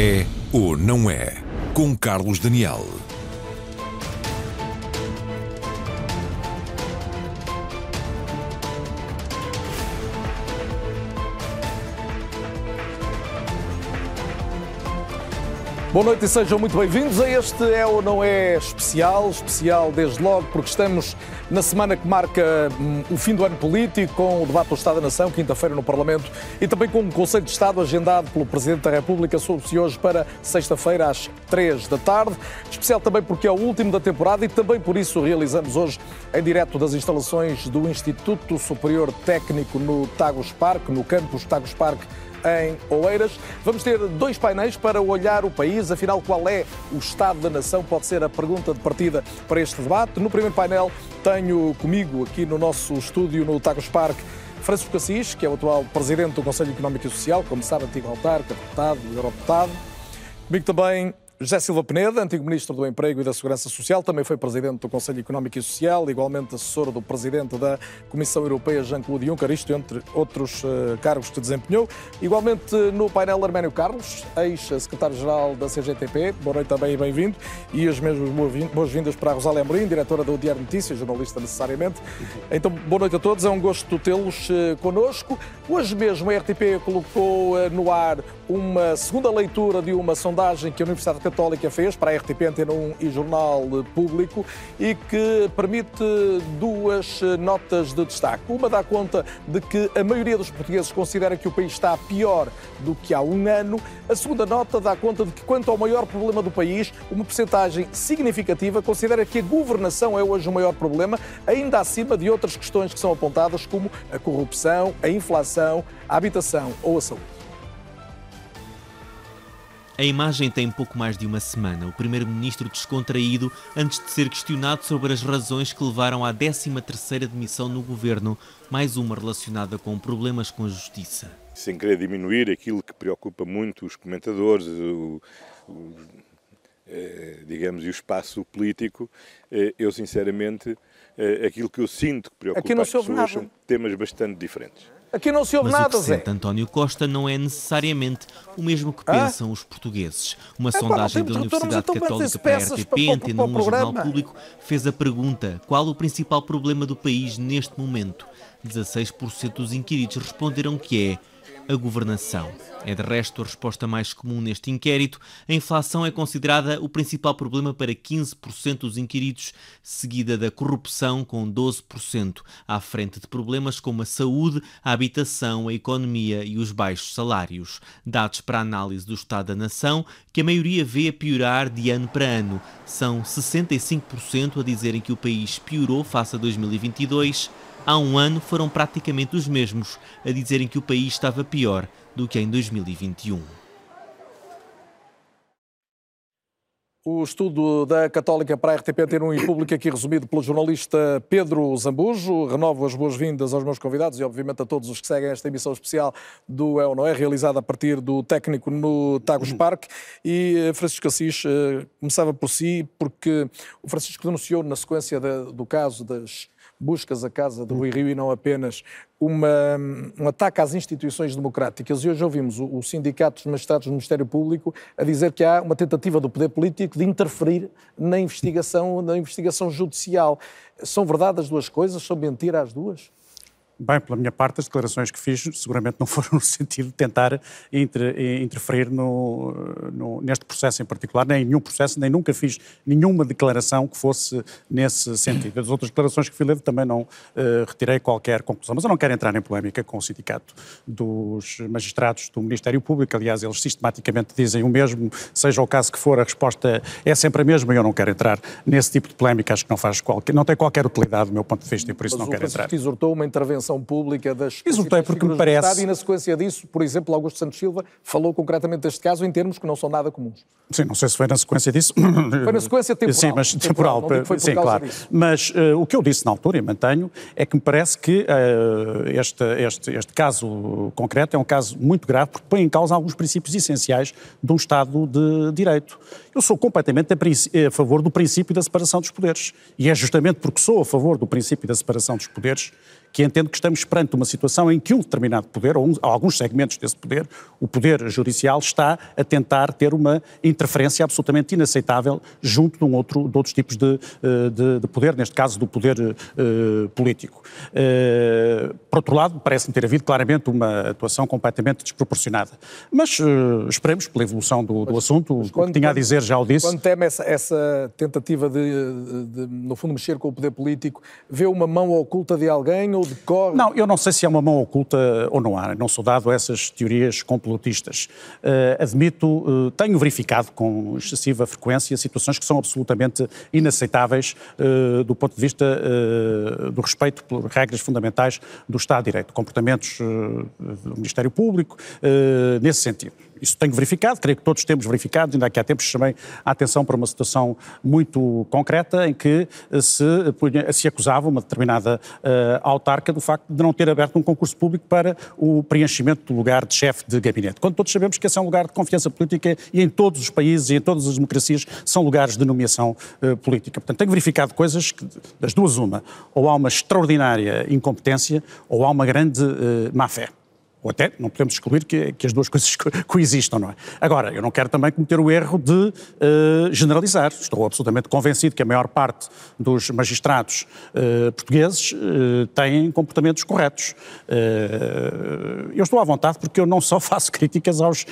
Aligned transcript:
É 0.00 0.24
ou 0.52 0.76
não 0.76 1.10
é? 1.10 1.34
Com 1.74 1.96
Carlos 1.96 2.38
Daniel. 2.38 2.86
Boa 15.92 16.04
noite 16.04 16.26
e 16.26 16.28
sejam 16.28 16.60
muito 16.60 16.78
bem-vindos 16.78 17.20
a 17.20 17.28
este 17.28 17.64
É 17.72 17.84
ou 17.84 18.00
Não 18.00 18.22
É 18.22 18.54
especial, 18.54 19.30
especial 19.30 19.90
desde 19.90 20.22
logo 20.22 20.46
porque 20.52 20.70
estamos 20.70 21.16
na 21.50 21.62
semana 21.62 21.96
que 21.96 22.06
marca 22.06 22.68
hum, 22.78 23.02
o 23.10 23.16
fim 23.16 23.34
do 23.34 23.44
ano 23.44 23.56
político, 23.56 24.14
com 24.14 24.42
o 24.42 24.46
debate 24.46 24.68
do 24.68 24.74
Estado 24.74 24.96
da 24.96 25.00
Nação, 25.02 25.30
quinta-feira 25.30 25.74
no 25.74 25.82
Parlamento, 25.82 26.30
e 26.60 26.68
também 26.68 26.88
com 26.88 27.00
o 27.00 27.12
Conselho 27.12 27.44
de 27.44 27.50
Estado 27.50 27.80
agendado 27.80 28.30
pelo 28.30 28.44
Presidente 28.44 28.82
da 28.82 28.90
República, 28.90 29.38
soube-se 29.38 29.78
hoje 29.78 29.98
para 29.98 30.26
sexta-feira 30.42 31.08
às 31.08 31.30
três 31.48 31.88
da 31.88 31.96
tarde. 31.96 32.36
Especial 32.70 33.00
também 33.00 33.22
porque 33.22 33.46
é 33.46 33.50
o 33.50 33.58
último 33.58 33.90
da 33.90 34.00
temporada 34.00 34.44
e 34.44 34.48
também 34.48 34.78
por 34.78 34.96
isso 34.96 35.22
realizamos 35.22 35.76
hoje 35.76 35.98
em 36.34 36.42
direto 36.42 36.78
das 36.78 36.92
instalações 36.92 37.68
do 37.68 37.88
Instituto 37.88 38.58
Superior 38.58 39.12
Técnico 39.24 39.78
no 39.78 40.06
Tagus 40.06 40.52
Park, 40.52 40.88
no 40.88 41.02
campus 41.02 41.44
Tagus 41.44 41.72
Park 41.72 42.00
em 42.44 42.76
Oeiras. 42.88 43.32
Vamos 43.64 43.82
ter 43.82 43.98
dois 43.98 44.38
painéis 44.38 44.76
para 44.76 45.00
olhar 45.00 45.44
o 45.44 45.50
país. 45.50 45.90
Afinal, 45.90 46.22
qual 46.22 46.48
é 46.48 46.64
o 46.92 46.98
estado 46.98 47.40
da 47.40 47.50
nação? 47.50 47.82
Pode 47.82 48.06
ser 48.06 48.22
a 48.22 48.28
pergunta 48.28 48.72
de 48.72 48.80
partida 48.80 49.24
para 49.46 49.60
este 49.60 49.80
debate. 49.80 50.20
No 50.20 50.30
primeiro 50.30 50.54
painel, 50.54 50.90
tenho 51.22 51.74
comigo 51.80 52.24
aqui 52.24 52.46
no 52.46 52.58
nosso 52.58 52.94
estúdio, 52.94 53.44
no 53.44 53.58
Tagus 53.58 53.88
Park, 53.88 54.16
Francisco 54.62 54.96
Assis, 54.96 55.34
que 55.34 55.46
é 55.46 55.48
o 55.48 55.54
atual 55.54 55.84
presidente 55.92 56.34
do 56.34 56.42
Conselho 56.42 56.70
Económico 56.70 57.06
e 57.06 57.10
Social, 57.10 57.44
como 57.48 57.62
sabe, 57.62 57.84
antigo 57.84 58.08
autarca, 58.08 58.54
deputado, 58.54 59.00
eurodeputado. 59.14 59.70
Comigo 60.46 60.64
também 60.64 61.14
José 61.40 61.60
Silva 61.60 61.84
Peneda, 61.84 62.20
antigo 62.20 62.44
Ministro 62.44 62.74
do 62.74 62.84
Emprego 62.84 63.20
e 63.20 63.24
da 63.24 63.32
Segurança 63.32 63.68
Social, 63.68 64.02
também 64.02 64.24
foi 64.24 64.36
Presidente 64.36 64.80
do 64.80 64.88
Conselho 64.88 65.20
Económico 65.20 65.56
e 65.56 65.62
Social, 65.62 66.10
igualmente 66.10 66.56
assessor 66.56 66.90
do 66.90 67.00
Presidente 67.00 67.56
da 67.56 67.78
Comissão 68.08 68.42
Europeia, 68.42 68.82
Jean-Claude 68.82 69.26
Juncker, 69.26 69.52
isto 69.52 69.72
entre 69.72 70.02
outros 70.14 70.64
uh, 70.64 70.98
cargos 71.00 71.30
que 71.30 71.40
desempenhou. 71.40 71.88
Igualmente 72.20 72.74
no 72.92 73.08
painel 73.08 73.44
Arménio 73.44 73.70
Carlos, 73.70 74.24
ex-Secretário-Geral 74.36 75.54
da 75.54 75.68
CGTP, 75.68 76.32
boa 76.42 76.54
noite 76.54 76.66
também 76.66 76.94
e 76.94 76.96
bem-vindo, 76.96 77.36
e 77.72 77.86
as 77.86 78.00
mesmas 78.00 78.28
boas-vindas 78.74 79.14
para 79.14 79.30
a 79.30 79.34
Rosália 79.34 79.60
Amorim, 79.60 79.86
Diretora 79.86 80.24
do 80.24 80.36
Diário 80.36 80.60
Notícias, 80.60 80.98
jornalista 80.98 81.38
necessariamente. 81.38 82.02
Então, 82.50 82.68
boa 82.68 82.98
noite 82.98 83.14
a 83.14 83.18
todos, 83.20 83.44
é 83.44 83.48
um 83.48 83.60
gosto 83.60 83.96
tê-los 84.00 84.50
uh, 84.50 84.76
connosco. 84.82 85.38
Hoje 85.68 85.94
mesmo 85.94 86.32
a 86.32 86.36
RTP 86.36 86.82
colocou 86.84 87.52
uh, 87.54 87.70
no 87.70 87.92
ar 87.92 88.18
uma 88.48 88.96
segunda 88.96 89.30
leitura 89.30 89.82
de 89.82 89.92
uma 89.92 90.14
sondagem 90.14 90.72
que 90.72 90.82
a 90.82 90.86
Universidade 90.86 91.20
Católica 91.20 91.70
fez 91.70 91.94
para 91.94 92.10
a 92.10 92.16
RTP 92.16 92.42
Antena 92.48 92.72
1 92.72 92.94
e 92.98 93.10
Jornal 93.10 93.62
Público 93.94 94.44
e 94.80 94.94
que 94.94 95.50
permite 95.54 96.02
duas 96.58 97.20
notas 97.38 97.92
de 97.92 98.04
destaque. 98.06 98.44
Uma 98.48 98.70
dá 98.70 98.82
conta 98.82 99.24
de 99.46 99.60
que 99.60 99.90
a 99.94 100.02
maioria 100.02 100.38
dos 100.38 100.50
portugueses 100.50 100.90
considera 100.90 101.36
que 101.36 101.46
o 101.46 101.50
país 101.50 101.72
está 101.72 101.96
pior 101.96 102.48
do 102.80 102.94
que 102.94 103.12
há 103.12 103.20
um 103.20 103.46
ano. 103.46 103.78
A 104.08 104.16
segunda 104.16 104.46
nota 104.46 104.80
dá 104.80 104.96
conta 104.96 105.26
de 105.26 105.32
que, 105.32 105.42
quanto 105.42 105.70
ao 105.70 105.76
maior 105.76 106.06
problema 106.06 106.42
do 106.42 106.50
país, 106.50 106.92
uma 107.10 107.24
percentagem 107.24 107.86
significativa 107.92 108.80
considera 108.80 109.26
que 109.26 109.40
a 109.40 109.42
governação 109.42 110.18
é 110.18 110.22
hoje 110.22 110.48
o 110.48 110.52
maior 110.52 110.72
problema, 110.72 111.18
ainda 111.46 111.80
acima 111.80 112.16
de 112.16 112.30
outras 112.30 112.56
questões 112.56 112.94
que 112.94 113.00
são 113.00 113.12
apontadas, 113.12 113.66
como 113.66 113.90
a 114.10 114.18
corrupção, 114.18 114.94
a 115.02 115.08
inflação, 115.08 115.84
a 116.08 116.16
habitação 116.16 116.72
ou 116.82 116.96
a 116.96 117.00
saúde. 117.00 117.37
A 120.00 120.04
imagem 120.04 120.48
tem 120.48 120.70
pouco 120.70 120.96
mais 120.96 121.18
de 121.18 121.26
uma 121.26 121.40
semana. 121.40 121.88
O 121.88 121.92
primeiro-ministro 121.92 122.68
descontraído 122.68 123.50
antes 123.76 123.98
de 123.98 124.08
ser 124.12 124.28
questionado 124.28 124.84
sobre 124.84 125.12
as 125.12 125.22
razões 125.22 125.72
que 125.72 125.82
levaram 125.82 126.24
à 126.24 126.32
13ª 126.32 127.26
demissão 127.26 127.68
no 127.68 127.82
governo, 127.82 128.38
mais 128.70 128.96
uma 128.96 129.16
relacionada 129.16 129.76
com 129.76 129.98
problemas 129.98 130.52
com 130.52 130.66
a 130.66 130.68
justiça. 130.68 131.36
Sem 131.52 131.76
querer 131.76 131.96
diminuir 131.96 132.48
aquilo 132.48 132.80
que 132.80 132.92
preocupa 132.92 133.44
muito 133.44 133.86
os 133.86 133.96
comentadores, 133.96 134.68
o, 134.68 135.20
o, 135.68 135.92
eh, 136.86 137.38
digamos, 137.44 137.82
e 137.82 137.88
o 137.88 137.90
espaço 137.90 138.44
político, 138.44 139.10
eh, 139.50 139.74
eu 139.76 139.90
sinceramente, 139.90 140.78
eh, 141.18 141.44
aquilo 141.44 141.68
que 141.68 141.80
eu 141.80 141.88
sinto 141.88 142.30
que 142.30 142.36
preocupa 142.36 142.82
as 142.82 142.88
pessoas 142.88 143.08
nada. 143.08 143.26
são 143.26 143.50
temas 143.66 143.92
bastante 143.96 144.38
diferentes. 144.38 144.97
Aqui 145.12 145.32
não 145.32 145.44
se 145.44 145.56
ouve 145.56 145.70
Mas 145.70 145.80
nada, 145.80 145.96
o 145.96 146.00
que 146.00 146.06
sente 146.06 146.28
António 146.28 146.66
Costa 146.66 147.06
não 147.06 147.28
é 147.28 147.38
necessariamente 147.38 148.26
o 148.56 148.62
mesmo 148.62 148.92
que 148.92 149.04
pensam 149.04 149.48
ah? 149.48 149.52
os 149.52 149.64
portugueses. 149.64 150.36
Uma 150.58 150.68
é, 150.68 150.72
sondagem 150.72 151.24
da 151.24 151.34
Universidade 151.34 151.82
Católica 151.82 152.38
para 152.38 152.56
a 152.56 152.58
RTP, 152.58 153.10
Antena 153.14 153.44
1 153.44 153.62
Jornal 153.62 153.92
Público, 153.94 154.34
fez 154.60 154.86
a 154.86 154.92
pergunta 154.92 155.60
qual 155.66 155.86
o 155.88 155.94
principal 155.94 156.42
problema 156.42 156.84
do 156.84 156.94
país 156.94 157.38
neste 157.38 157.78
momento. 157.78 158.26
16% 158.66 159.54
dos 159.54 159.72
inquiridos 159.72 160.16
responderam 160.16 160.76
que 160.76 161.12
é 161.12 161.18
a 161.68 161.74
governação. 161.76 162.50
É 162.84 162.94
de 162.94 163.02
resto 163.02 163.42
a 163.42 163.44
resposta 163.44 163.86
mais 163.86 164.14
comum 164.14 164.40
neste 164.40 164.70
inquérito. 164.70 165.20
A 165.46 165.52
inflação 165.52 166.06
é 166.06 166.10
considerada 166.10 166.80
o 166.80 166.88
principal 166.88 167.34
problema 167.34 167.74
para 167.74 167.94
15% 167.94 168.78
dos 168.78 168.96
inquiridos, 168.96 169.52
seguida 169.82 170.38
da 170.38 170.50
corrupção 170.50 171.24
com 171.24 171.50
12%, 171.52 172.40
à 172.66 172.80
frente 172.80 173.20
de 173.20 173.26
problemas 173.26 173.78
como 173.78 174.00
a 174.00 174.06
saúde, 174.06 174.62
a 174.82 174.92
habitação, 174.92 175.68
a 175.68 175.74
economia 175.74 176.42
e 176.44 176.56
os 176.56 176.72
baixos 176.72 177.14
salários. 177.14 177.80
Dados 178.06 178.40
para 178.40 178.60
análise 178.60 179.04
do 179.04 179.14
Estado 179.14 179.48
da 179.48 179.54
Nação, 179.54 180.06
que 180.32 180.40
a 180.40 180.44
maioria 180.44 180.84
vê 180.84 181.08
a 181.08 181.12
piorar 181.12 181.68
de 181.68 181.90
ano 181.90 182.08
para 182.08 182.24
ano. 182.24 182.62
São 182.86 183.20
65% 183.22 184.60
a 184.60 184.64
dizerem 184.64 185.00
que 185.00 185.12
o 185.12 185.16
país 185.16 185.58
piorou 185.58 186.02
face 186.02 186.34
a 186.34 186.38
2022 186.38 187.50
há 187.88 187.98
um 187.98 188.18
ano 188.18 188.38
foram 188.38 188.68
praticamente 188.68 189.34
os 189.34 189.48
mesmos 189.48 189.98
a 190.22 190.30
dizerem 190.30 190.68
que 190.68 190.76
o 190.76 190.82
país 190.82 191.14
estava 191.14 191.42
pior 191.42 191.88
do 192.14 192.28
que 192.28 192.38
em 192.38 192.46
2021. 192.46 193.40
O 197.02 197.22
estudo 197.22 197.86
da 197.86 198.10
Católica 198.10 198.54
para 198.54 198.72
a 198.72 198.76
RTP 198.76 199.06
ter 199.08 199.22
um 199.22 199.32
e 199.32 199.46
público 199.46 199.72
aqui 199.72 199.88
resumido 199.88 200.26
pelo 200.26 200.42
jornalista 200.42 201.24
Pedro 201.30 201.74
Zambujo. 201.78 202.44
Renovo 202.44 202.84
as 202.84 202.94
boas-vindas 202.94 203.54
aos 203.54 203.64
meus 203.64 203.78
convidados 203.78 204.20
e, 204.20 204.24
obviamente, 204.24 204.60
a 204.60 204.66
todos 204.66 204.90
os 204.90 205.00
que 205.00 205.06
seguem 205.06 205.30
esta 205.30 205.48
emissão 205.48 205.72
especial 205.72 206.12
do 206.46 206.78
É 206.78 206.86
ou 206.86 206.94
Não 206.94 207.06
É, 207.06 207.14
realizada 207.14 207.60
a 207.60 207.62
partir 207.62 208.02
do 208.02 208.22
técnico 208.22 208.70
no 208.70 209.18
Tagus 209.20 209.54
Park. 209.54 209.84
E 210.22 210.68
eh, 210.68 210.74
Francisco 210.74 211.08
Assis 211.08 211.44
eh, 211.46 211.86
começava 211.98 212.34
por 212.34 212.50
si, 212.50 212.86
porque 212.98 213.48
o 213.82 213.88
Francisco 213.88 214.24
denunciou 214.24 214.62
na 214.62 214.76
sequência 214.76 215.18
do 215.18 215.64
caso 215.64 216.04
das 216.04 216.50
buscas 216.80 217.24
a 217.24 217.30
casa 217.30 217.66
de 217.66 217.74
Rui 217.74 217.90
Rio 217.90 218.08
e 218.08 218.14
não 218.14 218.30
apenas 218.30 218.82
uma, 219.20 219.76
um 220.18 220.28
ataque 220.28 220.60
às 220.60 220.74
instituições 220.74 221.34
democráticas. 221.34 222.04
E 222.04 222.08
hoje 222.08 222.22
ouvimos 222.22 222.60
o, 222.60 222.76
o 222.76 222.82
Sindicato 222.82 223.42
dos 223.42 223.46
Magistrados 223.46 223.86
do 223.86 223.90
Ministério 223.90 224.24
Público 224.24 224.74
a 224.96 225.04
dizer 225.04 225.32
que 225.32 225.42
há 225.42 225.60
uma 225.60 225.74
tentativa 225.74 226.20
do 226.20 226.30
poder 226.30 226.48
político 226.48 226.98
de 226.98 227.04
interferir 227.04 227.70
na 227.98 228.18
investigação, 228.18 229.02
na 229.02 229.16
investigação 229.16 229.70
judicial. 229.70 230.38
São 230.82 231.04
verdade 231.04 231.40
as 231.40 231.48
duas 231.48 231.68
coisas? 231.68 232.02
São 232.02 232.16
mentira 232.16 232.60
as 232.60 232.72
duas? 232.72 233.10
Bem, 233.80 234.00
pela 234.00 234.16
minha 234.16 234.32
parte, 234.32 234.58
as 234.58 234.64
declarações 234.64 235.10
que 235.10 235.18
fiz 235.18 235.48
seguramente 235.54 235.96
não 236.00 236.06
foram 236.06 236.30
no 236.34 236.40
sentido 236.40 236.86
de 236.86 236.94
tentar 236.94 237.40
inter, 237.72 238.14
interferir 238.42 238.90
no, 238.90 239.52
no, 239.92 240.20
neste 240.20 240.44
processo 240.44 240.82
em 240.82 240.84
particular, 240.84 241.24
nem 241.26 241.42
em 241.42 241.44
nenhum 241.44 241.60
processo, 241.60 242.00
nem 242.00 242.10
nunca 242.10 242.34
fiz 242.34 242.58
nenhuma 242.84 243.24
declaração 243.24 243.86
que 243.86 243.96
fosse 243.96 244.42
nesse 244.68 245.16
sentido. 245.16 245.60
As 245.60 245.68
outras 245.68 245.90
declarações 245.90 246.28
que 246.28 246.34
fui 246.34 246.44
ler 246.44 246.58
também 246.60 246.84
não 246.84 247.02
uh, 247.02 247.06
retirei 247.66 248.00
qualquer 248.00 248.42
conclusão, 248.42 248.74
mas 248.74 248.82
eu 248.82 248.88
não 248.88 248.96
quero 248.96 249.14
entrar 249.14 249.34
em 249.36 249.40
polémica 249.40 249.84
com 249.84 249.98
o 249.98 250.02
Sindicato 250.02 250.54
dos 250.86 251.58
Magistrados 251.68 252.30
do 252.30 252.42
Ministério 252.42 252.80
Público, 252.80 253.16
aliás, 253.16 253.42
eles 253.42 253.60
sistematicamente 253.60 254.34
dizem 254.36 254.62
o 254.62 254.68
mesmo, 254.68 255.10
seja 255.32 255.62
o 255.62 255.66
caso 255.66 255.92
que 255.92 255.98
for, 255.98 256.18
a 256.18 256.24
resposta 256.24 256.82
é 257.04 257.14
sempre 257.14 257.42
a 257.42 257.44
mesma 257.44 257.72
e 257.72 257.76
eu 257.76 257.82
não 257.82 257.92
quero 257.92 258.10
entrar 258.10 258.40
nesse 258.66 258.90
tipo 258.90 259.08
de 259.08 259.14
polémica, 259.14 259.54
acho 259.54 259.64
que 259.64 259.70
não 259.70 259.76
faz 259.76 260.00
qualquer, 260.00 260.34
não 260.34 260.44
tem 260.44 260.56
qualquer 260.56 260.84
utilidade 260.84 261.30
do 261.30 261.34
meu 261.34 261.44
ponto 261.44 261.62
de 261.62 261.70
vista 261.70 261.90
e 261.90 261.94
por 261.94 262.06
isso 262.06 262.18
mas 262.18 262.26
não 262.26 262.32
quero 262.32 262.46
entrar. 262.46 262.72
Exortou 262.72 263.12
uma 263.12 263.24
intervenção 263.24 263.67
intervenção 263.68 263.82
pública 263.82 264.34
das 264.34 264.62
Exultei 264.64 265.02
porque 265.02 265.26
me 265.26 265.36
parece... 265.36 265.82
e 265.82 265.86
na 265.86 265.94
sequência 265.94 266.36
disso, 266.36 266.66
por 266.66 266.82
exemplo, 266.82 267.14
Augusto 267.14 267.38
Santos 267.38 267.58
Silva 267.58 267.84
falou 268.02 268.32
concretamente 268.32 268.80
deste 268.80 269.00
caso 269.00 269.24
em 269.24 269.30
termos 269.30 269.58
que 269.58 269.66
não 269.66 269.76
são 269.76 269.88
nada 269.88 270.10
comuns. 270.10 270.44
Sim, 270.70 270.84
não 270.84 270.94
sei 270.94 271.08
se 271.08 271.16
foi 271.16 271.26
na 271.26 271.36
sequência 271.36 271.72
disso. 271.72 271.94
Foi 271.94 272.52
na 272.52 272.60
sequência 272.60 272.94
temporal. 272.94 273.20
Sim, 273.20 273.32
mas 273.34 273.54
temporal. 273.54 274.02
temporal 274.02 274.24
foi 274.24 274.38
sim, 274.38 274.54
claro. 274.54 274.84
Disso. 274.84 275.08
Mas 275.10 275.50
uh, 275.50 275.80
o 275.80 275.86
que 275.86 275.96
eu 275.96 276.02
disse 276.02 276.24
na 276.24 276.30
altura, 276.30 276.58
e 276.58 276.62
mantenho, 276.62 277.10
é 277.34 277.46
que 277.46 277.56
me 277.56 277.60
parece 277.60 277.98
que 277.98 278.20
uh, 278.20 279.08
este, 279.08 279.44
este, 279.62 279.90
este 279.92 280.12
caso 280.12 280.92
concreto 280.94 281.36
é 281.36 281.38
um 281.38 281.44
caso 281.44 281.76
muito 281.78 282.06
grave 282.06 282.30
porque 282.30 282.46
põe 282.48 282.60
em 282.60 282.68
causa 282.68 282.94
alguns 282.94 283.14
princípios 283.14 283.54
essenciais 283.54 284.12
de 284.42 284.52
um 284.52 284.56
Estado 284.56 285.06
de 285.06 285.52
Direito. 285.52 285.98
Eu 286.34 286.42
sou 286.42 286.56
completamente 286.56 287.12
a, 287.12 287.66
a 287.66 287.70
favor 287.70 288.02
do 288.02 288.10
princípio 288.10 288.54
da 288.54 288.62
separação 288.62 289.00
dos 289.00 289.10
poderes. 289.10 289.52
E 289.78 289.88
é 289.88 289.94
justamente 289.94 290.36
porque 290.36 290.60
sou 290.60 290.80
a 290.80 290.84
favor 290.84 291.16
do 291.16 291.26
princípio 291.26 291.66
da 291.66 291.74
separação 291.74 292.16
dos 292.16 292.26
poderes 292.26 292.72
que 293.12 293.22
entendo 293.22 293.48
que 293.48 293.56
estamos 293.56 293.84
perante 293.84 294.14
uma 294.14 294.24
situação 294.24 294.70
em 294.70 294.78
que 294.78 294.94
um 294.94 295.00
determinado 295.00 295.48
poder, 295.48 295.76
ou, 295.76 295.86
um, 295.86 295.94
ou 296.02 296.10
alguns 296.10 296.36
segmentos 296.36 296.76
desse 296.76 296.96
poder, 296.96 297.28
o 297.60 297.66
poder 297.66 298.08
judicial, 298.08 298.58
está 298.58 298.98
a 299.16 299.24
tentar 299.24 299.72
ter 299.72 299.94
uma 299.94 300.22
interferência 300.42 301.04
absolutamente 301.04 301.54
inaceitável 301.54 302.20
junto 302.40 302.78
de, 302.78 302.84
um 302.84 302.94
outro, 302.94 303.28
de 303.28 303.36
outros 303.36 303.52
tipos 303.52 303.76
de, 303.76 303.98
eh, 304.22 304.50
de, 304.50 304.80
de 304.80 304.86
poder, 304.88 305.16
neste 305.16 305.34
caso 305.34 305.58
do 305.58 305.66
poder 305.66 305.98
uh, 306.00 306.88
político. 306.90 307.42
Uh, 307.70 308.74
por 308.90 308.98
outro 308.98 309.14
lado, 309.14 309.40
parece-me 309.40 309.72
ter 309.72 309.84
havido 309.84 310.04
claramente 310.04 310.50
uma 310.50 310.90
atuação 310.90 311.26
completamente 311.26 311.82
desproporcionada. 311.82 312.50
Mas 312.90 313.18
uh, 313.18 313.68
esperemos 313.68 314.08
pela 314.08 314.24
evolução 314.24 314.64
do, 314.64 314.84
do 314.84 314.96
assunto, 314.96 315.40
o 315.40 315.66
que 315.66 315.72
tinha 315.72 315.90
a 315.90 315.92
dizer 315.92 316.22
já 316.22 316.38
o 316.38 316.46
disse. 316.46 316.66
Quando 316.66 316.80
teme 316.80 317.06
essa, 317.06 317.24
essa 317.24 317.92
tentativa 317.96 318.48
de, 318.48 319.26
de, 319.26 319.46
no 319.46 319.76
fundo, 319.76 319.94
mexer 319.94 320.18
com 320.18 320.28
o 320.28 320.32
poder 320.32 320.50
político, 320.50 321.02
vê 321.28 321.46
uma 321.46 321.66
mão 321.66 321.90
oculta 321.92 322.36
de 322.36 322.48
alguém 322.48 322.94
Não, 323.56 323.74
eu 323.74 323.86
não 323.86 323.96
sei 323.96 324.12
se 324.12 324.26
há 324.26 324.28
uma 324.28 324.42
mão 324.42 324.60
oculta 324.60 324.96
ou 325.30 325.40
não 325.40 325.58
há. 325.58 325.74
Não 325.74 325.88
sou 325.88 326.02
dado 326.04 326.30
a 326.30 326.34
essas 326.34 326.70
teorias 326.70 327.22
complotistas. 327.22 328.08
Uh, 328.42 328.82
admito, 328.82 329.26
uh, 329.26 329.70
tenho 329.72 329.98
verificado 329.98 330.52
com 330.52 330.96
excessiva 330.96 331.46
frequência 331.46 331.96
situações 331.96 332.38
que 332.38 332.44
são 332.44 332.58
absolutamente 332.58 333.28
inaceitáveis 333.52 334.34
uh, 334.58 335.04
do 335.04 335.14
ponto 335.14 335.34
de 335.34 335.40
vista 335.40 335.78
do 336.72 336.80
respeito 336.80 337.24
por 337.24 337.44
regras 337.46 337.80
fundamentais 337.80 338.40
do 338.68 338.76
Estado 338.76 339.04
de 339.04 339.10
Direito, 339.10 339.32
comportamentos 339.32 339.98
do 339.98 340.94
Ministério 340.96 341.30
Público, 341.30 341.76
nesse 342.60 342.80
sentido. 342.80 343.12
Isso 343.40 343.56
tenho 343.56 343.72
verificado, 343.72 344.20
creio 344.20 344.36
que 344.36 344.42
todos 344.42 344.64
temos 344.64 344.86
verificado, 344.86 345.34
ainda 345.34 345.46
aqui 345.46 345.58
há 345.58 345.64
tempos 345.64 345.86
chamei 345.86 346.14
a 346.44 346.50
atenção 346.50 346.84
para 346.84 346.96
uma 346.96 347.06
situação 347.06 347.56
muito 347.82 348.46
concreta 348.50 349.08
em 349.08 349.14
que 349.14 349.48
eh, 349.70 349.80
se, 349.80 350.04
se 350.72 350.88
acusava 350.88 351.28
uma 351.28 351.40
determinada 351.40 352.00
uh, 352.18 352.60
autarca 352.62 353.12
do 353.12 353.20
facto 353.20 353.44
de 353.48 353.62
não 353.62 353.72
ter 353.72 353.88
aberto 353.88 354.16
um 354.16 354.22
concurso 354.22 354.56
público 354.56 354.84
para 354.88 355.16
o 355.36 355.62
preenchimento 355.62 356.32
do 356.32 356.36
lugar 356.36 356.64
de 356.66 356.74
chefe 356.74 357.04
de 357.06 357.20
gabinete, 357.20 357.60
quando 357.60 357.74
todos 357.74 357.92
sabemos 357.92 358.18
que 358.18 358.26
esse 358.26 358.38
é 358.38 358.40
um 358.40 358.44
lugar 358.44 358.66
de 358.66 358.72
confiança 358.72 359.10
política 359.10 359.56
e 359.72 359.82
em 359.82 359.88
todos 359.88 360.20
os 360.20 360.30
países 360.30 360.70
e 360.70 360.76
em 360.76 360.80
todas 360.80 361.06
as 361.06 361.14
democracias 361.14 361.66
são 361.84 362.02
lugares 362.02 362.36
de 362.36 362.44
nomeação 362.44 362.96
uh, 363.22 363.36
política. 363.36 363.80
Portanto, 363.80 363.98
tenho 363.98 364.10
verificado 364.10 364.54
coisas 364.54 364.92
que, 364.92 365.06
das 365.40 365.54
duas 365.54 365.76
uma, 365.76 366.02
ou 366.34 366.48
há 366.48 366.54
uma 366.54 366.68
extraordinária 366.68 367.66
incompetência 367.68 368.42
ou 368.68 368.84
há 368.84 368.90
uma 368.90 369.06
grande 369.06 369.42
uh, 369.42 369.90
má-fé. 369.92 370.28
Ou 370.82 370.90
até 370.90 371.12
não 371.18 371.28
podemos 371.28 371.54
excluir 371.54 371.84
que, 371.84 372.12
que, 372.12 372.26
as 372.26 372.32
duas 372.32 372.48
coisas 372.50 372.76
coexistam, 373.06 373.58
não 373.58 373.70
é? 373.70 373.74
Agora, 374.00 374.32
eu 374.32 374.40
não 374.40 374.50
quero 374.50 374.68
também 374.68 374.92
cometer 374.92 375.18
o 375.18 375.30
erro 375.30 375.58
de 375.58 375.72
uh, 375.72 375.92
generalizar. 376.72 377.32
Estou 377.32 377.66
absolutamente 377.66 378.08
convencido 378.08 378.54
que 378.54 378.62
a 378.62 378.64
maior 378.64 378.86
parte 378.86 379.28
dos 379.58 379.90
magistrados 379.90 380.66
uh, 380.94 381.32
portugueses 381.32 381.92
uh, 381.92 382.46
têm 382.54 382.90
comportamentos 382.92 383.42
corretos. 383.42 383.94
eu 385.74 385.82
estou 385.82 385.98
à 385.98 386.04
vontade 386.04 386.38
porque 386.38 386.60
eu 386.60 386.66
não 386.66 386.80
só 386.80 387.00
faço 387.00 387.32
críticas 387.32 387.80
aos, 387.80 388.06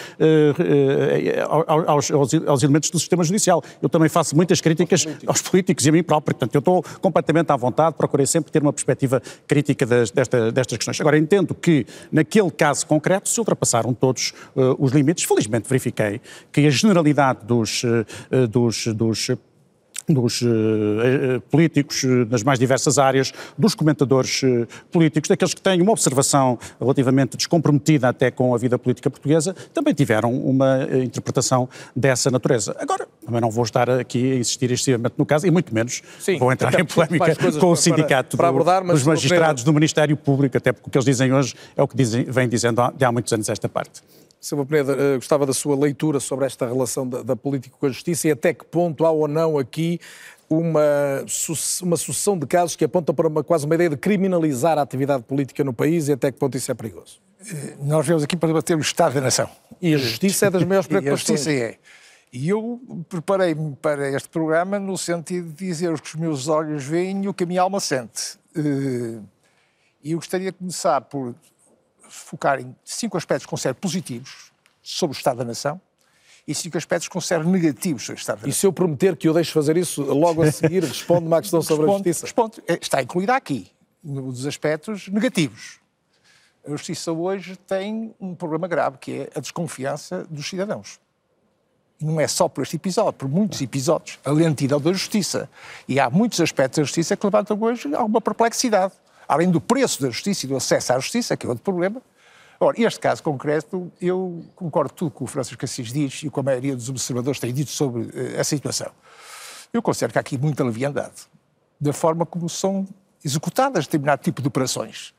aos, 1.66 2.10
aos, 2.10 2.34
aos, 2.34 2.62
elementos 2.62 2.90
do 2.90 2.98
sistema 2.98 3.22
judicial, 3.22 3.62
eu 3.80 3.88
também 3.88 4.08
faço 4.08 4.34
muitas 4.34 4.60
críticas 4.60 5.04
políticos. 5.04 5.28
aos 5.28 5.42
políticos 5.42 5.86
e 5.86 5.88
a 5.88 5.92
mim 5.92 6.02
próprio. 6.02 6.34
Portanto, 6.34 6.54
eu 6.54 6.58
estou 6.58 6.82
completamente 7.00 7.50
à 7.50 7.56
vontade, 7.56 7.96
procurei 7.96 8.26
sempre 8.26 8.50
ter 8.50 8.62
uma 8.62 8.72
perspectiva 8.72 9.22
crítica 9.46 9.86
das, 9.86 10.10
desta, 10.10 10.50
destas 10.50 10.78
questões. 10.78 11.00
Agora, 11.00 11.18
entendo 11.18 11.54
que 11.54 11.86
naquele 12.10 12.50
caso 12.56 12.86
concreto 12.86 13.28
se 13.28 13.38
ultrapassaram 13.38 13.92
todos 13.94 14.32
uh, 14.54 14.76
os 14.78 14.92
limites. 14.92 15.24
Felizmente 15.24 15.68
verifiquei 15.68 16.20
que 16.50 16.66
a 16.66 16.70
generalidade 16.70 17.44
dos, 17.44 17.82
uh, 17.84 18.46
dos, 18.48 18.86
dos 18.88 19.30
dos 20.08 20.42
uh, 20.42 21.40
políticos 21.50 22.04
nas 22.30 22.42
mais 22.42 22.58
diversas 22.58 22.98
áreas, 22.98 23.32
dos 23.58 23.74
comentadores 23.74 24.42
uh, 24.42 24.66
políticos, 24.90 25.28
daqueles 25.28 25.54
que 25.54 25.60
têm 25.60 25.82
uma 25.82 25.92
observação 25.92 26.58
relativamente 26.80 27.36
descomprometida 27.36 28.08
até 28.08 28.30
com 28.30 28.54
a 28.54 28.58
vida 28.58 28.78
política 28.78 29.10
portuguesa, 29.10 29.54
também 29.74 29.94
tiveram 29.94 30.32
uma 30.32 30.84
uh, 30.84 31.02
interpretação 31.02 31.68
dessa 31.94 32.30
natureza. 32.30 32.76
Agora, 32.78 33.08
também 33.24 33.40
não 33.40 33.50
vou 33.50 33.64
estar 33.64 33.90
aqui 33.90 34.32
a 34.32 34.36
insistir 34.36 34.70
excessivamente 34.70 35.14
no 35.18 35.26
caso, 35.26 35.46
e 35.46 35.50
muito 35.50 35.74
menos 35.74 36.02
Sim, 36.20 36.38
vou 36.38 36.52
entrar 36.52 36.72
em 36.78 36.84
polémica 36.84 37.34
com 37.58 37.70
o 37.70 37.76
sindicato 37.76 38.36
para, 38.36 38.44
para 38.44 38.48
abordar, 38.48 38.84
do, 38.84 38.92
dos 38.92 39.02
magistrados 39.02 39.64
do 39.64 39.72
Ministério 39.72 40.16
Público, 40.16 40.56
até 40.56 40.72
porque 40.72 40.88
o 40.88 40.90
que 40.90 40.98
eles 40.98 41.04
dizem 41.04 41.32
hoje 41.32 41.54
é 41.76 41.82
o 41.82 41.88
que 41.88 41.96
dizem, 41.96 42.24
vem 42.24 42.48
dizendo 42.48 42.80
há, 42.80 42.92
há 43.00 43.12
muitos 43.12 43.32
anos 43.32 43.48
esta 43.48 43.68
parte. 43.68 44.02
Silva 44.46 44.64
Peneda, 44.64 44.93
uh, 44.93 45.14
gostava 45.16 45.44
da 45.44 45.52
sua 45.52 45.76
leitura 45.76 46.20
sobre 46.20 46.46
esta 46.46 46.66
relação 46.66 47.08
da, 47.08 47.20
da, 47.20 47.34
política 47.34 47.76
com 47.78 47.87
a 47.87 47.88
justiça 47.88 48.28
e 48.28 48.31
até 48.31 48.54
que 48.54 48.64
ponto 48.64 49.04
há 49.04 49.10
ou 49.10 49.26
não 49.26 49.58
aqui 49.58 49.98
uma, 50.48 51.25
uma 51.82 51.96
sucessão 51.96 52.38
de 52.38 52.46
casos 52.46 52.76
que 52.76 52.84
apontam 52.84 53.12
para 53.12 53.26
uma, 53.26 53.43
quase 53.43 53.66
uma 53.66 53.75
ideia 53.75 53.90
de 53.90 53.96
criminalizar 53.96 54.78
a 54.78 54.82
atividade 54.82 55.25
política 55.25 55.64
no 55.64 55.72
país 55.72 56.06
e 56.06 56.12
até 56.12 56.31
que 56.31 56.38
ponto 56.38 56.56
isso 56.56 56.70
é 56.70 56.75
perigoso. 56.75 57.19
Eh, 57.40 57.75
nós 57.82 58.06
vemos 58.06 58.22
aqui 58.22 58.37
para 58.37 58.46
debater 58.46 58.76
o 58.76 58.81
Estado 58.81 59.14
da 59.14 59.20
Nação. 59.20 59.50
E 59.82 59.93
a 59.93 59.98
justiça 59.98 60.46
é 60.46 60.50
das 60.50 60.62
maiores 60.62 60.87
preocupações. 60.87 61.40
a 61.40 61.42
justiça 61.42 61.52
é. 61.52 61.76
E 62.32 62.49
eu 62.49 62.81
preparei-me 63.08 63.75
para 63.75 64.08
este 64.10 64.28
programa 64.28 64.78
no 64.78 64.96
sentido 64.96 65.49
de 65.49 65.66
dizer 65.66 65.92
o 65.92 66.00
que 66.00 66.08
os 66.08 66.14
meus 66.14 66.46
olhos 66.46 66.84
veem 66.84 67.25
e 67.25 67.28
o 67.28 67.34
que 67.34 67.42
a 67.42 67.46
minha 67.46 67.62
alma 67.62 67.81
sente. 67.81 68.38
Eh, 68.54 69.19
e 70.04 70.12
eu 70.12 70.19
gostaria 70.19 70.52
de 70.52 70.58
começar 70.58 71.00
por 71.00 71.34
focar 72.08 72.60
em 72.60 72.74
cinco 72.84 73.16
aspectos 73.16 73.46
que 73.46 73.50
considero 73.50 73.76
positivos 73.76 74.52
sobre 74.82 75.16
o 75.16 75.18
Estado 75.18 75.38
da 75.38 75.44
Nação 75.44 75.80
e 76.46 76.54
cinco 76.54 76.78
aspectos 76.78 77.08
que 77.08 77.12
considero 77.12 77.48
negativos 77.48 78.04
sobre 78.04 78.18
o 78.18 78.20
Estado 78.20 78.36
da 78.36 78.46
Nação. 78.46 78.50
E 78.50 78.52
se 78.52 78.66
eu 78.66 78.72
prometer 78.72 79.16
que 79.16 79.28
eu 79.28 79.34
deixo 79.34 79.52
fazer 79.52 79.76
isso 79.76 80.02
logo 80.02 80.42
a 80.42 80.52
seguir, 80.52 80.82
responde-me 80.84 81.34
à 81.34 81.40
questão 81.40 81.60
sobre 81.60 81.86
responde, 81.86 82.10
a 82.10 82.12
justiça? 82.12 82.62
É, 82.68 82.78
está 82.80 83.02
incluída 83.02 83.34
aqui, 83.34 83.70
nos 84.02 84.46
aspectos 84.46 85.08
negativos. 85.08 85.80
A 86.64 86.70
justiça 86.70 87.12
hoje 87.12 87.56
tem 87.56 88.14
um 88.20 88.34
problema 88.34 88.66
grave, 88.66 88.98
que 88.98 89.12
é 89.12 89.30
a 89.34 89.40
desconfiança 89.40 90.24
dos 90.28 90.48
cidadãos. 90.48 90.98
E 92.00 92.04
não 92.04 92.20
é 92.20 92.28
só 92.28 92.48
por 92.48 92.62
este 92.62 92.76
episódio, 92.76 93.12
por 93.14 93.28
muitos 93.28 93.60
episódios. 93.62 94.18
A 94.24 94.30
lentidão 94.30 94.80
da 94.80 94.92
justiça. 94.92 95.48
E 95.88 95.98
há 95.98 96.10
muitos 96.10 96.40
aspectos 96.40 96.78
da 96.78 96.82
justiça 96.84 97.16
que 97.16 97.24
levantam 97.24 97.56
hoje 97.60 97.94
alguma 97.94 98.20
perplexidade 98.20 98.92
além 99.28 99.50
do 99.50 99.61
preço 99.61 100.02
da 100.02 100.11
justiça 100.11 100.46
e 100.46 100.49
do 100.49 100.56
acesso 100.56 100.93
à 100.93 100.99
justiça, 100.99 101.37
que 101.37 101.46
é 101.46 101.49
outro 101.49 101.64
problema. 101.64 102.00
Ora, 102.58 102.81
este 102.81 103.00
caso 103.00 103.23
concreto, 103.23 103.93
eu 104.00 104.44
concordo 104.55 104.93
tudo 104.93 105.11
com 105.11 105.25
o 105.25 105.26
Francisco 105.26 105.64
Assis 105.64 105.93
diz 105.93 106.23
e 106.23 106.31
com 106.31 106.40
a 106.40 106.43
maioria 106.43 106.75
dos 106.75 106.88
observadores 106.88 107.38
têm 107.38 107.52
dito 107.52 107.70
sobre 107.70 108.02
uh, 108.02 108.11
essa 108.34 108.50
situação. 108.56 108.90
Eu 109.73 109.82
considero 109.82 110.12
que 110.12 110.19
há 110.19 110.20
aqui 110.20 110.38
muita 110.38 110.64
leviandade 110.64 111.26
da 111.78 111.92
forma 111.92 112.25
como 112.25 112.49
são 112.49 112.87
executadas 113.23 113.85
determinado 113.85 114.23
tipo 114.23 114.40
de 114.40 114.49
operações. 114.49 115.12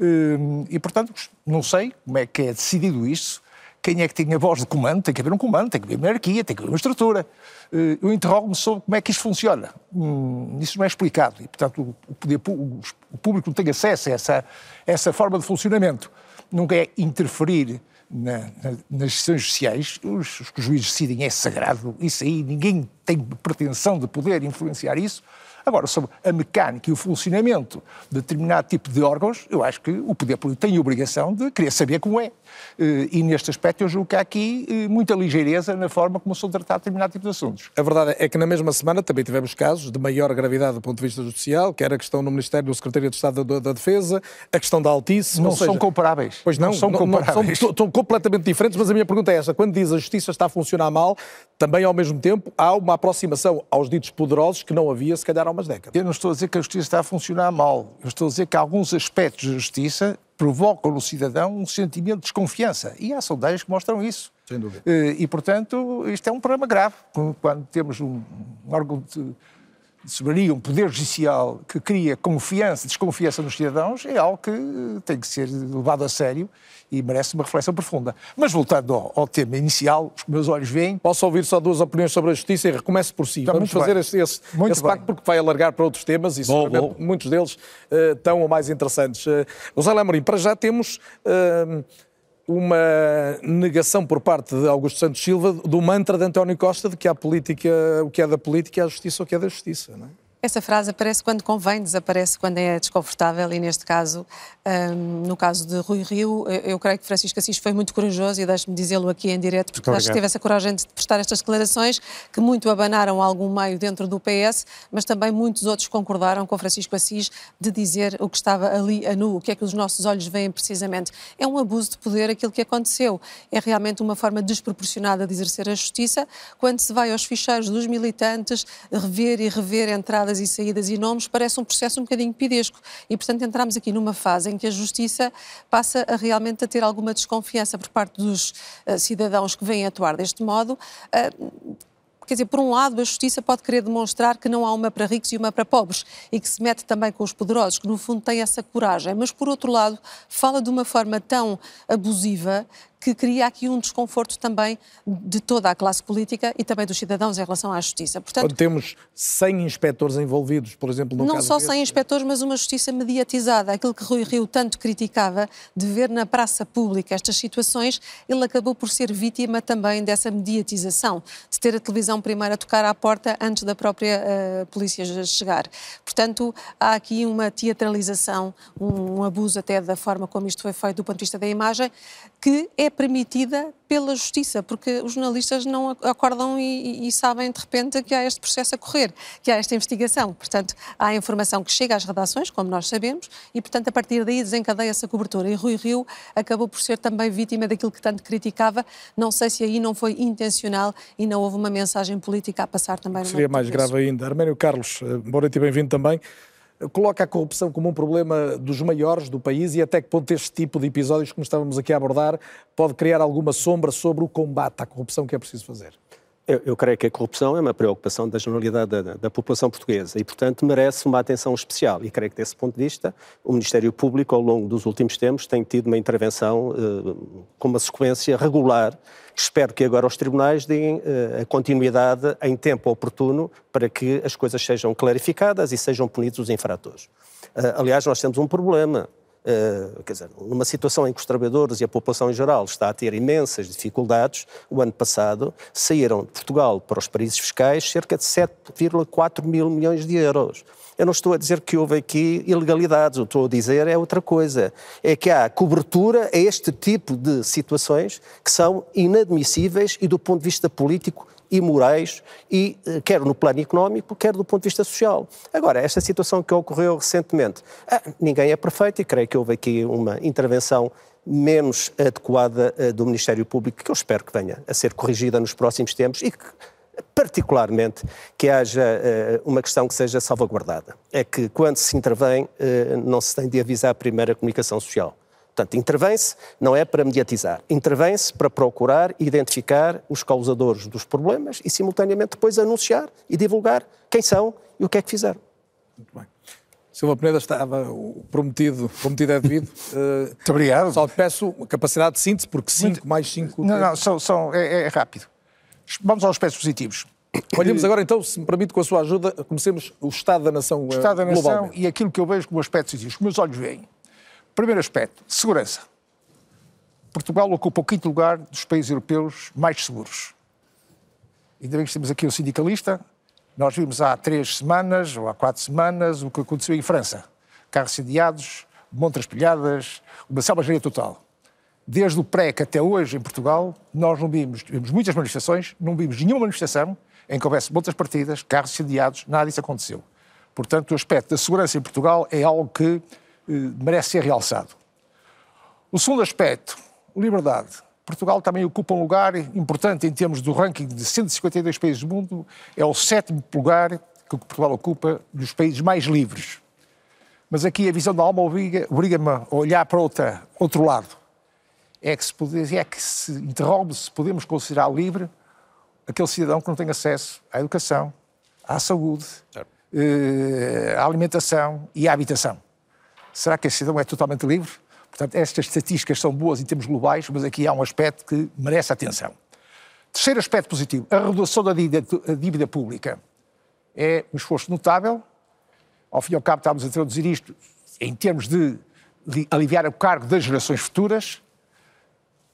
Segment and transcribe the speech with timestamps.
[0.00, 1.12] Uh, e, portanto,
[1.46, 3.41] não sei como é que é decidido isso,
[3.82, 5.86] quem é que tem a voz de comando, tem que haver um comando, tem que
[5.86, 7.26] haver uma hierarquia, tem que haver uma estrutura.
[7.72, 9.74] Eh, eu interrogo-me sobre como é que isso funciona.
[9.92, 14.12] Hum, isso não é explicado e, portanto, o, poder, o público não tem acesso a
[14.12, 14.44] essa,
[14.86, 16.12] essa forma de funcionamento.
[16.50, 21.30] Nunca é interferir na, na, nas decisões judiciais, os, os que os juízes decidem é
[21.30, 25.22] sagrado, isso aí ninguém tem pretensão de poder influenciar isso.
[25.64, 29.90] Agora, sobre a mecânica e o funcionamento de determinado tipo de órgãos, eu acho que
[29.90, 32.32] o poder político tem a obrigação de querer saber como é.
[32.78, 36.34] Eh, e neste aspecto eu julgo que há aqui eh, muita ligeireza na forma como
[36.34, 37.70] são tratados determinado tipo de assuntos.
[37.76, 40.98] A verdade é que na mesma semana também tivemos casos de maior gravidade do ponto
[40.98, 43.72] de vista judicial, que era a questão no Ministério do Secretário de Estado da, da
[43.72, 45.40] Defesa, a questão da Altice.
[45.40, 46.40] Não seja, são comparáveis.
[46.42, 47.58] Pois não, não são comparáveis.
[47.58, 49.54] São, são completamente diferentes, mas a minha pergunta é esta.
[49.54, 51.16] Quando diz a justiça está a funcionar mal,
[51.58, 55.46] também ao mesmo tempo há uma aproximação aos ditos poderosos que não havia se calhar
[55.46, 55.94] há umas décadas.
[55.94, 57.98] Eu não estou a dizer que a justiça está a funcionar mal.
[58.02, 62.22] Eu estou a dizer que alguns aspectos da justiça provocam no cidadão um sentimento de
[62.22, 62.94] desconfiança.
[62.98, 64.32] E há sondagens que mostram isso.
[64.46, 64.82] Sem dúvida.
[64.84, 66.94] Eh, e, portanto, isto é um problema grave.
[67.40, 68.20] Quando temos um,
[68.68, 69.34] órgão de
[70.06, 74.50] soberania, um poder judicial que cria confiança, desconfiança nos cidadãos, é algo que
[75.04, 76.48] tem que ser levado a sério
[76.90, 78.14] e merece uma reflexão profunda.
[78.36, 80.98] Mas voltando ao, ao tema inicial, os meus olhos veem.
[80.98, 83.40] Posso ouvir só duas opiniões sobre a justiça e recomeço por si.
[83.40, 84.00] Está Vamos fazer bem.
[84.00, 84.40] esse, esse,
[84.70, 86.94] esse pacto porque vai alargar para outros temas e bom, bom.
[86.98, 89.24] muitos deles uh, tão ou mais interessantes.
[89.26, 91.00] Uh, José Amorim, para já temos.
[91.24, 91.82] Uh,
[92.46, 97.08] uma negação por parte de Augusto Santos Silva do mantra de António Costa de que
[97.08, 97.70] a política,
[98.04, 99.96] o que é da política é a justiça, o que é da justiça.
[99.96, 100.10] Não é?
[100.44, 104.26] Essa frase aparece quando convém, desaparece quando é desconfortável e neste caso,
[104.66, 108.46] um, no caso de Rui Rio, eu creio que Francisco Assis foi muito corajoso e
[108.46, 112.00] deixe-me dizê-lo aqui em direto, porque acho que teve essa coragem de prestar estas declarações
[112.32, 116.94] que muito abanaram algum meio dentro do PS, mas também muitos outros concordaram com Francisco
[116.96, 120.06] Assis de dizer o que estava ali a nu, o que é que os nossos
[120.06, 121.12] olhos veem precisamente.
[121.38, 123.20] É um abuso de poder aquilo que aconteceu.
[123.50, 126.26] É realmente uma forma desproporcionada de exercer a justiça
[126.58, 130.98] quando se vai aos ficheiros dos militantes rever e rever entradas entradas e saídas e
[130.98, 132.78] nomes parece um processo um bocadinho pidesco.
[133.08, 135.32] E, portanto, entramos aqui numa fase em que a justiça
[135.70, 138.50] passa a realmente a ter alguma desconfiança por parte dos
[138.86, 140.78] uh, cidadãos que vêm atuar deste modo.
[141.08, 141.76] Uh,
[142.26, 145.06] quer dizer, por um lado, a justiça pode querer demonstrar que não há uma para
[145.06, 147.98] ricos e uma para pobres e que se mete também com os poderosos, que no
[147.98, 152.66] fundo têm essa coragem, mas por outro lado, fala de uma forma tão abusiva
[153.02, 157.36] que cria aqui um desconforto também de toda a classe política e também dos cidadãos
[157.36, 158.20] em relação à justiça.
[158.20, 162.42] Portanto, Quando temos 100 inspectores envolvidos, por exemplo, no não caso só 100 inspectores, mas
[162.42, 163.72] uma justiça mediatizada.
[163.72, 168.72] Aquilo que Rui Rio tanto criticava de ver na praça pública estas situações, ele acabou
[168.72, 173.36] por ser vítima também dessa mediatização, de ter a televisão primeiro a tocar à porta
[173.40, 174.22] antes da própria
[174.62, 175.64] uh, polícia chegar.
[176.04, 180.98] Portanto, há aqui uma teatralização, um, um abuso até da forma como isto foi feito
[180.98, 181.90] do ponto de vista da imagem,
[182.40, 188.02] que é permitida pela justiça, porque os jornalistas não acordam e, e, sabem de repente
[188.02, 190.32] que há este processo a correr, que há esta investigação.
[190.32, 194.42] Portanto, há informação que chega às redações, como nós sabemos, e portanto a partir daí
[194.42, 195.50] desencadeia-se a cobertura.
[195.50, 198.84] E Rui Rio acabou por ser também vítima daquilo que tanto criticava.
[199.14, 202.98] Não sei se aí não foi intencional e não houve uma mensagem política a passar
[202.98, 203.24] também.
[203.26, 204.24] Seria mais grave ainda.
[204.24, 206.18] Arménio Carlos, eh, boa noite e bem-vindo também
[206.90, 210.52] coloca a corrupção como um problema dos maiores do país e até que ponto este
[210.52, 212.38] tipo de episódios, como estávamos aqui a abordar,
[212.74, 216.01] pode criar alguma sombra sobre o combate à corrupção que é preciso fazer?
[216.46, 220.18] Eu, eu, creio que a corrupção é uma preocupação da generalidade da, da, população portuguesa
[220.18, 222.04] e, portanto, merece uma atenção especial.
[222.04, 225.46] E creio que, desse ponto de vista, o Ministério Público, ao longo dos últimos tempos,
[225.46, 227.14] tem tido uma intervenção eh,
[227.60, 228.98] com uma sequência regular.
[229.36, 234.34] Espero que agora os tribunais deem eh, a continuidade em tempo oportuno para que as
[234.34, 237.08] coisas sejam clarificadas e sejam punidos os infratores.
[237.54, 239.08] Eh, aliás, nós temos um problema
[239.44, 242.88] Uh, quer dizer, numa situação em que os trabalhadores e a população em geral está
[242.88, 248.16] a ter imensas dificuldades, o ano passado saíram de Portugal para os países fiscais cerca
[248.16, 250.64] de 7,4 mil milhões de euros.
[250.96, 253.98] Eu não estou a dizer que houve aqui ilegalidades, o que estou a dizer é
[253.98, 254.72] outra coisa.
[255.02, 260.38] É que há cobertura a este tipo de situações que são inadmissíveis e, do ponto
[260.38, 264.70] de vista político, e morais, e, eh, quer no plano económico, quer do ponto de
[264.70, 265.28] vista social.
[265.52, 269.84] Agora, esta situação que ocorreu recentemente, ah, ninguém é perfeito e creio que houve aqui
[269.84, 270.90] uma intervenção
[271.26, 275.52] menos adequada uh, do Ministério Público, que eu espero que venha a ser corrigida nos
[275.54, 276.44] próximos tempos e que,
[277.14, 278.02] particularmente,
[278.36, 280.96] que haja uh, uma questão que seja salvaguardada.
[281.12, 285.16] É que quando se intervém, uh, não se tem de avisar primeiro a comunicação social.
[285.54, 291.68] Portanto, intervém-se não é para mediatizar, intervém-se para procurar identificar os causadores dos problemas e,
[291.68, 295.40] simultaneamente, depois anunciar e divulgar quem são e o que é que fizeram.
[295.96, 296.26] Muito bem.
[296.90, 299.68] Silva Peneda estava o prometido, prometido é devido.
[299.92, 300.92] Uh, Muito obrigado.
[300.92, 303.64] Só peço capacidade de síntese, porque 5 mais 5...
[303.64, 305.26] Não, não, são, são, é, é, rápido.
[306.02, 307.06] Vamos aos aspectos positivos.
[307.56, 310.86] Olhemos agora então, se me permite, com a sua ajuda, comecemos o Estado da Nação
[310.86, 313.14] O Estado da Nação e aquilo que eu vejo como aspectos positivos.
[313.14, 313.88] Os meus olhos veem.
[314.54, 315.80] Primeiro aspecto, segurança.
[317.12, 320.34] Portugal ocupa o quinto lugar dos países europeus mais seguros.
[321.62, 323.00] Ainda bem que temos aqui o sindicalista.
[323.56, 327.24] Nós vimos há três semanas, ou há quatro semanas, o que aconteceu em França.
[327.70, 331.24] Carros incendiados, montras pilhadas, uma selvageria total.
[331.86, 336.20] Desde o que até hoje, em Portugal, nós não vimos, vimos muitas manifestações, não vimos
[336.22, 336.96] nenhuma manifestação
[337.28, 340.02] em que houvesse muitas partidas, carros incendiados, nada disso aconteceu.
[340.54, 343.00] Portanto, o aspecto da segurança em Portugal é algo que
[343.46, 344.70] merece ser realçado.
[345.90, 346.76] O segundo aspecto,
[347.16, 347.82] liberdade.
[348.04, 352.46] Portugal também ocupa um lugar importante em termos do ranking de 152 países do mundo,
[352.76, 356.60] é o sétimo lugar que Portugal ocupa dos países mais livres.
[357.50, 361.08] Mas aqui a visão da alma obriga-me obriga a olhar para outra, outro lado.
[362.00, 365.28] É que se, pode, é que se interrompe se podemos considerar livre
[366.06, 368.12] aquele cidadão que não tem acesso à educação,
[368.64, 369.26] à saúde,
[370.96, 372.56] a alimentação e a habitação.
[373.32, 374.70] Será que a cidadão é totalmente livre?
[375.10, 378.92] Portanto, estas estatísticas são boas em termos globais, mas aqui há um aspecto que merece
[378.92, 379.32] atenção.
[380.12, 383.18] Terceiro aspecto positivo, a redução da dívida, dívida pública.
[383.94, 385.22] É um esforço notável.
[386.10, 387.54] Ao fim e ao cabo, estamos a traduzir isto
[388.00, 388.78] em termos de
[389.50, 391.42] aliviar o cargo das gerações futuras.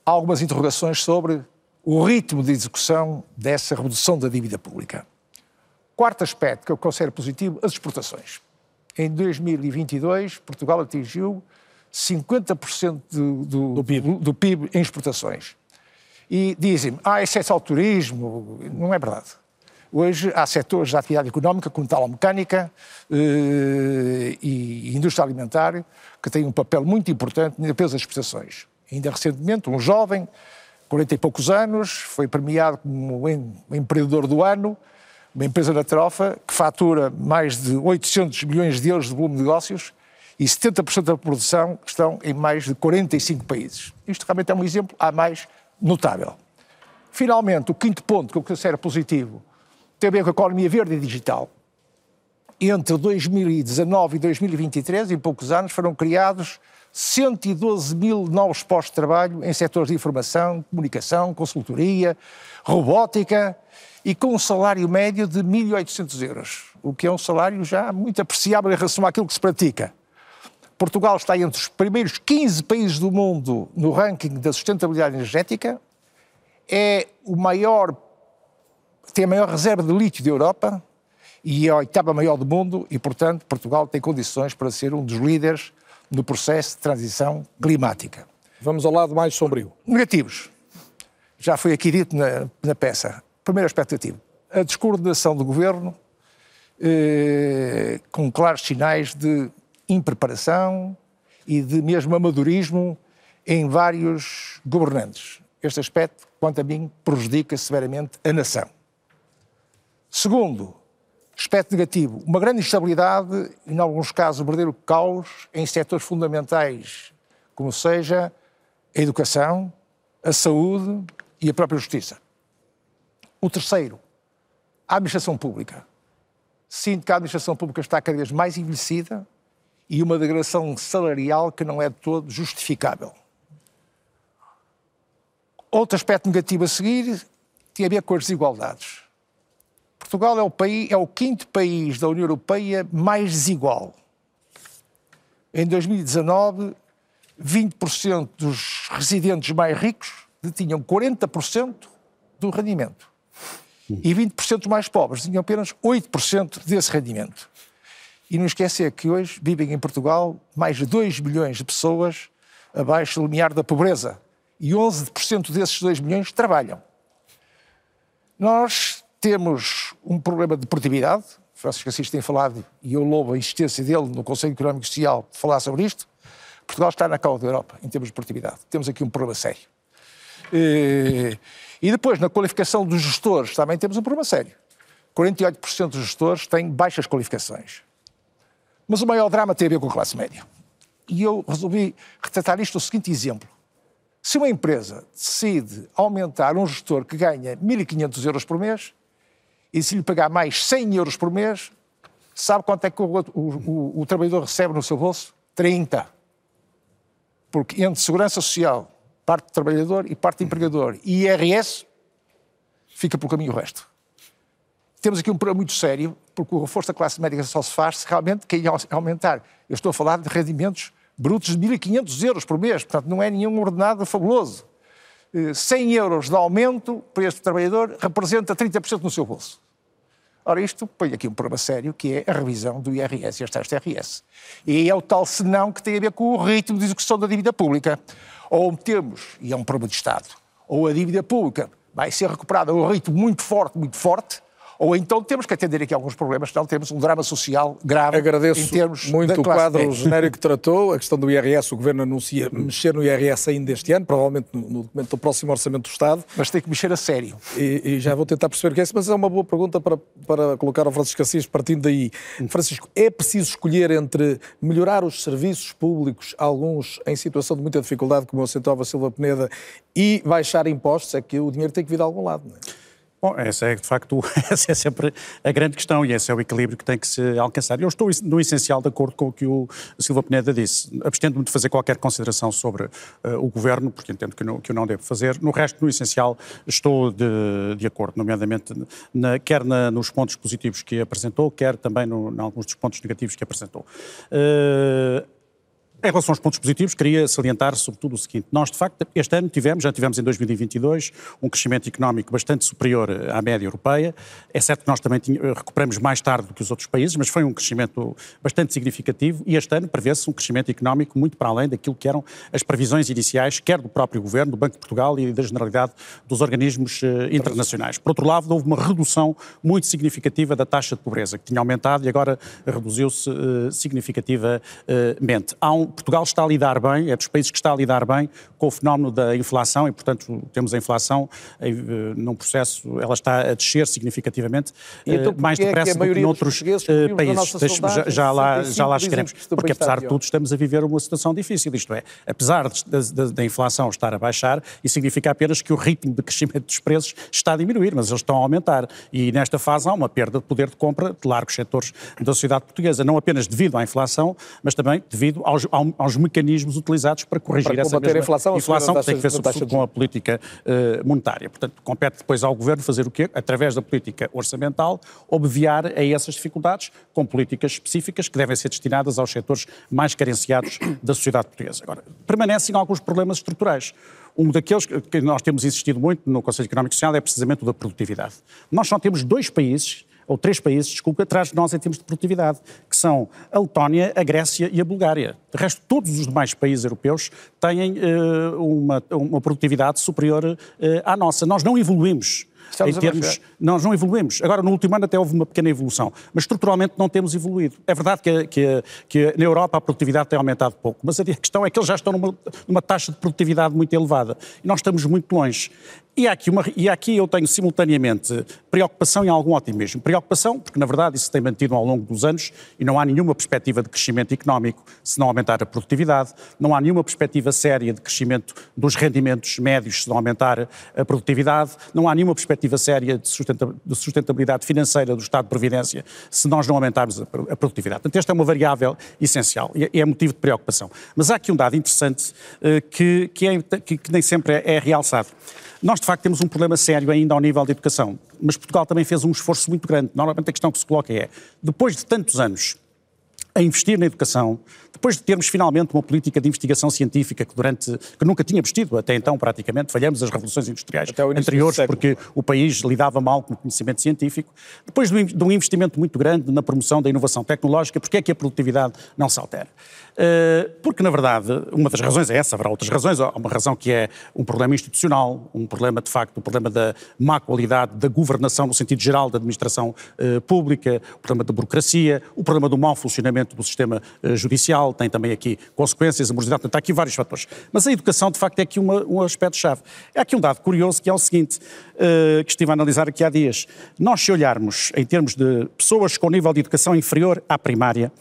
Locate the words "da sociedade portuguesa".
352.21-353.05, 371.03-371.83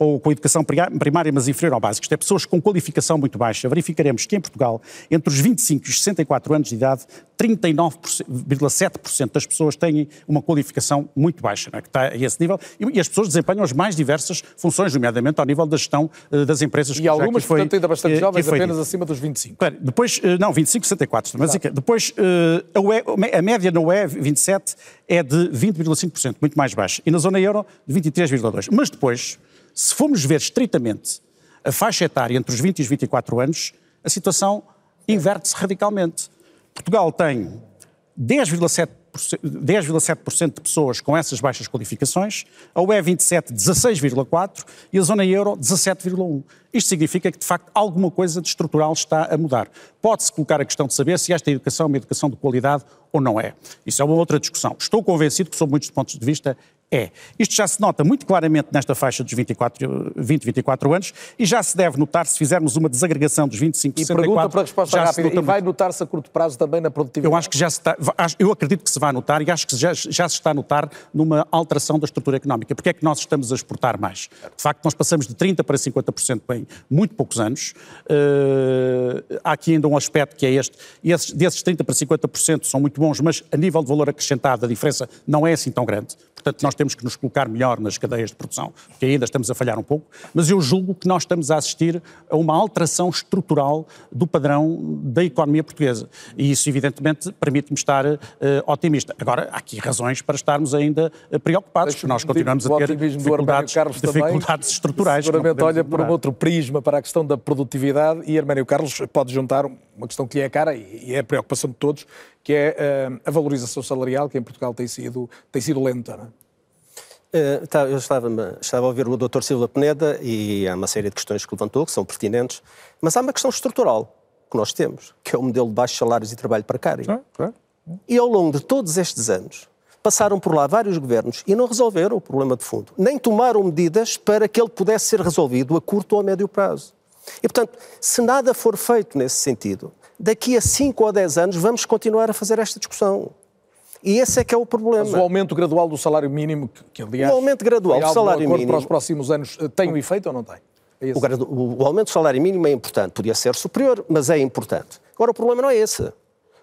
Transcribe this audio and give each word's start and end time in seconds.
ou 0.00 0.20
com 0.20 0.30
educação 0.30 0.64
primária, 0.64 1.32
mas 1.32 1.48
inferior 1.48 1.74
ao 1.74 1.80
básico, 1.80 2.04
isto 2.04 2.12
é, 2.14 2.16
pessoas 2.16 2.46
com 2.46 2.62
qualificação 2.62 3.18
muito 3.18 3.36
baixa, 3.36 3.68
verificaremos 3.68 4.26
que 4.26 4.36
em 4.36 4.40
Portugal, 4.40 4.80
entre 5.10 5.28
os 5.28 5.40
25 5.40 5.86
e 5.86 5.90
os 5.90 5.98
64 5.98 6.54
anos 6.54 6.68
de 6.68 6.76
idade, 6.76 7.02
39,7% 7.36 9.32
das 9.32 9.44
pessoas 9.44 9.74
têm 9.74 10.08
uma 10.26 10.40
qualificação 10.40 11.08
muito 11.16 11.42
baixa, 11.42 11.70
é? 11.72 11.80
que 11.80 11.88
está 11.88 12.02
a 12.08 12.16
esse 12.16 12.40
nível, 12.40 12.60
e, 12.78 13.00
as 13.00 13.08
pessoas 13.08 13.28
desempenham 13.28 13.64
as 13.64 13.72
mais 13.72 13.96
diversas 13.96 14.42
funções, 14.56 14.94
nomeadamente 14.94 15.40
ao 15.40 15.46
nível 15.46 15.66
da 15.66 15.76
gestão 15.76 16.08
uh, 16.30 16.46
das 16.46 16.62
empresas. 16.62 16.98
E 16.98 17.08
algumas, 17.08 17.44
foi, 17.44 17.58
portanto, 17.58 17.74
ainda 17.74 17.88
bastante 17.88 18.16
uh, 18.16 18.20
jovens, 18.20 18.48
apenas 18.48 18.68
dito. 18.68 18.80
acima 18.80 19.04
dos 19.04 19.18
25. 19.18 19.56
Depois, 19.80 20.18
uh, 20.18 20.38
não, 20.38 20.52
25, 20.52 20.86
64, 20.86 21.38
mas 21.38 21.56
claro. 21.56 21.74
depois 21.74 22.12
a, 22.74 22.80
UE, 22.80 23.02
a 23.32 23.42
média 23.42 23.70
na 23.70 23.80
UE 23.80 24.06
27 24.06 24.76
é 25.08 25.22
de 25.22 25.48
20,5%, 25.50 26.36
muito 26.40 26.56
mais 26.56 26.72
baixa, 26.74 27.02
e 27.04 27.10
na 27.10 27.18
zona 27.18 27.40
euro 27.40 27.66
de 27.86 28.00
23,2%. 28.00 28.68
Mas 28.72 28.90
depois 28.90 29.38
se 29.78 29.94
formos 29.94 30.24
ver 30.24 30.40
estritamente 30.40 31.22
a 31.62 31.70
faixa 31.70 32.04
etária 32.04 32.36
entre 32.36 32.52
os 32.52 32.60
20 32.60 32.80
e 32.80 32.82
os 32.82 32.88
24 32.88 33.38
anos, 33.38 33.72
a 34.02 34.10
situação 34.10 34.64
inverte-se 35.06 35.54
radicalmente. 35.54 36.28
Portugal 36.74 37.12
tem 37.12 37.62
10,7% 38.20 38.88
10,7% 39.42 40.54
de 40.54 40.60
pessoas 40.60 41.00
com 41.00 41.16
essas 41.16 41.40
baixas 41.40 41.66
qualificações, 41.66 42.44
a 42.74 42.80
UE 42.80 43.02
27 43.02 43.52
16,4% 43.52 44.64
e 44.92 44.98
a 44.98 45.02
zona 45.02 45.24
euro 45.24 45.56
17,1%. 45.56 46.44
Isto 46.72 46.88
significa 46.88 47.32
que, 47.32 47.38
de 47.38 47.46
facto, 47.46 47.70
alguma 47.74 48.10
coisa 48.10 48.42
de 48.42 48.48
estrutural 48.48 48.92
está 48.92 49.24
a 49.24 49.38
mudar. 49.38 49.68
Pode-se 50.02 50.30
colocar 50.32 50.60
a 50.60 50.64
questão 50.64 50.86
de 50.86 50.94
saber 50.94 51.18
se 51.18 51.32
esta 51.32 51.50
educação 51.50 51.84
é 51.84 51.86
uma 51.86 51.96
educação 51.96 52.28
de 52.28 52.36
qualidade 52.36 52.84
ou 53.10 53.20
não 53.20 53.40
é. 53.40 53.54
Isso 53.86 54.02
é 54.02 54.04
uma 54.04 54.14
outra 54.14 54.38
discussão. 54.38 54.76
Estou 54.78 55.02
convencido 55.02 55.50
que, 55.50 55.56
sob 55.56 55.70
muitos 55.70 55.90
pontos 55.90 56.18
de 56.18 56.24
vista, 56.24 56.56
É. 56.90 57.10
Isto 57.38 57.54
já 57.54 57.68
se 57.68 57.80
nota 57.80 58.02
muito 58.02 58.24
claramente 58.24 58.68
nesta 58.72 58.94
faixa 58.94 59.22
dos 59.22 59.32
24, 59.34 60.12
20, 60.16 60.44
24 60.44 60.94
anos 60.94 61.12
e 61.38 61.44
já 61.44 61.62
se 61.62 61.76
deve 61.76 61.98
notar 61.98 62.26
se 62.26 62.38
fizermos 62.38 62.76
uma 62.76 62.88
desagregação 62.88 63.46
dos 63.46 63.58
25, 63.58 64.00
e 64.00 64.06
64. 64.06 64.22
E 64.22 64.26
pergunta 64.26 64.48
para 64.50 64.60
a 64.60 64.64
resposta 64.64 65.00
rápida, 65.00 65.28
e 65.28 65.42
vai 65.42 65.60
notar-se 65.60 66.02
a 66.02 66.06
curto 66.06 66.30
prazo 66.30 66.56
também 66.56 66.80
na 66.80 66.90
produtividade? 66.90 67.30
Eu 67.30 67.36
acho 67.36 67.50
que 67.50 67.58
já 67.58 67.68
se 67.68 67.78
está, 67.78 67.96
eu 68.38 68.50
acredito 68.50 68.82
que 68.82 68.90
se 68.90 68.98
vai 68.98 69.12
notar 69.12 69.42
e 69.42 69.50
acho 69.50 69.66
que 69.66 69.76
já, 69.76 69.92
já 69.92 70.26
se 70.26 70.36
está 70.36 70.50
a 70.50 70.54
notar 70.54 70.88
numa 71.12 71.46
alteração 71.52 71.98
da 71.98 72.06
estrutura 72.06 72.38
económica. 72.38 72.74
Porque 72.74 72.88
é 72.88 72.92
que 72.94 73.04
nós 73.04 73.18
estamos 73.18 73.52
a 73.52 73.54
exportar 73.54 74.00
mais? 74.00 74.30
De 74.56 74.62
facto, 74.62 74.82
nós 74.82 74.94
passamos 74.94 75.26
de 75.26 75.34
30% 75.34 75.62
para 75.62 75.76
50% 75.76 76.40
em 76.54 76.66
muito 76.88 77.14
poucos 77.14 77.38
anos. 77.38 77.74
Uh, 78.04 79.40
há 79.44 79.52
aqui 79.52 79.74
ainda 79.74 79.86
um 79.88 79.96
aspecto 79.96 80.36
que 80.36 80.46
é 80.46 80.52
este, 80.52 80.78
esses, 81.04 81.32
desses 81.32 81.62
30% 81.62 81.84
para 81.84 81.94
50% 81.94 82.64
são 82.64 82.80
muito 82.80 82.98
bons, 82.98 83.20
mas 83.20 83.44
a 83.52 83.56
nível 83.58 83.82
de 83.82 83.88
valor 83.88 84.08
acrescentado 84.08 84.64
a 84.64 84.68
diferença 84.68 85.06
não 85.26 85.46
é 85.46 85.52
assim 85.52 85.70
tão 85.70 85.84
grande. 85.84 86.16
Portanto, 86.34 86.62
nós 86.62 86.74
temos 86.78 86.94
que 86.94 87.04
nos 87.04 87.16
colocar 87.16 87.48
melhor 87.48 87.80
nas 87.80 87.98
cadeias 87.98 88.30
de 88.30 88.36
produção, 88.36 88.72
porque 88.88 89.04
ainda 89.04 89.24
estamos 89.24 89.50
a 89.50 89.54
falhar 89.54 89.78
um 89.78 89.82
pouco, 89.82 90.06
mas 90.32 90.48
eu 90.48 90.60
julgo 90.60 90.94
que 90.94 91.08
nós 91.08 91.24
estamos 91.24 91.50
a 91.50 91.56
assistir 91.56 92.00
a 92.30 92.36
uma 92.36 92.54
alteração 92.54 93.10
estrutural 93.10 93.86
do 94.12 94.26
padrão 94.26 95.00
da 95.02 95.24
economia 95.24 95.64
portuguesa. 95.64 96.08
E 96.36 96.50
isso, 96.50 96.68
evidentemente, 96.68 97.32
permite-me 97.32 97.76
estar 97.76 98.06
uh, 98.06 98.18
otimista. 98.66 99.14
Agora, 99.18 99.48
há 99.52 99.58
aqui 99.58 99.78
razões 99.78 100.22
para 100.22 100.36
estarmos 100.36 100.74
ainda 100.74 101.12
uh, 101.30 101.40
preocupados, 101.40 101.94
porque 101.94 102.06
nós 102.06 102.22
continuamos 102.22 102.66
a 102.66 102.76
ter 102.76 102.96
dificuldades, 102.96 103.74
dificuldades 104.00 104.68
estruturais. 104.70 105.24
Seguramente 105.24 105.62
olha 105.62 105.82
por 105.82 106.00
um 106.00 106.08
outro 106.08 106.32
prisma 106.32 106.80
para 106.80 106.98
a 106.98 107.02
questão 107.02 107.26
da 107.26 107.36
produtividade 107.36 108.22
e 108.26 108.38
Arménio 108.38 108.64
Carlos 108.64 109.00
pode 109.12 109.32
juntar 109.32 109.66
uma 109.66 110.06
questão 110.06 110.26
que 110.26 110.38
lhe 110.38 110.44
é 110.44 110.48
cara 110.48 110.74
e 110.74 111.14
é 111.14 111.18
a 111.18 111.24
preocupação 111.24 111.68
de 111.70 111.76
todos, 111.76 112.06
que 112.44 112.52
é 112.52 113.10
uh, 113.10 113.20
a 113.24 113.30
valorização 113.30 113.82
salarial, 113.82 114.28
que 114.28 114.38
em 114.38 114.42
Portugal 114.42 114.72
tem 114.72 114.86
sido, 114.86 115.28
tem 115.50 115.60
sido 115.60 115.82
lenta. 115.82 116.16
Não 116.16 116.24
é? 116.24 116.28
Uh, 117.28 117.66
tá, 117.66 117.82
eu 117.82 117.98
estava, 117.98 118.58
estava 118.60 118.86
a 118.86 118.88
ouvir 118.88 119.06
o 119.06 119.16
Dr. 119.16 119.42
Silva 119.42 119.68
Peneda 119.68 120.18
e 120.22 120.66
há 120.66 120.74
uma 120.74 120.86
série 120.86 121.10
de 121.10 121.14
questões 121.14 121.44
que 121.44 121.54
levantou, 121.54 121.84
que 121.84 121.92
são 121.92 122.04
pertinentes, 122.04 122.62
mas 123.02 123.16
há 123.16 123.20
uma 123.20 123.32
questão 123.32 123.50
estrutural 123.50 124.16
que 124.50 124.56
nós 124.56 124.72
temos, 124.72 125.14
que 125.22 125.36
é 125.36 125.38
o 125.38 125.42
modelo 125.42 125.68
de 125.68 125.74
baixos 125.74 125.98
salários 125.98 126.32
e 126.32 126.36
trabalho 126.36 126.64
precário. 126.64 127.04
Ah, 127.10 127.20
E 128.08 128.16
ao 128.16 128.26
longo 128.26 128.58
de 128.58 128.64
todos 128.64 128.96
estes 128.96 129.28
anos, 129.28 129.68
passaram 130.02 130.40
por 130.40 130.54
lá 130.54 130.66
vários 130.66 130.96
governos 130.96 131.42
e 131.46 131.54
não 131.54 131.66
resolveram 131.66 132.16
o 132.16 132.20
problema 132.20 132.56
de 132.56 132.64
fundo, 132.64 132.92
nem 132.96 133.18
tomaram 133.18 133.62
medidas 133.62 134.16
para 134.16 134.48
que 134.48 134.60
ele 134.60 134.70
pudesse 134.70 135.06
ser 135.06 135.20
resolvido 135.20 135.76
a 135.76 135.80
curto 135.82 136.14
ou 136.14 136.20
a 136.20 136.22
médio 136.22 136.48
prazo. 136.48 136.94
E, 137.42 137.48
portanto, 137.48 137.78
se 138.00 138.22
nada 138.22 138.54
for 138.54 138.74
feito 138.76 139.18
nesse 139.18 139.36
sentido, 139.36 139.92
daqui 140.18 140.56
a 140.56 140.60
5 140.62 141.04
ou 141.04 141.12
10 141.12 141.38
anos 141.38 141.56
vamos 141.56 141.84
continuar 141.84 142.30
a 142.30 142.32
fazer 142.32 142.58
esta 142.58 142.78
discussão. 142.78 143.30
E 144.02 144.18
esse 144.18 144.40
é 144.40 144.44
que 144.44 144.54
é 144.54 144.58
o 144.58 144.64
problema. 144.64 145.04
Mas 145.04 145.14
o 145.14 145.18
aumento 145.18 145.54
gradual 145.54 145.88
do 145.88 145.98
salário 145.98 146.30
mínimo, 146.30 146.70
que, 146.92 147.02
aliás. 147.02 147.32
O 147.32 147.36
aumento 147.36 147.64
gradual 147.64 148.00
do 148.00 148.12
salário 148.12 148.48
mínimo. 148.48 148.66
para 148.66 148.78
os 148.78 148.86
próximos 148.86 149.30
anos 149.30 149.58
eh, 149.60 149.68
tem 149.68 149.92
um 149.92 149.96
efeito 149.96 150.26
ou 150.26 150.32
não 150.32 150.44
tem? 150.44 150.56
É 151.00 151.12
o, 151.12 151.78
o, 151.78 151.86
aumento 151.86 152.06
do 152.06 152.10
salário 152.10 152.40
mínimo 152.40 152.66
é 152.66 152.72
importante. 152.72 153.12
Podia 153.12 153.34
ser 153.34 153.54
superior, 153.54 154.04
mas 154.08 154.30
é 154.30 154.38
importante. 154.38 155.00
Agora, 155.14 155.30
o 155.30 155.34
problema 155.34 155.62
não 155.62 155.70
é 155.70 155.76
esse. 155.76 156.12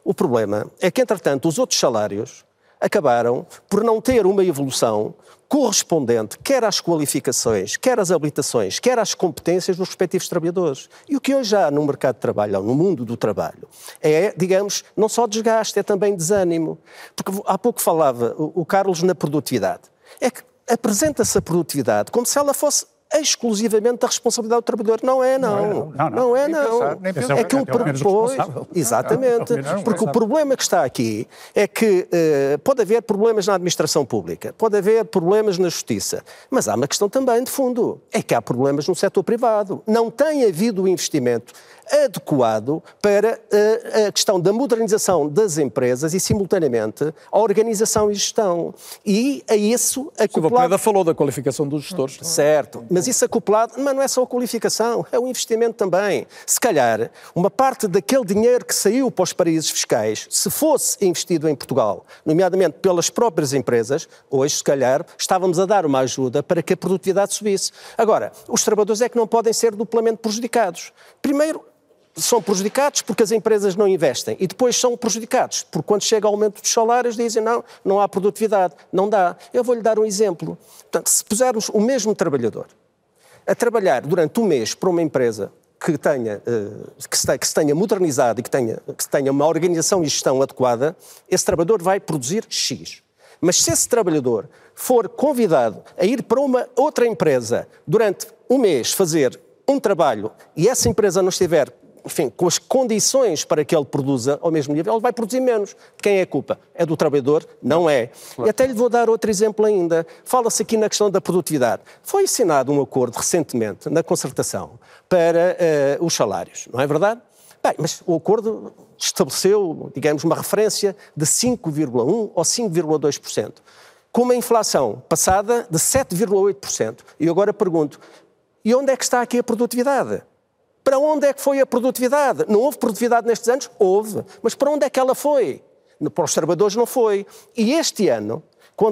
O 0.04 0.14
problema 0.14 0.68
é 0.82 0.92
que, 0.92 1.02
entretanto, 1.02 1.48
os 1.48 1.58
outros 1.58 1.80
salários 1.80 2.46
acabaram 2.80 3.46
por 3.70 3.84
não 3.84 4.00
ter 4.02 4.26
uma 4.26 4.44
evolução 4.44 5.14
correspondente, 5.56 6.38
quer 6.40 6.66
às 6.66 6.82
qualificações, 6.82 7.78
quer 7.78 7.98
às 7.98 8.12
habilitações, 8.12 8.78
quer 8.78 9.00
às 9.00 9.16
competências 9.16 9.78
dos 9.78 9.88
respectivos 9.88 10.28
trabalhadores. 10.28 10.90
E 11.08 11.16
o 11.16 11.22
que 11.22 11.34
hoje 11.34 11.56
há 11.56 11.72
no 11.72 11.82
mercado 11.86 12.16
de 12.16 12.20
trabalho, 12.20 12.58
ou 12.58 12.64
no 12.66 12.76
mundo 12.76 13.06
do 13.06 13.16
trabalho, 13.16 13.66
é, 14.02 14.34
digamos, 14.36 14.84
não 14.98 15.08
só 15.08 15.26
desgaste, 15.26 15.80
é 15.80 15.84
também 15.84 16.14
desânimo. 16.14 16.78
Porque 17.16 17.32
há 17.46 17.58
pouco 17.58 17.82
falava 17.82 18.36
o 18.38 18.66
Carlos 18.66 19.02
na 19.02 19.16
produtividade. 19.16 19.84
É 20.20 20.30
que 20.30 20.42
apresenta-se 20.70 21.38
a 21.38 21.42
produtividade 21.42 22.12
como 22.12 22.26
se 22.26 22.38
ela 22.38 22.54
fosse 22.54 22.86
exclusivamente 23.14 24.00
da 24.00 24.08
responsabilidade 24.08 24.62
do 24.62 24.66
trabalhador. 24.66 25.00
Não 25.04 25.24
é, 25.24 25.38
não. 25.38 25.70
Não, 25.70 25.94
não. 25.96 26.10
não 26.10 26.38
é, 26.38 26.48
não. 26.48 26.94
é 27.38 27.44
que 27.44 27.56
o 27.56 27.66
propôs. 27.66 28.34
Exatamente. 28.74 29.54
Porque 29.84 30.04
o 30.04 30.12
problema 30.12 30.56
que 30.56 30.64
está 30.64 30.84
aqui 30.84 31.28
é 31.54 31.68
que 31.68 32.08
uh, 32.08 32.60
pode 32.60 32.82
haver 32.82 33.02
problemas 33.02 33.48
na 33.48 33.56
administração 33.56 34.06
pública, 34.06 34.54
pode 34.58 34.78
haver 34.78 35.06
problemas 35.06 35.58
na 35.58 35.70
justiça, 35.70 36.24
mas 36.50 36.68
há 36.68 36.76
uma 36.76 36.88
questão 36.88 37.08
também 37.10 37.44
de 37.44 37.52
fundo. 37.52 38.02
É 38.12 38.22
que 38.22 38.34
há 38.34 38.42
problemas 38.42 38.88
no 38.88 38.96
setor 38.96 39.24
privado. 39.24 39.82
Não 39.88 40.10
tem 40.12 40.44
havido 40.46 40.88
investimento 40.88 41.54
adequado 42.04 42.82
para 43.02 43.38
uh, 43.38 44.08
a 44.08 44.12
questão 44.12 44.40
da 44.40 44.52
modernização 44.52 45.30
das 45.30 45.58
empresas 45.58 46.14
e, 46.14 46.20
simultaneamente, 46.20 47.14
a 47.32 47.40
organização 47.40 48.10
e 48.10 48.16
gestão. 48.16 48.74
E 49.06 49.44
a 49.48 49.56
isso 49.56 50.12
acoplado... 50.18 50.66
Silva 50.66 50.78
falou 50.78 51.04
da 51.04 51.14
qualificação 51.14 51.68
dos 51.68 51.84
gestores. 51.84 52.18
Certo, 52.24 52.84
mas 52.90 53.05
isso 53.08 53.26
acoplado, 53.26 53.74
mas 53.78 53.96
não 53.96 54.02
é 54.02 54.08
só 54.08 54.24
a 54.24 54.28
qualificação, 54.28 55.06
é 55.12 55.20
o 55.20 55.28
investimento 55.28 55.74
também. 55.74 56.28
Se 56.46 56.60
calhar, 56.60 57.10
uma 57.34 57.50
parte 57.50 57.88
daquele 57.88 58.26
dinheiro 58.26 58.66
que 58.66 58.74
saiu 58.74 59.10
para 59.12 59.24
os 59.24 59.34
paraísos 59.34 59.70
fiscais, 59.70 60.28
se 60.30 60.50
fosse 60.50 60.98
investido 61.06 61.48
em 61.48 61.56
Portugal, 61.56 62.06
nomeadamente 62.26 62.78
pelas 62.80 63.10
próprias 63.10 63.54
empresas, 63.54 64.08
hoje, 64.30 64.58
se 64.58 64.64
calhar, 64.64 65.06
estávamos 65.18 65.60
a 65.60 65.66
dar 65.66 65.86
uma 65.86 66.00
ajuda 66.00 66.42
para 66.42 66.62
que 66.62 66.74
a 66.74 66.78
produtividade 66.78 67.34
subisse. 67.34 67.72
Agora, 67.98 68.32
os 68.48 68.64
trabalhadores 68.64 69.02
é 69.02 69.10
que 69.10 69.18
não 69.18 69.28
podem 69.28 69.54
ser 69.54 69.76
duplamente 69.76 70.18
prejudicados. 70.18 70.92
Primeiro, 71.22 71.64
são 72.16 72.42
prejudicados 72.42 73.02
porque 73.02 73.24
as 73.24 73.32
empresas 73.32 73.76
não 73.76 73.88
investem 73.88 74.38
e 74.40 74.48
depois 74.48 74.76
são 74.76 74.96
prejudicados 74.96 75.64
porque 75.64 75.86
quando 75.86 76.04
chega 76.04 76.28
o 76.28 76.32
aumento 76.32 76.62
dos 76.62 76.72
salários 76.72 77.16
dizem 77.16 77.44
não, 77.44 77.64
não 77.84 78.00
há 78.00 78.08
produtividade, 78.08 78.74
não 78.92 79.10
dá. 79.10 79.36
Eu 79.54 79.64
vou-lhe 79.64 79.82
dar 79.82 80.00
um 80.00 80.06
exemplo. 80.06 80.58
Portanto, 80.84 81.08
se 81.10 81.24
pusermos 81.24 81.70
o 81.70 81.80
mesmo 81.82 82.16
trabalhador 82.16 82.68
a 83.48 83.56
trabalhar 83.56 84.02
durante 84.02 84.40
um 84.40 84.46
mês 84.46 84.74
para 84.74 84.90
uma 84.90 85.02
empresa 85.02 85.52
que 85.80 85.98
tenha, 85.98 86.42
eh, 86.46 87.06
que 87.10 87.48
se, 87.48 87.54
tenha 87.54 87.76
modernizado 87.76 88.40
e 88.40 88.44
que 88.44 88.50
tenha, 88.50 88.80
que 88.98 89.08
tenha 89.08 89.32
uma 89.32 89.46
organização 89.46 90.04
e 90.04 90.08
gestão 90.08 90.42
adequada, 90.42 90.96
esse 91.30 91.46
trabalhador 91.46 91.82
vai 91.82 92.00
produzir 92.00 92.46
X. 92.50 93.04
Mas 93.40 93.62
se 93.62 93.72
esse 93.72 93.88
trabalhador 93.88 94.50
for 94.74 95.08
convidado 95.08 95.84
a 95.98 96.06
ir 96.06 96.24
para 96.24 96.40
uma 96.40 96.68
outra 96.76 97.06
empresa 97.06 97.68
durante 97.86 98.28
um 98.50 98.58
mês 98.58 98.94
fazer 98.94 99.40
um 99.68 99.80
trabalho 99.80 100.32
e 100.56 100.68
essa 100.68 100.90
empresa 100.90 101.22
não 101.22 101.30
estiver 101.30 101.72
enfim, 102.06 102.30
com 102.30 102.48
as 102.48 102.60
condições 102.60 103.44
para 103.44 103.66
que 103.66 103.76
ele 103.76 103.86
produza 103.86 104.40
ao 104.42 104.52
mesmo 104.52 104.74
nível, 104.74 104.94
ele 104.94 105.02
vai 105.02 105.12
produzir 105.12 105.40
menos. 105.40 105.76
Quem 105.98 106.20
é 106.20 106.22
a 106.22 106.28
culpa? 106.28 106.60
É 106.74 106.86
do 106.86 106.96
trabalhador? 106.96 107.46
Não 107.62 107.90
é. 107.90 108.12
Claro. 108.36 108.48
E 108.48 108.50
até 108.50 108.68
lhe 108.68 108.74
vou 108.74 108.90
dar 108.90 109.10
outro 109.10 109.30
exemplo 109.30 109.66
ainda. 109.66 110.06
Fala-se 110.24 110.62
aqui 110.62 110.78
na 110.78 110.88
questão 110.88 111.10
da 111.10 111.20
produtividade. 111.20 111.82
Foi 112.04 112.26
assinado 112.26 112.72
um 112.72 112.82
acordo 112.82 113.16
recentemente 113.16 113.90
na 113.90 114.04
concertação 114.04 114.80
para 115.10 115.58
uh, 116.00 116.06
os 116.06 116.14
salários, 116.14 116.68
não 116.72 116.80
é 116.80 116.86
verdade? 116.86 117.22
Bem, 117.64 117.74
mas 117.80 118.04
o 118.06 118.16
acordo 118.16 118.72
estabeleceu, 118.96 119.92
digamos, 119.96 120.24
uma 120.24 120.36
referência 120.36 120.96
de 121.18 121.26
5,1% 121.26 122.32
ou 122.36 122.44
5,2%, 122.44 123.54
com 124.12 124.22
uma 124.22 124.36
inflação 124.36 125.02
passada 125.10 125.68
de 125.70 125.80
7,8%. 125.80 127.00
E 127.20 127.28
agora 127.28 127.52
pergunto, 127.52 128.00
e 128.64 128.74
onde 128.76 128.92
é 128.92 128.98
que 128.98 129.04
está 129.04 129.22
aqui 129.22 129.40
a 129.40 129.44
produtividade? 129.44 130.22
Para 130.86 131.00
onde 131.00 131.26
é 131.26 131.34
que 131.34 131.42
foi 131.42 131.60
a 131.60 131.66
produtividade? 131.66 132.46
Não 132.48 132.60
houve 132.60 132.78
produtividade 132.78 133.26
nestes 133.26 133.50
anos? 133.50 133.72
Houve. 133.80 134.24
Mas 134.44 134.54
para 134.54 134.70
onde 134.70 134.86
é 134.86 134.90
que 134.90 135.00
ela 135.00 135.16
foi? 135.16 135.64
Para 136.14 136.24
os 136.24 136.32
trabalhadores 136.32 136.76
não 136.76 136.86
foi. 136.86 137.26
E 137.58 137.74
este 137.74 138.08
ano, 138.08 138.44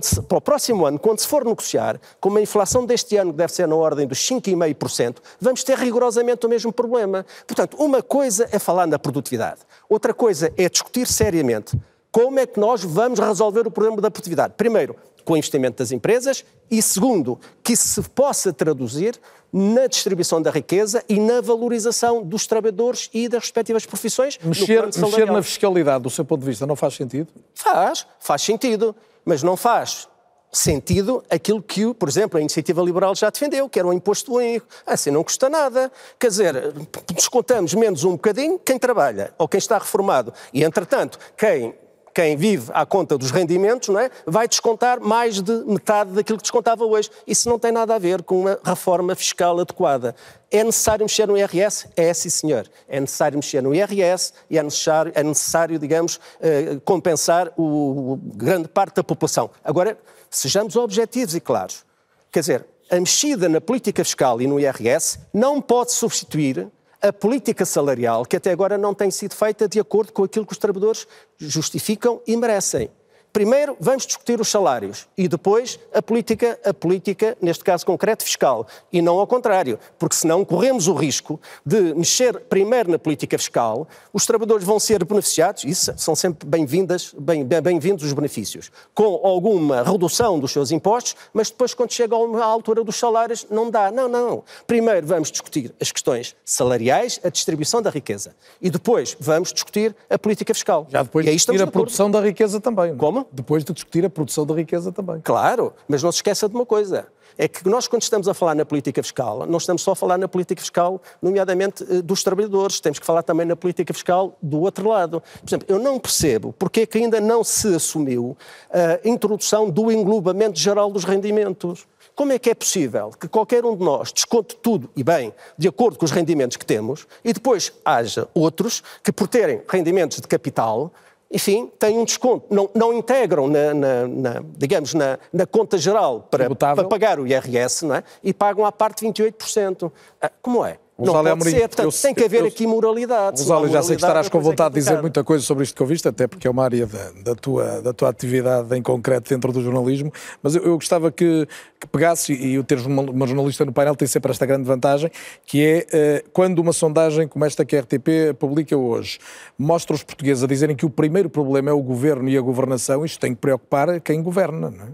se, 0.01 0.19
para 0.23 0.39
o 0.39 0.41
próximo 0.41 0.87
ano, 0.87 0.97
quando 0.97 1.19
se 1.19 1.27
for 1.27 1.45
negociar, 1.45 2.01
com 2.19 2.29
uma 2.29 2.41
inflação 2.41 2.83
deste 2.83 3.15
ano 3.15 3.31
que 3.31 3.37
deve 3.37 3.53
ser 3.53 3.67
na 3.67 3.75
ordem 3.75 4.07
dos 4.07 4.17
5,5%, 4.17 5.17
vamos 5.39 5.63
ter 5.63 5.77
rigorosamente 5.77 6.43
o 6.47 6.49
mesmo 6.49 6.73
problema. 6.73 7.23
Portanto, 7.45 7.77
uma 7.77 8.01
coisa 8.01 8.49
é 8.51 8.57
falar 8.57 8.87
na 8.87 8.97
produtividade, 8.97 9.61
outra 9.87 10.15
coisa 10.15 10.51
é 10.57 10.67
discutir 10.67 11.05
seriamente 11.05 11.79
como 12.11 12.39
é 12.39 12.47
que 12.47 12.59
nós 12.59 12.83
vamos 12.83 13.19
resolver 13.19 13.67
o 13.67 13.71
problema 13.71 14.01
da 14.01 14.09
produtividade. 14.09 14.55
Primeiro, 14.57 14.95
com 15.23 15.33
o 15.33 15.37
investimento 15.37 15.77
das 15.77 15.91
empresas 15.91 16.43
e, 16.71 16.81
segundo, 16.81 17.39
que 17.63 17.73
isso 17.73 17.87
se 17.87 18.09
possa 18.09 18.51
traduzir 18.51 19.19
na 19.53 19.85
distribuição 19.85 20.41
da 20.41 20.49
riqueza 20.49 21.03
e 21.07 21.19
na 21.19 21.39
valorização 21.39 22.23
dos 22.23 22.47
trabalhadores 22.47 23.09
e 23.13 23.29
das 23.29 23.43
respectivas 23.43 23.85
profissões. 23.85 24.39
Mexer, 24.43 24.85
mexer 24.85 25.31
na 25.31 25.43
fiscalidade, 25.43 26.03
do 26.03 26.09
seu 26.09 26.25
ponto 26.25 26.39
de 26.41 26.47
vista, 26.47 26.65
não 26.65 26.75
faz 26.75 26.95
sentido? 26.95 27.27
Faz, 27.53 28.07
faz 28.19 28.41
sentido, 28.41 28.95
mas 29.23 29.43
não 29.43 29.55
faz 29.55 30.07
sentido 30.51 31.23
aquilo 31.29 31.61
que, 31.61 31.93
por 31.95 32.07
exemplo, 32.07 32.37
a 32.37 32.41
Iniciativa 32.41 32.81
Liberal 32.81 33.15
já 33.15 33.29
defendeu, 33.29 33.67
que 33.67 33.79
era 33.79 33.87
um 33.87 33.93
imposto 33.93 34.35
único. 34.35 34.65
Assim 34.85 35.09
não 35.11 35.23
custa 35.23 35.49
nada. 35.49 35.91
Quer 36.19 36.27
dizer, 36.27 36.73
descontamos 37.13 37.73
menos 37.73 38.03
um 38.03 38.11
bocadinho 38.11 38.59
quem 38.59 38.77
trabalha 38.77 39.33
ou 39.37 39.47
quem 39.47 39.57
está 39.57 39.77
reformado. 39.77 40.33
E, 40.53 40.63
entretanto, 40.63 41.17
quem 41.35 41.75
quem 42.13 42.37
vive 42.37 42.69
à 42.73 42.85
conta 42.85 43.17
dos 43.17 43.31
rendimentos 43.31 43.89
não 43.89 43.99
é, 43.99 44.09
vai 44.25 44.47
descontar 44.47 44.99
mais 45.01 45.41
de 45.41 45.51
metade 45.65 46.11
daquilo 46.11 46.37
que 46.37 46.43
descontava 46.43 46.85
hoje. 46.85 47.09
Isso 47.25 47.49
não 47.49 47.57
tem 47.57 47.71
nada 47.71 47.95
a 47.95 47.99
ver 47.99 48.21
com 48.21 48.41
uma 48.41 48.59
reforma 48.63 49.15
fiscal 49.15 49.59
adequada. 49.59 50.15
É 50.51 50.63
necessário 50.63 51.03
mexer 51.03 51.27
no 51.27 51.37
IRS? 51.37 51.87
É, 51.95 52.13
sim, 52.13 52.29
senhor. 52.29 52.69
É 52.87 52.99
necessário 52.99 53.37
mexer 53.37 53.61
no 53.61 53.73
IRS 53.73 54.33
e 54.49 54.57
é 54.57 54.63
necessário, 54.63 55.11
é 55.15 55.23
necessário 55.23 55.79
digamos, 55.79 56.19
eh, 56.39 56.77
compensar 56.85 57.51
o, 57.57 58.19
grande 58.35 58.67
parte 58.67 58.95
da 58.95 59.03
população. 59.03 59.49
Agora, 59.63 59.97
sejamos 60.29 60.75
objetivos 60.75 61.33
e 61.33 61.39
claros. 61.39 61.83
Quer 62.31 62.39
dizer, 62.41 62.65
a 62.89 62.95
mexida 62.99 63.49
na 63.49 63.59
política 63.59 64.03
fiscal 64.03 64.39
e 64.41 64.47
no 64.47 64.59
IRS 64.59 65.19
não 65.33 65.59
pode 65.59 65.91
substituir 65.91 66.67
a 67.03 67.11
política 67.11 67.65
salarial 67.65 68.25
que 68.25 68.37
até 68.37 68.49
agora 68.49 68.77
não 68.77 68.93
tem 68.93 69.11
sido 69.11 69.35
feita 69.35 69.67
de 69.67 69.77
acordo 69.77 70.13
com 70.13 70.23
aquilo 70.23 70.45
que 70.45 70.53
os 70.53 70.57
trabalhadores 70.57 71.05
justificam 71.37 72.21
e 72.25 72.37
merecem. 72.37 72.89
Primeiro 73.33 73.75
vamos 73.79 74.05
discutir 74.05 74.39
os 74.39 74.47
salários 74.47 75.07
e 75.17 75.27
depois 75.27 75.79
a 75.91 76.03
política, 76.03 76.59
a 76.63 76.71
política, 76.71 77.35
neste 77.41 77.63
caso 77.63 77.83
concreto, 77.83 78.23
fiscal. 78.23 78.67
E 78.91 79.01
não 79.01 79.17
ao 79.17 79.25
contrário, 79.25 79.79
porque 79.97 80.15
senão 80.15 80.45
corremos 80.45 80.87
o 80.87 80.93
risco 80.93 81.41
de 81.65 81.95
mexer 81.95 82.41
primeiro 82.41 82.91
na 82.91 82.99
política 82.99 83.35
fiscal, 83.35 83.87
os 84.13 84.27
trabalhadores 84.27 84.63
vão 84.63 84.79
ser 84.79 85.03
beneficiados, 85.03 85.63
isso 85.63 85.91
são 85.97 86.15
sempre 86.15 86.47
bem-vindas, 86.47 87.15
bem-vindos 87.63 88.03
os 88.03 88.13
benefícios, 88.13 88.71
com 88.93 89.19
alguma 89.25 89.81
redução 89.81 90.39
dos 90.39 90.51
seus 90.51 90.69
impostos, 90.69 91.15
mas 91.33 91.49
depois 91.49 91.73
quando 91.73 91.91
chega 91.91 92.15
à 92.15 92.45
altura 92.45 92.83
dos 92.83 92.97
salários 92.97 93.47
não 93.49 93.71
dá. 93.71 93.89
Não, 93.89 94.07
não. 94.07 94.43
Primeiro 94.67 95.07
vamos 95.07 95.31
discutir 95.31 95.73
as 95.81 95.91
questões 95.91 96.35
salariais, 96.45 97.19
a 97.23 97.29
distribuição 97.29 97.81
da 97.81 97.89
riqueza. 97.89 98.35
E 98.61 98.69
depois 98.69 99.17
vamos 99.19 99.51
discutir 99.51 99.95
a 100.07 100.19
política 100.19 100.53
fiscal. 100.53 100.85
Já 100.87 101.01
depois 101.01 101.25
de 101.25 101.31
discutir 101.31 101.63
a 101.63 101.65
produção 101.65 102.11
da 102.11 102.21
riqueza 102.21 102.61
também. 102.61 102.93
Não? 102.93 103.22
Depois 103.31 103.63
de 103.63 103.73
discutir 103.73 104.05
a 104.05 104.09
produção 104.09 104.45
da 104.45 104.53
riqueza 104.53 104.91
também. 104.91 105.21
Claro, 105.23 105.73
mas 105.87 106.03
não 106.03 106.11
se 106.11 106.17
esqueça 106.17 106.47
de 106.47 106.55
uma 106.55 106.65
coisa. 106.65 107.07
É 107.37 107.47
que 107.47 107.67
nós, 107.67 107.87
quando 107.87 108.03
estamos 108.03 108.27
a 108.27 108.33
falar 108.33 108.55
na 108.55 108.65
política 108.65 109.01
fiscal, 109.01 109.45
não 109.47 109.57
estamos 109.57 109.81
só 109.81 109.91
a 109.91 109.95
falar 109.95 110.17
na 110.17 110.27
política 110.27 110.61
fiscal, 110.61 111.01
nomeadamente 111.21 111.83
eh, 111.89 112.01
dos 112.01 112.23
trabalhadores, 112.23 112.79
temos 112.79 112.99
que 112.99 113.05
falar 113.05 113.23
também 113.23 113.45
na 113.45 113.55
política 113.55 113.93
fiscal 113.93 114.37
do 114.41 114.61
outro 114.61 114.87
lado. 114.87 115.21
Por 115.41 115.49
exemplo, 115.49 115.67
eu 115.67 115.79
não 115.79 115.99
percebo 115.99 116.53
porque 116.53 116.81
é 116.81 116.85
que 116.85 116.97
ainda 116.99 117.19
não 117.19 117.43
se 117.43 117.73
assumiu 117.73 118.37
a 118.71 119.07
introdução 119.07 119.69
do 119.69 119.91
englobamento 119.91 120.59
geral 120.59 120.91
dos 120.91 121.03
rendimentos. 121.03 121.87
Como 122.15 122.31
é 122.31 122.37
que 122.37 122.51
é 122.51 122.53
possível 122.53 123.09
que 123.19 123.27
qualquer 123.27 123.65
um 123.65 123.75
de 123.75 123.83
nós 123.83 124.11
desconte 124.11 124.55
tudo 124.57 124.89
e 124.95 125.03
bem, 125.03 125.33
de 125.57 125.67
acordo 125.67 125.97
com 125.97 126.05
os 126.05 126.11
rendimentos 126.11 126.57
que 126.57 126.65
temos, 126.65 127.07
e 127.23 127.33
depois 127.33 127.73
haja 127.83 128.27
outros 128.35 128.83
que, 129.03 129.11
por 129.11 129.27
terem 129.27 129.63
rendimentos 129.67 130.19
de 130.19 130.27
capital, 130.27 130.91
enfim, 131.33 131.69
têm 131.79 131.97
um 131.97 132.05
desconto. 132.05 132.45
Não, 132.53 132.69
não 132.75 132.93
integram, 132.93 133.47
na, 133.47 133.73
na, 133.73 134.07
na 134.07 134.43
digamos, 134.55 134.93
na, 134.93 135.17
conta 135.49 135.79
geral 135.79 136.27
para, 136.29 136.53
para, 136.53 136.83
pagar 136.83 137.19
o 137.19 137.25
IRS 137.25 137.83
não 137.85 137.95
é? 137.95 138.03
e 138.23 138.31
pagam 138.31 138.63
à 138.63 138.71
parte 138.71 139.03
28%. 139.03 139.91
Ah, 140.21 140.31
como 140.41 140.63
é? 140.63 140.77
Não 140.97 141.11
pode 141.11 141.29
Amorim, 141.29 141.51
ser, 141.51 141.61
portanto, 141.61 141.85
eu, 141.85 142.01
tem 142.01 142.13
que 142.13 142.23
haver 142.23 142.41
eu, 142.41 142.47
aqui 142.47 142.67
moralidade. 142.67 143.39
Gonçalo, 143.39 143.67
já 143.67 143.81
sei 143.81 143.95
que 143.95 144.03
estarás 144.03 144.29
com 144.29 144.39
vontade 144.39 144.75
de 144.75 144.79
dizer 144.79 145.01
muita 145.01 145.23
coisa 145.23 145.43
sobre 145.43 145.63
isto 145.63 145.75
que 145.75 145.81
ouviste, 145.81 146.07
até 146.07 146.27
porque 146.27 146.47
é 146.47 146.51
uma 146.51 146.63
área 146.63 146.85
da, 146.85 147.11
da, 147.23 147.35
tua, 147.35 147.81
da 147.81 147.93
tua 147.93 148.09
atividade 148.09 148.75
em 148.77 148.81
concreto 148.81 149.29
dentro 149.29 149.51
do 149.51 149.61
jornalismo, 149.61 150.13
mas 150.41 150.55
eu, 150.55 150.61
eu 150.61 150.75
gostava 150.75 151.11
que, 151.11 151.47
que 151.79 151.87
pegasse, 151.87 152.31
e 152.31 152.59
o 152.59 152.63
teres 152.63 152.85
uma, 152.85 153.01
uma, 153.01 153.25
jornalista 153.25 153.65
no 153.65 153.73
painel 153.73 153.95
tem 153.95 154.07
sempre 154.07 154.31
esta 154.31 154.45
grande 154.45 154.65
vantagem, 154.65 155.09
que 155.47 155.65
é 155.65 156.23
uh, 156.25 156.29
quando 156.31 156.59
uma 156.59 156.73
sondagem 156.73 157.27
como 157.27 157.43
esta 157.43 157.65
que 157.65 157.75
a 157.75 157.81
RTP 157.81 158.35
publica 158.37 158.77
hoje 158.77 159.17
mostra 159.57 159.95
os 159.95 160.03
portugueses 160.03 160.43
a 160.43 160.47
dizerem 160.47 160.75
que 160.75 160.85
o 160.85 160.89
primeiro 160.91 161.29
problema 161.29 161.71
é 161.71 161.73
o 161.73 161.81
governo 161.81 162.29
e 162.29 162.37
a 162.37 162.41
governação, 162.41 163.03
isto 163.03 163.19
tem 163.19 163.33
que 163.33 163.41
preocupar 163.41 163.99
quem 163.99 164.21
governa, 164.21 164.69
não 164.69 164.85
é? 164.85 164.89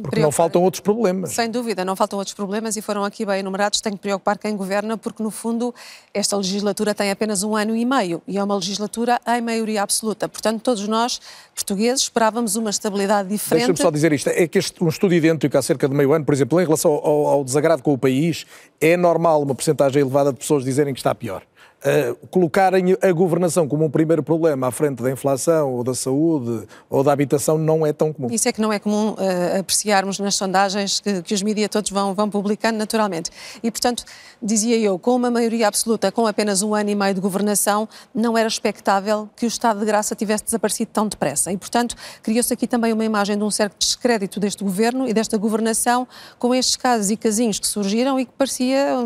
Porque 0.00 0.20
não 0.20 0.32
faltam 0.32 0.62
outros 0.62 0.80
problemas. 0.80 1.32
Sem 1.32 1.50
dúvida, 1.50 1.84
não 1.84 1.96
faltam 1.96 2.18
outros 2.18 2.34
problemas 2.34 2.76
e 2.76 2.82
foram 2.82 3.04
aqui 3.04 3.24
bem 3.24 3.40
enumerados. 3.40 3.80
Tem 3.80 3.92
que 3.92 3.98
preocupar 3.98 4.38
quem 4.38 4.56
governa, 4.56 4.96
porque 4.96 5.22
no 5.22 5.30
fundo 5.30 5.74
esta 6.12 6.36
legislatura 6.36 6.94
tem 6.94 7.10
apenas 7.10 7.42
um 7.42 7.56
ano 7.56 7.76
e 7.76 7.84
meio 7.84 8.22
e 8.26 8.38
é 8.38 8.44
uma 8.44 8.54
legislatura 8.54 9.20
em 9.26 9.40
maioria 9.40 9.82
absoluta. 9.82 10.28
Portanto, 10.28 10.62
todos 10.62 10.86
nós, 10.88 11.20
portugueses, 11.54 12.02
esperávamos 12.02 12.56
uma 12.56 12.70
estabilidade 12.70 13.28
diferente. 13.28 13.66
Deixa-me 13.66 13.78
só 13.78 13.90
dizer 13.90 14.12
isto: 14.12 14.28
é 14.28 14.46
que 14.46 14.58
este, 14.58 14.82
um 14.82 14.88
estudo 14.88 15.14
idêntico 15.14 15.56
há 15.56 15.62
cerca 15.62 15.88
de 15.88 15.94
meio 15.94 16.12
ano, 16.12 16.24
por 16.24 16.34
exemplo, 16.34 16.60
em 16.60 16.64
relação 16.64 16.92
ao, 16.92 17.26
ao 17.26 17.44
desagrado 17.44 17.82
com 17.82 17.92
o 17.92 17.98
país, 17.98 18.46
é 18.80 18.96
normal 18.96 19.42
uma 19.42 19.54
porcentagem 19.54 20.02
elevada 20.02 20.32
de 20.32 20.38
pessoas 20.38 20.64
dizerem 20.64 20.92
que 20.92 21.00
está 21.00 21.14
pior. 21.14 21.42
Uh, 21.84 22.16
colocarem 22.28 22.96
a 23.02 23.12
governação 23.12 23.68
como 23.68 23.84
um 23.84 23.90
primeiro 23.90 24.22
problema 24.22 24.68
à 24.68 24.70
frente 24.70 25.02
da 25.02 25.10
inflação 25.10 25.70
ou 25.70 25.84
da 25.84 25.92
saúde 25.92 26.66
ou 26.88 27.04
da 27.04 27.12
habitação 27.12 27.58
não 27.58 27.84
é 27.84 27.92
tão 27.92 28.10
comum. 28.10 28.28
Isso 28.30 28.48
é 28.48 28.52
que 28.52 28.60
não 28.62 28.72
é 28.72 28.78
comum 28.78 29.10
uh, 29.10 29.60
apreciarmos 29.60 30.18
nas 30.18 30.34
sondagens 30.34 31.00
que, 31.00 31.20
que 31.20 31.34
os 31.34 31.42
mídias 31.42 31.68
todos 31.68 31.90
vão, 31.90 32.14
vão 32.14 32.30
publicando 32.30 32.78
naturalmente. 32.78 33.30
E, 33.62 33.70
portanto, 33.70 34.02
dizia 34.42 34.78
eu, 34.78 34.98
com 34.98 35.14
uma 35.14 35.30
maioria 35.30 35.68
absoluta, 35.68 36.10
com 36.10 36.26
apenas 36.26 36.62
um 36.62 36.74
ano 36.74 36.88
e 36.88 36.94
meio 36.94 37.12
de 37.12 37.20
governação, 37.20 37.86
não 38.14 38.38
era 38.38 38.48
expectável 38.48 39.28
que 39.36 39.44
o 39.44 39.48
estado 39.48 39.78
de 39.78 39.84
graça 39.84 40.14
tivesse 40.14 40.42
desaparecido 40.44 40.90
tão 40.90 41.06
depressa. 41.06 41.52
E, 41.52 41.58
portanto, 41.58 41.96
criou-se 42.22 42.50
aqui 42.50 42.66
também 42.66 42.94
uma 42.94 43.04
imagem 43.04 43.36
de 43.36 43.44
um 43.44 43.50
certo 43.50 43.76
descrédito 43.78 44.40
deste 44.40 44.64
governo 44.64 45.06
e 45.06 45.12
desta 45.12 45.36
governação 45.36 46.08
com 46.38 46.54
estes 46.54 46.76
casos 46.76 47.10
e 47.10 47.16
casinhos 47.18 47.58
que 47.58 47.66
surgiram 47.66 48.18
e 48.18 48.24
que 48.24 48.32
parecia, 48.32 48.96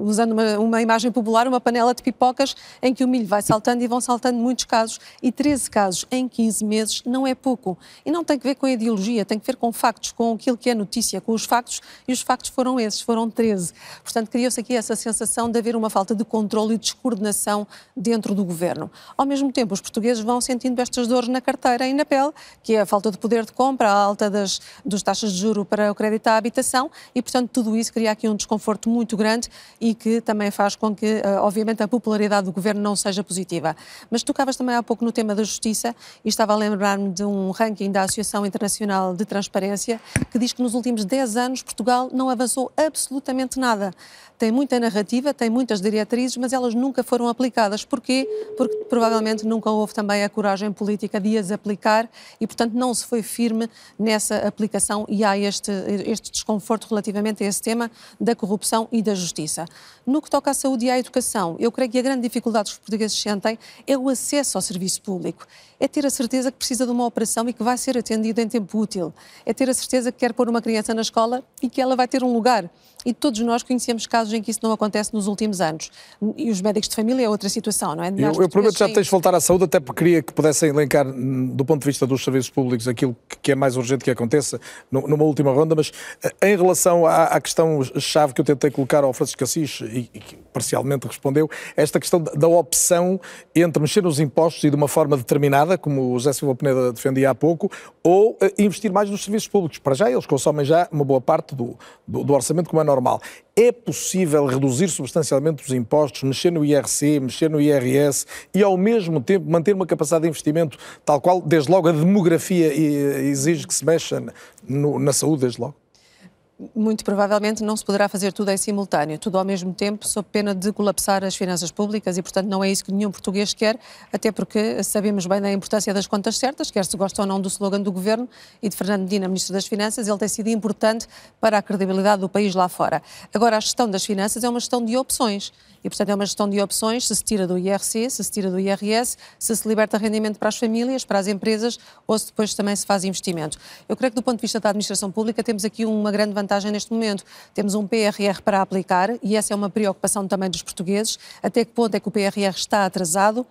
usando 0.00 0.32
uma, 0.32 0.58
uma 0.58 0.82
imagem 0.82 1.12
popular, 1.12 1.46
uma 1.46 1.60
panela 1.60 1.94
de 1.94 2.02
pipoca 2.02 2.15
pipocas 2.16 2.56
em 2.82 2.94
que 2.94 3.04
o 3.04 3.08
milho 3.08 3.26
vai 3.26 3.42
saltando 3.42 3.84
e 3.84 3.86
vão 3.86 4.00
saltando 4.00 4.38
muitos 4.38 4.64
casos. 4.64 4.98
E 5.22 5.30
13 5.30 5.70
casos 5.70 6.06
em 6.10 6.26
15 6.26 6.64
meses 6.64 7.02
não 7.04 7.26
é 7.26 7.34
pouco. 7.34 7.78
E 8.04 8.10
não 8.10 8.24
tem 8.24 8.38
que 8.38 8.46
ver 8.46 8.54
com 8.54 8.66
a 8.66 8.70
ideologia, 8.70 9.24
tem 9.24 9.38
que 9.38 9.46
ver 9.46 9.56
com 9.56 9.70
factos, 9.72 10.12
com 10.12 10.32
aquilo 10.32 10.56
que 10.56 10.70
é 10.70 10.74
notícia, 10.74 11.20
com 11.20 11.32
os 11.32 11.44
factos. 11.44 11.80
E 12.08 12.12
os 12.12 12.22
factos 12.22 12.50
foram 12.50 12.80
esses, 12.80 13.00
foram 13.00 13.28
13. 13.28 13.72
Portanto, 14.02 14.30
criou-se 14.30 14.58
aqui 14.58 14.74
essa 14.74 14.96
sensação 14.96 15.50
de 15.50 15.58
haver 15.58 15.76
uma 15.76 15.90
falta 15.90 16.14
de 16.14 16.24
controle 16.24 16.74
e 16.74 16.78
de 16.78 16.84
descoordenação 16.84 17.66
dentro 17.96 18.34
do 18.34 18.44
governo. 18.44 18.90
Ao 19.16 19.26
mesmo 19.26 19.52
tempo, 19.52 19.74
os 19.74 19.80
portugueses 19.80 20.22
vão 20.22 20.40
sentindo 20.40 20.80
estas 20.80 21.06
dores 21.06 21.28
na 21.28 21.40
carteira 21.40 21.86
e 21.86 21.92
na 21.92 22.04
pele, 22.04 22.32
que 22.62 22.74
é 22.74 22.80
a 22.80 22.86
falta 22.86 23.10
de 23.10 23.18
poder 23.18 23.44
de 23.44 23.52
compra, 23.52 23.90
a 23.90 23.94
alta 23.94 24.30
das 24.30 24.60
dos 24.84 25.02
taxas 25.02 25.32
de 25.32 25.38
juro 25.38 25.64
para 25.64 25.90
o 25.90 25.94
crédito 25.94 26.26
à 26.28 26.36
habitação 26.36 26.90
e, 27.14 27.20
portanto, 27.20 27.50
tudo 27.52 27.76
isso 27.76 27.92
cria 27.92 28.10
aqui 28.10 28.28
um 28.28 28.36
desconforto 28.36 28.88
muito 28.88 29.16
grande 29.16 29.48
e 29.80 29.94
que 29.94 30.20
também 30.20 30.50
faz 30.50 30.76
com 30.76 30.94
que, 30.94 31.06
eh, 31.06 31.38
obviamente, 31.40 31.82
a 31.82 31.88
população 31.88 32.05
popularidade 32.06 32.44
do 32.44 32.52
governo 32.52 32.80
não 32.80 32.94
seja 32.94 33.24
positiva. 33.24 33.76
Mas 34.08 34.22
tocavas 34.22 34.54
também 34.54 34.76
há 34.76 34.82
pouco 34.82 35.04
no 35.04 35.10
tema 35.10 35.34
da 35.34 35.42
justiça 35.42 35.94
e 36.24 36.28
estava 36.28 36.52
a 36.52 36.56
lembrar-me 36.56 37.10
de 37.10 37.24
um 37.24 37.50
ranking 37.50 37.90
da 37.90 38.02
Associação 38.02 38.46
Internacional 38.46 39.12
de 39.12 39.24
Transparência 39.24 40.00
que 40.30 40.38
diz 40.38 40.52
que 40.52 40.62
nos 40.62 40.74
últimos 40.74 41.04
10 41.04 41.36
anos 41.36 41.62
Portugal 41.62 42.08
não 42.12 42.30
avançou 42.30 42.70
absolutamente 42.76 43.58
nada 43.58 43.92
tem 44.38 44.52
muita 44.52 44.78
narrativa, 44.78 45.32
tem 45.32 45.48
muitas 45.48 45.80
diretrizes, 45.80 46.36
mas 46.36 46.52
elas 46.52 46.74
nunca 46.74 47.02
foram 47.02 47.28
aplicadas. 47.28 47.84
Porquê? 47.84 48.28
Porque 48.56 48.76
provavelmente 48.88 49.46
nunca 49.46 49.70
houve 49.70 49.94
também 49.94 50.22
a 50.24 50.28
coragem 50.28 50.72
política 50.72 51.18
de 51.18 51.38
as 51.38 51.50
aplicar 51.50 52.08
e, 52.40 52.46
portanto, 52.46 52.74
não 52.74 52.92
se 52.92 53.04
foi 53.04 53.22
firme 53.22 53.68
nessa 53.98 54.36
aplicação 54.38 55.06
e 55.08 55.24
há 55.24 55.38
este, 55.38 55.70
este 56.06 56.30
desconforto 56.30 56.86
relativamente 56.88 57.42
a 57.42 57.46
esse 57.46 57.62
tema 57.62 57.90
da 58.20 58.34
corrupção 58.34 58.88
e 58.92 59.00
da 59.00 59.14
justiça. 59.14 59.64
No 60.06 60.20
que 60.20 60.30
toca 60.30 60.50
à 60.50 60.54
saúde 60.54 60.86
e 60.86 60.90
à 60.90 60.98
educação, 60.98 61.56
eu 61.58 61.72
creio 61.72 61.90
que 61.90 61.95
a 61.98 62.02
grande 62.02 62.22
dificuldade 62.22 62.70
que 62.70 62.74
os 62.74 62.78
portugueses 62.78 63.18
sentem 63.18 63.58
é 63.86 63.96
o 63.96 64.08
acesso 64.08 64.58
ao 64.58 64.62
serviço 64.62 65.02
público. 65.02 65.46
É 65.78 65.86
ter 65.86 66.06
a 66.06 66.10
certeza 66.10 66.50
que 66.50 66.58
precisa 66.58 66.84
de 66.86 66.92
uma 66.92 67.06
operação 67.06 67.48
e 67.48 67.52
que 67.52 67.62
vai 67.62 67.76
ser 67.76 67.96
atendido 67.98 68.40
em 68.40 68.48
tempo 68.48 68.78
útil. 68.78 69.12
É 69.44 69.52
ter 69.52 69.68
a 69.68 69.74
certeza 69.74 70.10
que 70.10 70.18
quer 70.18 70.32
pôr 70.32 70.48
uma 70.48 70.62
criança 70.62 70.94
na 70.94 71.02
escola 71.02 71.44
e 71.62 71.68
que 71.68 71.80
ela 71.80 71.96
vai 71.96 72.08
ter 72.08 72.22
um 72.22 72.32
lugar 72.32 72.70
e 73.04 73.14
todos 73.14 73.40
nós 73.40 73.62
conhecemos 73.62 74.04
casos 74.06 74.32
em 74.32 74.42
que 74.42 74.50
isso 74.50 74.60
não 74.62 74.72
acontece 74.72 75.14
nos 75.14 75.28
últimos 75.28 75.60
anos. 75.60 75.90
E 76.36 76.50
os 76.50 76.60
médicos 76.60 76.88
de 76.88 76.96
família 76.96 77.24
é 77.24 77.28
outra 77.28 77.48
situação, 77.48 77.94
não 77.94 78.02
é? 78.02 78.08
Eu, 78.08 78.42
eu 78.42 78.48
prometo 78.48 78.76
já 78.76 78.88
tens 78.88 79.04
de 79.04 79.10
voltar 79.10 79.32
à 79.32 79.40
saúde, 79.40 79.64
até 79.64 79.78
porque 79.78 80.02
queria 80.02 80.22
que 80.22 80.32
pudessem 80.32 80.70
elencar, 80.70 81.06
do 81.06 81.64
ponto 81.64 81.82
de 81.82 81.86
vista 81.86 82.04
dos 82.04 82.24
serviços 82.24 82.50
públicos, 82.50 82.88
aquilo 82.88 83.16
que 83.40 83.52
é 83.52 83.54
mais 83.54 83.76
urgente 83.76 84.04
que 84.04 84.10
aconteça 84.10 84.60
numa 84.90 85.22
última 85.22 85.52
ronda, 85.52 85.76
mas 85.76 85.92
eh, 86.22 86.50
em 86.50 86.56
relação 86.56 87.06
à, 87.06 87.24
à 87.24 87.40
questão-chave 87.40 88.34
que 88.34 88.40
eu 88.40 88.44
tentei 88.44 88.72
colocar 88.72 89.04
ao 89.04 89.12
Francisco 89.12 89.44
Assis, 89.44 89.80
e, 89.82 90.10
e 90.12 90.18
que 90.18 90.36
parcialmente 90.52 91.06
respondeu, 91.06 91.48
esta 91.76 92.00
questão 92.00 92.20
da 92.20 92.48
opção 92.48 93.20
entre 93.54 93.80
mexer 93.80 94.02
nos 94.02 94.18
impostos 94.18 94.64
e 94.64 94.70
de 94.70 94.74
uma 94.74 94.88
forma 94.88 95.16
determinada, 95.16 95.78
como 95.78 96.12
o 96.12 96.18
José 96.18 96.32
Silva 96.32 96.56
Peneda 96.56 96.92
defendia 96.92 97.30
há 97.30 97.34
pouco, 97.36 97.70
ou 98.02 98.36
eh, 98.40 98.52
investir 98.58 98.92
mais 98.92 99.08
nos 99.08 99.22
serviços 99.22 99.48
públicos. 99.48 99.78
Para 99.78 99.94
já, 99.94 100.10
eles 100.10 100.26
consomem 100.26 100.64
já 100.64 100.88
uma 100.90 101.04
boa 101.04 101.20
parte 101.20 101.54
do, 101.54 101.78
do, 102.06 102.24
do 102.24 102.34
orçamento, 102.34 102.68
como 102.68 102.82
é 102.82 102.84
normal 102.84 102.95
normal. 102.96 103.20
É 103.54 103.70
possível 103.70 104.46
reduzir 104.46 104.88
substancialmente 104.88 105.64
os 105.64 105.72
impostos, 105.72 106.22
mexer 106.22 106.50
no 106.50 106.64
IRC, 106.64 107.20
mexer 107.20 107.48
no 107.48 107.60
IRS 107.60 108.26
e, 108.54 108.62
ao 108.62 108.76
mesmo 108.76 109.20
tempo, 109.20 109.48
manter 109.48 109.74
uma 109.74 109.86
capacidade 109.86 110.22
de 110.22 110.28
investimento 110.28 110.78
tal 111.04 111.20
qual, 111.20 111.40
desde 111.40 111.70
logo, 111.70 111.88
a 111.88 111.92
demografia 111.92 112.72
exige 112.74 113.66
que 113.66 113.74
se 113.74 113.84
mexa 113.84 114.22
na 114.68 115.12
saúde, 115.12 115.42
desde 115.42 115.60
logo? 115.60 115.74
Muito 116.74 117.04
provavelmente 117.04 117.62
não 117.62 117.76
se 117.76 117.84
poderá 117.84 118.08
fazer 118.08 118.32
tudo 118.32 118.50
em 118.50 118.56
simultâneo, 118.56 119.18
tudo 119.18 119.36
ao 119.36 119.44
mesmo 119.44 119.74
tempo, 119.74 120.08
sob 120.08 120.26
pena 120.32 120.54
de 120.54 120.72
colapsar 120.72 121.22
as 121.22 121.36
finanças 121.36 121.70
públicas 121.70 122.16
e, 122.16 122.22
portanto, 122.22 122.46
não 122.46 122.64
é 122.64 122.70
isso 122.70 122.84
que 122.84 122.92
nenhum 122.92 123.10
português 123.10 123.52
quer, 123.52 123.78
até 124.10 124.32
porque 124.32 124.82
sabemos 124.82 125.26
bem 125.26 125.40
da 125.40 125.52
importância 125.52 125.92
das 125.92 126.06
contas 126.06 126.38
certas, 126.38 126.70
quer 126.70 126.84
se 126.84 126.96
gosta 126.96 127.22
ou 127.22 127.28
não 127.28 127.40
do 127.40 127.48
slogan 127.48 127.80
do 127.80 127.92
governo 127.92 128.28
e 128.62 128.68
de 128.68 128.76
Fernando 128.76 129.02
Medina, 129.02 129.28
Ministro 129.28 129.52
das 129.52 129.66
Finanças, 129.66 130.08
ele 130.08 130.18
tem 130.18 130.28
sido 130.28 130.48
importante 130.48 131.06
para 131.40 131.58
a 131.58 131.62
credibilidade 131.62 132.22
do 132.22 132.28
país 132.28 132.54
lá 132.54 132.68
fora. 132.68 133.02
Agora, 133.34 133.58
a 133.58 133.60
gestão 133.60 133.88
das 133.88 134.04
finanças 134.04 134.42
é 134.42 134.48
uma 134.48 134.58
gestão 134.58 134.82
de 134.82 134.96
opções 134.96 135.52
e, 135.86 135.88
portanto, 135.88 136.08
é 136.08 136.14
uma 136.16 136.26
gestão 136.26 136.50
de 136.50 136.60
opções, 136.60 137.06
se 137.06 137.14
se 137.14 137.22
tira 137.22 137.46
do 137.46 137.56
IRC, 137.56 138.10
se 138.10 138.24
se 138.24 138.28
tira 138.28 138.50
do 138.50 138.58
IRS, 138.58 139.16
se 139.38 139.54
se 139.54 139.68
liberta 139.68 139.96
rendimento 139.96 140.36
para 140.36 140.48
as 140.48 140.58
famílias, 140.58 141.04
para 141.04 141.20
as 141.20 141.28
empresas, 141.28 141.78
ou 142.08 142.18
se 142.18 142.26
depois 142.26 142.54
também 142.54 142.74
se 142.74 142.84
faz 142.84 143.04
investimento. 143.04 143.56
Eu 143.88 143.96
creio 143.96 144.10
que, 144.10 144.16
do 144.16 144.22
ponto 144.22 144.38
de 144.38 144.42
vista 144.42 144.58
da 144.58 144.70
administração 144.70 145.12
pública, 145.12 145.44
temos 145.44 145.64
aqui 145.64 145.86
uma 145.86 146.10
grande 146.10 146.32
vantagem 146.32 146.72
neste 146.72 146.92
momento. 146.92 147.22
Temos 147.54 147.76
um 147.76 147.86
PRR 147.86 148.42
para 148.44 148.60
aplicar, 148.60 149.10
e 149.22 149.36
essa 149.36 149.52
é 149.52 149.56
uma 149.56 149.70
preocupação 149.70 150.26
também 150.26 150.50
dos 150.50 150.60
portugueses, 150.60 151.20
até 151.40 151.64
que 151.64 151.70
ponto 151.70 151.94
é 151.94 152.00
que 152.00 152.08
o 152.08 152.10
PRR 152.10 152.50
está 152.56 152.84
atrasado, 152.84 153.46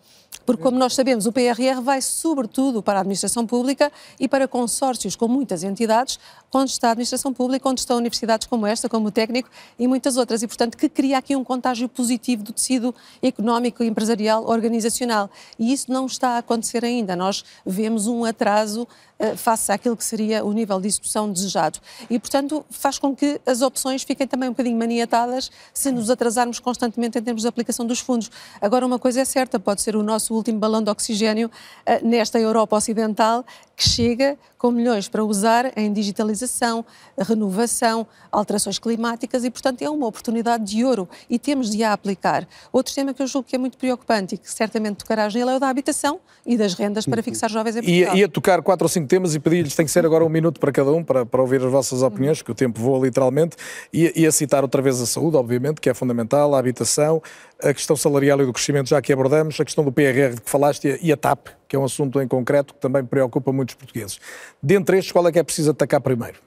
porque, 0.46 0.62
como 0.62 0.78
nós 0.78 0.94
sabemos, 0.94 1.26
o 1.26 1.32
PRR 1.32 1.82
vai 1.82 2.02
sobretudo 2.02 2.82
para 2.82 3.00
a 3.00 3.02
administração 3.02 3.46
pública 3.48 3.92
e 4.20 4.28
para 4.28 4.48
consórcios 4.48 5.16
com 5.16 5.28
muitas 5.28 5.64
entidades, 5.64 6.20
onde 6.54 6.72
está 6.72 6.90
a 6.90 6.92
administração 6.92 7.34
pública, 7.34 7.68
onde 7.68 7.80
estão 7.80 7.98
universidades 7.98 8.48
como 8.48 8.66
esta, 8.66 8.88
como 8.88 9.08
o 9.08 9.12
técnico 9.12 9.50
e 9.78 9.88
muitas 9.88 10.18
outras. 10.18 10.42
E, 10.44 10.48
portanto, 10.48 10.78
que 10.78 10.88
cria 10.88 11.18
aqui 11.18 11.36
um 11.36 11.44
contágio 11.44 11.90
positivo 11.90 12.25
do 12.34 12.54
tecido 12.54 12.96
económico, 13.22 13.84
empresarial, 13.84 14.48
organizacional. 14.48 15.30
E 15.60 15.72
isso 15.74 15.92
não 15.92 16.06
está 16.06 16.30
a 16.30 16.38
acontecer 16.38 16.86
ainda. 16.86 17.16
Nós 17.16 17.44
vemos 17.66 18.08
um 18.08 18.24
atraso 18.24 18.88
face 19.38 19.72
àquilo 19.72 19.96
que 19.96 20.04
seria 20.04 20.44
o 20.44 20.52
nível 20.52 20.80
de 20.80 20.88
execução 20.88 21.32
desejado. 21.32 21.80
E, 22.10 22.20
portanto, 22.20 22.66
faz 22.70 23.00
com 23.00 23.16
que 23.16 23.40
as 23.46 23.62
opções 23.62 24.04
fiquem 24.04 24.28
também 24.28 24.50
um 24.50 24.52
bocadinho 24.52 24.78
maniatadas 24.78 25.50
se 25.74 25.92
nos 25.92 26.10
atrasarmos 26.10 26.60
constantemente 26.60 27.18
em 27.18 27.22
termos 27.22 27.44
de 27.44 27.48
aplicação 27.48 27.86
dos 27.86 28.00
fundos. 28.00 28.30
Agora, 28.60 28.86
uma 28.86 29.00
coisa 29.00 29.22
é 29.22 29.26
certa, 29.26 29.60
pode 29.60 29.82
ser 29.82 29.96
o 29.96 30.04
nosso 30.04 30.34
último 30.34 30.60
balão 30.60 30.84
de 30.84 30.90
oxigênio 30.90 31.48
uh, 31.48 32.08
nesta 32.08 32.40
Europa 32.40 32.76
Ocidental, 32.76 33.46
que 33.76 33.88
chega 33.88 34.38
com 34.58 34.72
milhões 34.72 35.08
para 35.08 35.24
usar 35.24 35.78
em 35.78 35.92
digitalização, 35.92 36.84
renovação, 37.18 38.08
alterações 38.32 38.80
climáticas 38.80 39.44
e, 39.44 39.52
portanto, 39.52 39.82
é 39.82 39.90
uma 39.90 40.08
oportunidade 40.08 40.64
de 40.64 40.84
ouro 40.84 41.08
e 41.30 41.38
temos 41.38 41.70
de 41.70 41.84
a 41.84 41.94
aplicar. 41.94 42.48
Outro 42.72 42.94
tema 42.94 43.14
que 43.14 43.22
eu 43.22 43.28
julgo 43.28 43.48
que 43.48 43.56
é 43.56 43.60
muito 43.60 43.78
preocupante 43.78 44.36
e 44.36 44.38
que 44.38 44.52
certamente 44.52 44.98
tocará 44.98 45.28
nele 45.28 45.52
é 45.52 45.56
o 45.56 45.60
da 45.60 45.70
habitação 45.70 46.20
e 46.46 46.58
das 46.58 46.74
rendas 46.74 47.06
para 47.06 47.22
fixar 47.22 47.50
jovens 47.50 47.76
em 47.76 47.82
Portugal. 47.82 48.16
Ia, 48.16 48.22
ia 48.22 48.30
tocar 48.30 48.60
ou 48.60 48.90
temas 49.06 49.36
e 49.36 49.40
pedi-lhes, 49.40 49.76
tem 49.76 49.86
que 49.86 49.92
ser 49.92 50.06
agora 50.06 50.26
um 50.26 50.30
minuto 50.30 50.60
para 50.60 50.72
cada 50.72 50.92
um, 50.92 51.04
para, 51.04 51.26
para 51.26 51.42
ouvir 51.42 51.62
as 51.62 51.72
vossas 51.72 52.02
opiniões, 52.02 52.42
que 52.42 52.52
o 52.52 52.56
tempo 52.56 52.80
voa 52.80 53.06
literalmente. 53.06 53.56
Ia, 53.94 54.12
ia 54.20 54.32
citar 54.32 54.64
outra 54.64 54.82
vez 54.82 55.00
a 55.02 55.06
saúde, 55.06 55.38
obviamente, 55.38 55.80
que 55.80 55.90
é 55.90 55.94
fundamental, 55.94 56.56
a 56.56 56.60
habitação, 56.60 57.22
a 57.62 57.74
questão 57.74 57.96
salarial 57.96 58.42
e 58.42 58.46
do 58.46 58.54
crescimento, 58.54 58.90
já 58.90 59.02
que 59.02 59.14
abordamos, 59.14 59.60
a 59.60 59.66
questão 59.66 59.84
do 59.84 59.92
PRR 59.92 60.40
que 60.44 60.50
falaste 60.50 61.00
e 61.02 61.12
a 61.12 61.18
TAP, 61.18 61.48
que 61.68 61.76
é 61.76 61.80
um 61.80 61.84
assunto 61.84 62.22
em 62.22 62.28
concreto 62.28 62.74
que 62.74 62.80
também 62.80 63.04
preocupa 63.04 63.52
muitos 63.52 63.76
portugueses. 63.76 64.20
Dentre 64.62 64.98
estes, 64.98 65.12
qual 65.12 65.28
é 65.28 65.32
que 65.32 65.40
é 65.40 65.44
preciso 65.44 65.72
atacar 65.72 66.02
primeiro? 66.02 66.38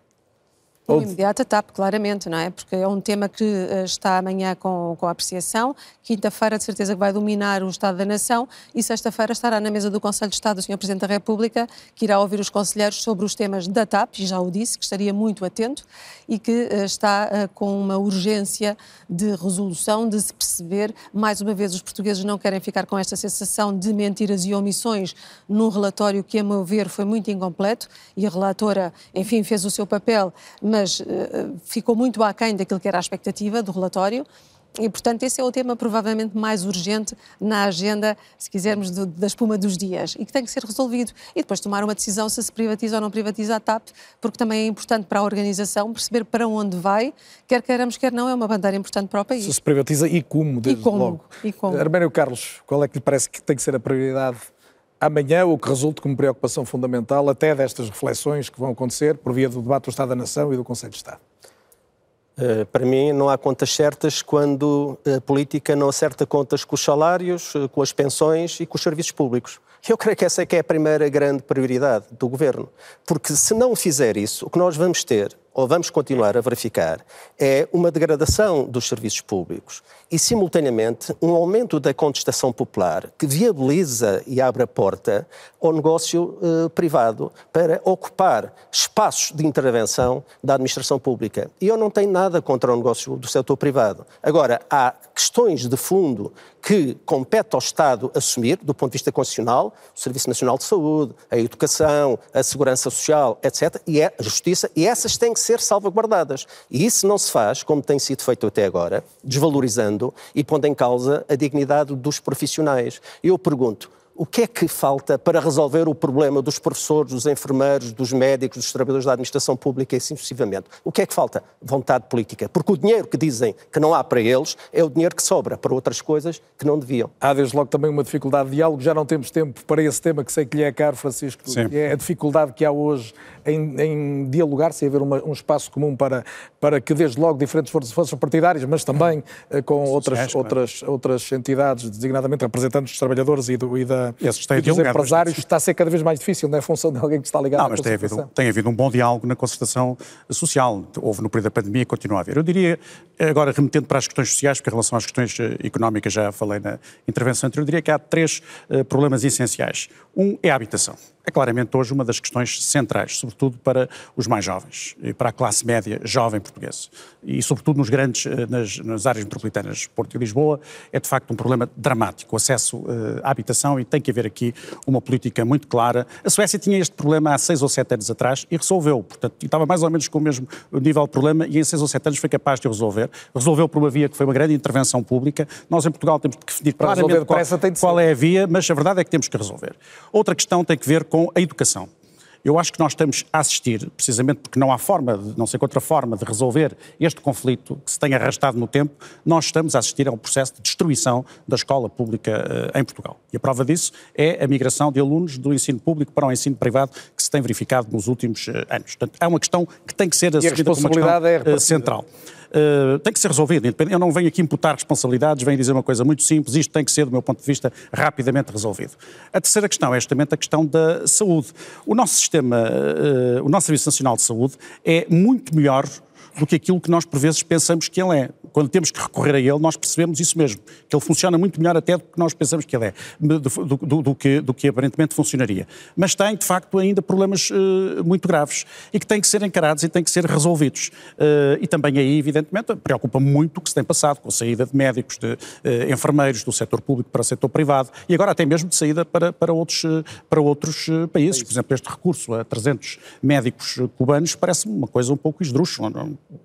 No 0.89 1.03
imediato, 1.03 1.43
a 1.43 1.45
TAP, 1.45 1.70
claramente, 1.74 2.30
não 2.30 2.39
é? 2.39 2.49
Porque 2.49 2.74
é 2.74 2.89
um 2.89 2.99
tema 2.99 3.28
que 3.28 3.45
uh, 3.45 3.84
está 3.84 4.16
amanhã 4.16 4.55
com, 4.55 4.97
com 4.99 5.07
apreciação, 5.07 5.76
quinta-feira 6.03 6.57
de 6.57 6.64
certeza 6.64 6.95
que 6.95 6.99
vai 6.99 7.12
dominar 7.12 7.62
o 7.62 7.68
Estado 7.68 7.99
da 7.99 8.07
Nação 8.07 8.49
e 8.74 8.82
sexta-feira 8.82 9.32
estará 9.32 9.61
na 9.61 9.70
mesa 9.70 9.91
do 9.91 10.01
Conselho 10.01 10.30
de 10.30 10.36
Estado 10.36 10.59
o 10.59 10.62
Sr. 10.62 10.78
Presidente 10.78 11.03
da 11.03 11.07
República, 11.07 11.68
que 11.95 12.07
irá 12.07 12.18
ouvir 12.18 12.41
os 12.41 12.49
conselheiros 12.49 13.03
sobre 13.03 13.26
os 13.26 13.34
temas 13.34 13.68
da 13.68 13.84
TAP, 13.84 14.18
e 14.18 14.26
já 14.26 14.41
o 14.41 14.51
disse, 14.51 14.78
que 14.78 14.84
estaria 14.84 15.12
muito 15.12 15.45
atento 15.45 15.84
e 16.26 16.39
que 16.39 16.70
uh, 16.72 16.84
está 16.84 17.28
uh, 17.30 17.49
com 17.53 17.78
uma 17.78 17.99
urgência 17.99 18.74
de 19.11 19.36
resolução, 19.36 20.09
de 20.09 20.18
se 20.18 20.32
perceber, 20.32 20.95
mais 21.12 21.43
uma 21.43 21.53
vez, 21.53 21.74
os 21.74 21.82
portugueses 21.82 22.24
não 22.24 22.39
querem 22.39 22.61
ficar 22.61 22.86
com 22.86 22.99
esta 22.99 23.14
sensação 23.14 23.76
de 23.76 23.93
mentiras 23.93 24.47
e 24.47 24.55
omissões 24.55 25.14
num 25.47 25.68
relatório 25.68 26.24
que, 26.24 26.39
a 26.39 26.45
meu 26.45 26.64
ver, 26.64 26.89
foi 26.89 27.05
muito 27.05 27.30
incompleto 27.30 27.89
e 28.16 28.26
a 28.26 28.30
relatora, 28.30 28.91
enfim, 29.14 29.43
fez 29.43 29.66
o 29.66 29.70
seu 29.70 29.86
papel, 29.86 30.32
mas 30.62 30.78
mas 30.79 31.01
uh, 31.01 31.05
ficou 31.64 31.97
muito 31.97 32.22
aquém 32.22 32.55
daquilo 32.55 32.79
que 32.79 32.87
era 32.87 32.99
a 32.99 33.01
expectativa 33.01 33.62
do 33.62 33.72
relatório. 33.72 34.24
E, 34.79 34.89
portanto, 34.89 35.22
esse 35.24 35.41
é 35.41 35.45
o 35.45 35.51
tema 35.51 35.74
provavelmente 35.74 36.37
mais 36.37 36.64
urgente 36.64 37.16
na 37.41 37.64
agenda, 37.64 38.16
se 38.39 38.49
quisermos, 38.49 38.91
do, 38.91 39.07
da 39.07 39.26
espuma 39.26 39.59
dos 39.59 39.76
dias 39.76 40.14
e 40.16 40.24
que 40.24 40.33
tem 40.33 40.45
que 40.45 40.51
ser 40.51 40.62
resolvido. 40.62 41.11
E 41.35 41.41
depois 41.41 41.59
tomar 41.59 41.83
uma 41.83 41.95
decisão 41.95 42.29
se 42.29 42.41
se 42.41 42.53
privatiza 42.53 42.97
ou 42.97 43.01
não 43.01 43.11
privatiza 43.11 43.57
a 43.57 43.61
TAP, 43.61 43.89
porque 44.20 44.39
também 44.39 44.61
é 44.61 44.66
importante 44.66 45.07
para 45.07 45.18
a 45.18 45.22
organização 45.22 45.93
perceber 45.93 46.24
para 46.24 46.47
onde 46.47 46.76
vai, 46.76 47.12
quer 47.49 47.62
queiramos, 47.62 47.97
quer 47.97 48.12
não, 48.12 48.29
é 48.29 48.35
uma 48.35 48.47
bandeira 48.47 48.76
importante 48.76 49.09
para 49.09 49.22
o 49.22 49.24
país. 49.24 49.45
Se 49.45 49.55
se 49.55 49.62
privatiza 49.62 50.07
e 50.07 50.22
como, 50.22 50.61
desde 50.61 50.81
e 50.81 50.85
como, 50.85 50.99
logo. 50.99 51.24
E 51.43 51.53
como. 51.53 51.76
Arménio 51.76 52.11
Carlos, 52.11 52.61
qual 52.64 52.85
é 52.85 52.89
que 52.89 52.99
lhe 52.99 53.03
parece 53.03 53.29
que 53.29 53.43
tem 53.43 53.57
que 53.57 53.62
ser 53.62 53.74
a 53.74 53.81
prioridade 53.81 54.39
amanhã, 55.01 55.44
o 55.46 55.59
que 55.59 55.68
resulte 55.68 56.01
como 56.01 56.16
preocupação 56.16 56.64
fundamental 56.64 57.28
até 57.28 57.55
destas 57.55 57.88
reflexões 57.88 58.49
que 58.49 58.59
vão 58.59 58.70
acontecer 58.70 59.16
por 59.16 59.32
via 59.32 59.49
do 59.49 59.62
debate 59.62 59.84
do 59.84 59.90
Estado 59.90 60.11
da 60.11 60.16
Nação 60.16 60.53
e 60.53 60.57
do 60.57 60.64
Conselho 60.64 60.90
de 60.90 60.96
Estado? 60.96 61.20
Uh, 62.38 62.64
para 62.66 62.86
mim, 62.86 63.12
não 63.12 63.28
há 63.28 63.36
contas 63.36 63.74
certas 63.74 64.22
quando 64.22 64.96
a 65.16 65.20
política 65.20 65.74
não 65.74 65.88
acerta 65.88 66.24
contas 66.24 66.64
com 66.64 66.76
os 66.76 66.80
salários, 66.80 67.53
eh, 67.57 67.66
com 67.66 67.82
as 67.82 67.92
pensões 67.92 68.61
e 68.61 68.66
com 68.66 68.76
os 68.76 68.82
serviços 68.82 69.11
públicos. 69.11 69.59
Eu 69.88 69.99
creio 69.99 70.16
que 70.16 70.24
essa 70.24 70.42
é 70.42 70.46
que 70.46 70.55
é 70.55 70.61
a 70.61 70.64
primeira 70.64 71.09
grande 71.09 71.42
prioridade 71.42 72.07
do 72.12 72.28
governo. 72.28 72.68
Porque 73.05 73.32
se 73.32 73.55
não 73.55 73.74
fizer 73.74 74.16
isso, 74.16 74.46
o 74.46 74.51
que 74.51 74.59
nós 74.59 74.76
vamos 74.76 75.03
ter 75.03 75.36
ou 75.53 75.66
vamos 75.66 75.90
continuar 75.90 76.36
a 76.36 76.40
verificar, 76.40 77.05
é 77.38 77.68
uma 77.72 77.90
degradação 77.90 78.64
dos 78.64 78.86
serviços 78.88 79.20
públicos 79.20 79.82
e, 80.11 80.18
simultaneamente, 80.18 81.14
um 81.20 81.34
aumento 81.34 81.80
da 81.80 81.92
contestação 81.92 82.53
popular 82.53 83.11
que 83.18 83.26
viabiliza 83.26 84.22
e 84.26 84.40
abre 84.40 84.62
a 84.62 84.66
porta 84.66 85.26
ao 85.61 85.72
negócio 85.72 86.38
eh, 86.40 86.68
privado 86.68 87.32
para 87.53 87.80
ocupar 87.84 88.55
espaços 88.70 89.32
de 89.34 89.44
intervenção 89.44 90.22
da 90.42 90.55
administração 90.55 90.99
pública. 90.99 91.51
E 91.61 91.66
eu 91.66 91.76
não 91.76 91.90
tenho 91.90 92.11
nada 92.11 92.40
contra 92.40 92.72
o 92.72 92.76
negócio 92.76 93.16
do 93.16 93.26
setor 93.26 93.57
privado. 93.57 94.07
Agora, 94.22 94.61
há 94.70 94.94
questões 95.14 95.66
de 95.66 95.76
fundo 95.76 96.32
que 96.62 96.94
compete 97.05 97.55
ao 97.55 97.59
Estado 97.59 98.11
assumir, 98.14 98.59
do 98.62 98.74
ponto 98.74 98.92
de 98.92 98.99
vista 98.99 99.11
constitucional, 99.11 99.72
o 99.96 100.01
Serviço 100.01 100.28
Nacional 100.28 100.59
de 100.59 100.64
Saúde, 100.64 101.14
a 101.30 101.36
educação, 101.36 102.18
a 102.32 102.42
segurança 102.42 102.90
social, 102.90 103.38
etc., 103.42 103.80
e 103.86 104.01
é 104.01 104.12
a 104.18 104.22
justiça, 104.22 104.70
e 104.76 104.86
essas 104.86 105.16
têm 105.16 105.32
que 105.32 105.38
ser 105.39 105.61
salvaguardadas. 105.61 106.47
E 106.70 106.84
isso 106.84 107.07
não 107.07 107.16
se 107.16 107.30
faz, 107.30 107.62
como 107.62 107.82
tem 107.82 107.99
sido 107.99 108.22
feito 108.22 108.47
até 108.47 108.64
agora, 108.64 109.05
desvalorizando 109.24 110.12
e 110.34 110.45
pondo 110.45 110.66
em 110.66 110.74
causa 110.74 111.24
a 111.28 111.34
dignidade 111.34 111.95
dos 111.95 112.20
profissionais. 112.20 113.01
Eu 113.22 113.39
pergunto, 113.39 113.91
o 114.18 114.26
que 114.26 114.42
é 114.42 114.46
que 114.48 114.66
falta 114.66 115.16
para 115.16 115.38
resolver 115.38 115.88
o 115.88 115.94
problema 115.94 116.42
dos 116.42 116.58
professores, 116.58 117.12
dos 117.12 117.24
enfermeiros, 117.24 117.92
dos 117.92 118.12
médicos, 118.12 118.58
dos 118.58 118.72
trabalhadores 118.72 119.06
da 119.06 119.12
administração 119.12 119.56
pública 119.56 119.94
e 119.94 119.98
assim 119.98 120.16
sucessivamente? 120.16 120.66
O 120.82 120.90
que 120.90 121.02
é 121.02 121.06
que 121.06 121.14
falta? 121.14 121.44
Vontade 121.62 122.06
política. 122.10 122.48
Porque 122.48 122.72
o 122.72 122.76
dinheiro 122.76 123.06
que 123.06 123.16
dizem 123.16 123.54
que 123.72 123.78
não 123.78 123.94
há 123.94 124.02
para 124.02 124.20
eles 124.20 124.56
é 124.72 124.82
o 124.82 124.90
dinheiro 124.90 125.14
que 125.14 125.22
sobra 125.22 125.56
para 125.56 125.72
outras 125.72 126.02
coisas 126.02 126.42
que 126.58 126.66
não 126.66 126.76
deviam. 126.76 127.08
Há 127.20 127.32
desde 127.32 127.54
logo 127.54 127.70
também 127.70 127.88
uma 127.88 128.02
dificuldade 128.02 128.50
de 128.50 128.56
diálogo. 128.56 128.82
Já 128.82 128.92
não 128.92 129.06
temos 129.06 129.30
tempo 129.30 129.64
para 129.64 129.80
esse 129.84 130.02
tema 130.02 130.24
que 130.24 130.32
sei 130.32 130.44
que 130.44 130.56
lhe 130.56 130.64
é 130.64 130.72
caro, 130.72 130.96
Francisco. 130.96 131.48
Sim. 131.48 131.68
É 131.70 131.92
a 131.92 131.94
dificuldade 131.94 132.54
que 132.54 132.64
há 132.64 132.72
hoje 132.72 133.14
em, 133.46 133.80
em 133.80 134.30
dialogar, 134.30 134.72
se 134.72 134.84
haver 134.84 135.00
uma, 135.00 135.22
um 135.24 135.32
espaço 135.32 135.70
comum 135.70 135.94
para, 135.94 136.24
para 136.60 136.80
que 136.80 136.92
desde 136.92 137.20
logo 137.20 137.38
diferentes 137.38 137.72
forças 137.72 138.18
partidárias, 138.18 138.64
mas 138.64 138.82
também 138.82 139.22
uh, 139.48 139.62
com 139.62 139.84
outras, 139.84 140.34
outras, 140.34 140.82
outras 140.82 141.30
entidades, 141.30 141.88
designadamente 141.88 142.44
representantes 142.44 142.92
dos 142.92 142.98
trabalhadores 142.98 143.48
e, 143.48 143.56
do, 143.56 143.78
e 143.78 143.84
da 143.84 144.07
têm 144.46 144.59
e 144.59 144.62
dos 144.62 144.78
empresários 144.78 145.38
está 145.38 145.56
a 145.56 145.61
ser 145.61 145.74
cada 145.74 145.90
vez 145.90 146.02
mais 146.02 146.18
difícil, 146.18 146.48
não 146.48 146.59
é 146.59 146.61
função 146.61 146.92
de 146.92 146.98
alguém 146.98 147.20
que 147.20 147.26
está 147.26 147.40
ligado 147.40 147.62
não, 147.62 147.70
mas 147.70 147.80
tem 147.80 147.94
havido, 147.94 148.30
tem 148.34 148.48
havido 148.48 148.68
um 148.68 148.74
bom 148.74 148.90
diálogo 148.90 149.26
na 149.26 149.36
concertação 149.36 149.96
social. 150.30 150.84
Houve 151.00 151.22
no 151.22 151.30
período 151.30 151.44
da 151.44 151.50
pandemia 151.50 151.82
e 151.82 151.86
continua 151.86 152.18
a 152.18 152.20
haver. 152.20 152.36
Eu 152.36 152.42
diria, 152.42 152.78
agora 153.18 153.52
remetendo 153.52 153.86
para 153.86 153.98
as 153.98 154.06
questões 154.06 154.30
sociais, 154.30 154.59
porque 154.59 154.70
em 154.70 154.72
relação 154.72 154.96
às 154.96 155.04
questões 155.04 155.38
eh, 155.40 155.66
económicas 155.66 156.12
já 156.12 156.32
falei 156.32 156.61
na 156.61 156.78
intervenção 157.06 157.48
anterior, 157.48 157.62
eu 157.62 157.66
diria 157.66 157.82
que 157.82 157.90
há 157.90 157.98
três 157.98 158.40
uh, 158.70 158.84
problemas 158.84 159.24
essenciais. 159.24 159.88
Um 160.16 160.38
é 160.42 160.50
a 160.50 160.54
habitação 160.54 160.94
é 161.29 161.31
claramente 161.31 161.76
hoje 161.76 161.93
uma 161.93 162.05
das 162.05 162.18
questões 162.18 162.64
centrais, 162.64 163.18
sobretudo 163.18 163.59
para 163.59 163.89
os 164.16 164.26
mais 164.26 164.45
jovens, 164.45 164.97
e 165.03 165.12
para 165.12 165.29
a 165.29 165.33
classe 165.33 165.64
média 165.64 166.01
jovem 166.03 166.41
portuguesa. 166.41 166.89
E 167.22 167.43
sobretudo 167.43 167.76
nos 167.76 167.91
grandes, 167.91 168.26
eh, 168.26 168.47
nas, 168.49 168.79
nas 168.79 169.07
áreas 169.07 169.24
metropolitanas, 169.24 169.87
Porto 169.87 170.16
e 170.16 170.18
Lisboa, 170.18 170.61
é 170.93 170.99
de 170.99 171.09
facto 171.09 171.31
um 171.31 171.37
problema 171.37 171.68
dramático, 171.76 172.35
o 172.35 172.37
acesso 172.37 172.79
uh, 172.79 173.20
à 173.22 173.31
habitação 173.31 173.79
e 173.79 173.85
tem 173.85 174.01
que 174.01 174.11
haver 174.11 174.26
aqui 174.26 174.55
uma 174.87 175.01
política 175.01 175.45
muito 175.45 175.68
clara. 175.68 176.07
A 176.24 176.31
Suécia 176.31 176.59
tinha 176.59 176.79
este 176.79 176.95
problema 176.95 177.35
há 177.35 177.39
seis 177.39 177.61
ou 177.62 177.68
sete 177.68 177.95
anos 177.95 178.11
atrás 178.11 178.47
e 178.51 178.57
resolveu, 178.57 179.03
portanto, 179.03 179.35
estava 179.43 179.66
mais 179.66 179.83
ou 179.83 179.91
menos 179.91 180.09
com 180.09 180.18
o 180.18 180.20
mesmo 180.20 180.49
nível 180.72 181.05
de 181.05 181.11
problema 181.11 181.47
e 181.47 181.59
em 181.59 181.64
seis 181.64 181.83
ou 181.83 181.89
sete 181.89 182.07
anos 182.07 182.18
foi 182.18 182.29
capaz 182.29 182.59
de 182.61 182.68
resolver. 182.68 183.11
Resolveu 183.35 183.68
por 183.68 183.79
uma 183.81 183.91
via 183.91 184.09
que 184.09 184.16
foi 184.16 184.24
uma 184.24 184.33
grande 184.33 184.55
intervenção 184.55 185.03
pública. 185.03 185.47
Nós 185.68 185.85
em 185.85 185.91
Portugal 185.91 186.18
temos 186.18 186.37
que 186.37 186.47
definir 186.47 186.74
para 186.74 186.95
claramente 186.95 187.26
qual, 187.26 187.41
qual 187.79 188.01
é 188.01 188.12
a 188.12 188.14
via, 188.14 188.47
mas 188.47 188.70
a 188.70 188.74
verdade 188.74 189.01
é 189.01 189.05
que 189.05 189.11
temos 189.11 189.29
que 189.29 189.37
resolver. 189.37 189.74
Outra 190.12 190.35
questão 190.35 190.64
tem 190.64 190.76
que 190.76 190.89
ver 190.89 191.05
com 191.05 191.17
com 191.18 191.32
a 191.34 191.40
educação. 191.40 191.88
Eu 192.44 192.56
acho 192.60 192.72
que 192.72 192.78
nós 192.78 192.92
estamos 192.92 193.24
a 193.32 193.40
assistir, 193.40 193.90
precisamente 193.96 194.38
porque 194.38 194.60
não 194.60 194.70
há 194.70 194.78
forma, 194.78 195.18
de, 195.18 195.36
não 195.36 195.48
sei 195.48 195.58
outra 195.60 195.80
forma 195.80 196.16
de 196.16 196.24
resolver 196.24 196.76
este 197.00 197.20
conflito 197.20 197.80
que 197.84 197.90
se 197.90 197.98
tem 197.98 198.14
arrastado 198.14 198.56
no 198.56 198.68
tempo, 198.68 198.94
nós 199.26 199.46
estamos 199.46 199.74
a 199.74 199.80
assistir 199.80 200.06
a 200.06 200.12
um 200.12 200.16
processo 200.16 200.54
de 200.54 200.62
destruição 200.62 201.24
da 201.46 201.56
escola 201.56 201.90
pública 201.90 202.70
uh, 202.72 202.78
em 202.78 202.84
Portugal. 202.84 203.18
E 203.32 203.36
a 203.36 203.40
prova 203.40 203.64
disso 203.64 203.90
é 204.14 204.42
a 204.42 204.46
migração 204.46 204.92
de 204.92 205.00
alunos 205.00 205.36
do 205.36 205.52
ensino 205.52 205.80
público 205.80 206.12
para 206.12 206.28
o 206.28 206.32
ensino 206.32 206.54
privado 206.54 206.92
que 207.16 207.22
se 207.22 207.28
tem 207.28 207.42
verificado 207.42 207.88
nos 207.90 208.06
últimos 208.06 208.46
uh, 208.46 208.52
anos. 208.70 208.94
Portanto, 208.94 209.18
é 209.20 209.26
uma 209.26 209.40
questão 209.40 209.66
que 209.84 209.92
tem 209.92 210.08
que 210.08 210.16
ser 210.16 210.36
assumida 210.36 210.64
como 210.64 210.78
uma 210.78 210.90
questão 210.90 211.26
é 211.26 211.58
central. 211.58 212.04
Uh, 212.49 212.99
tem 213.01 213.12
que 213.12 213.20
ser 213.20 213.28
resolvido. 213.28 213.66
Eu 213.90 213.99
não 213.99 214.11
venho 214.11 214.28
aqui 214.28 214.40
imputar 214.40 214.74
responsabilidades, 214.74 215.44
venho 215.44 215.57
dizer 215.57 215.72
uma 215.72 215.82
coisa 215.82 216.05
muito 216.05 216.22
simples, 216.22 216.55
isto 216.57 216.72
tem 216.72 216.84
que 216.84 216.90
ser, 216.90 217.05
do 217.05 217.12
meu 217.12 217.22
ponto 217.22 217.40
de 217.40 217.46
vista, 217.46 217.72
rapidamente 217.92 218.51
resolvido. 218.51 218.92
A 219.32 219.40
terceira 219.40 219.68
questão 219.68 219.94
é 219.94 220.01
justamente 220.01 220.34
a 220.34 220.36
questão 220.36 220.64
da 220.64 221.07
saúde. 221.07 221.49
O 221.84 221.94
nosso 221.94 222.14
sistema, 222.14 222.57
uh, 222.59 223.44
o 223.44 223.49
nosso 223.49 223.66
Serviço 223.66 223.88
Nacional 223.88 224.16
de 224.16 224.22
Saúde 224.22 224.55
é 224.84 225.07
muito 225.11 225.55
melhor 225.55 225.84
do 226.39 226.47
que 226.47 226.57
aquilo 226.57 226.80
que 226.80 226.91
nós 226.91 227.05
por 227.05 227.18
vezes 227.18 227.43
pensamos 227.43 227.89
que 227.89 228.01
ele 228.01 228.16
é. 228.16 228.30
Quando 228.53 228.68
temos 228.68 228.91
que 228.91 229.01
recorrer 229.01 229.34
a 229.34 229.41
ele, 229.41 229.59
nós 229.59 229.76
percebemos 229.76 230.20
isso 230.20 230.39
mesmo, 230.39 230.61
que 230.89 230.97
ele 230.97 231.05
funciona 231.05 231.36
muito 231.36 231.61
melhor 231.61 231.76
até 231.76 231.97
do 231.97 232.03
que 232.03 232.18
nós 232.18 232.32
pensamos 232.32 232.64
que 232.64 232.74
ele 232.76 232.86
é, 232.86 232.95
do, 233.20 233.39
do, 233.41 234.03
do, 234.03 234.14
que, 234.14 234.41
do 234.41 234.55
que 234.55 234.68
aparentemente 234.68 235.14
funcionaria. 235.14 235.66
Mas 235.97 236.14
tem, 236.14 236.36
de 236.36 236.45
facto, 236.45 236.78
ainda 236.78 237.03
problemas 237.03 237.51
uh, 237.51 238.05
muito 238.05 238.26
graves 238.26 238.64
e 238.93 238.99
que 238.99 239.07
têm 239.07 239.20
que 239.20 239.26
ser 239.26 239.43
encarados 239.43 239.82
e 239.82 239.89
têm 239.89 240.03
que 240.03 240.11
ser 240.11 240.24
resolvidos. 240.24 240.91
Uh, 241.14 241.59
e 241.61 241.66
também 241.66 241.99
aí, 241.99 242.18
evidentemente, 242.18 242.74
preocupa 242.76 243.20
muito 243.20 243.59
o 243.59 243.61
que 243.61 243.68
se 243.68 243.74
tem 243.74 243.84
passado 243.84 244.20
com 244.20 244.28
a 244.28 244.32
saída 244.32 244.64
de 244.64 244.74
médicos, 244.76 245.18
de 245.18 245.32
uh, 245.32 245.93
enfermeiros 245.93 246.43
do 246.43 246.53
setor 246.53 246.80
público 246.80 247.11
para 247.11 247.20
o 247.20 247.24
setor 247.24 247.49
privado 247.49 247.91
e 248.09 248.14
agora 248.14 248.32
até 248.32 248.47
mesmo 248.47 248.68
de 248.68 248.76
saída 248.76 249.05
para, 249.05 249.32
para 249.32 249.53
outros, 249.53 249.82
para 250.28 250.41
outros 250.41 250.86
países. 251.12 251.43
Por 251.43 251.53
exemplo, 251.53 251.74
este 251.74 251.89
recurso 251.89 252.34
a 252.34 252.45
300 252.45 252.99
médicos 253.22 253.78
cubanos 253.97 254.34
parece-me 254.34 254.74
uma 254.74 254.86
coisa 254.86 255.12
um 255.12 255.16
pouco 255.16 255.43
esdrúxula, 255.43 255.91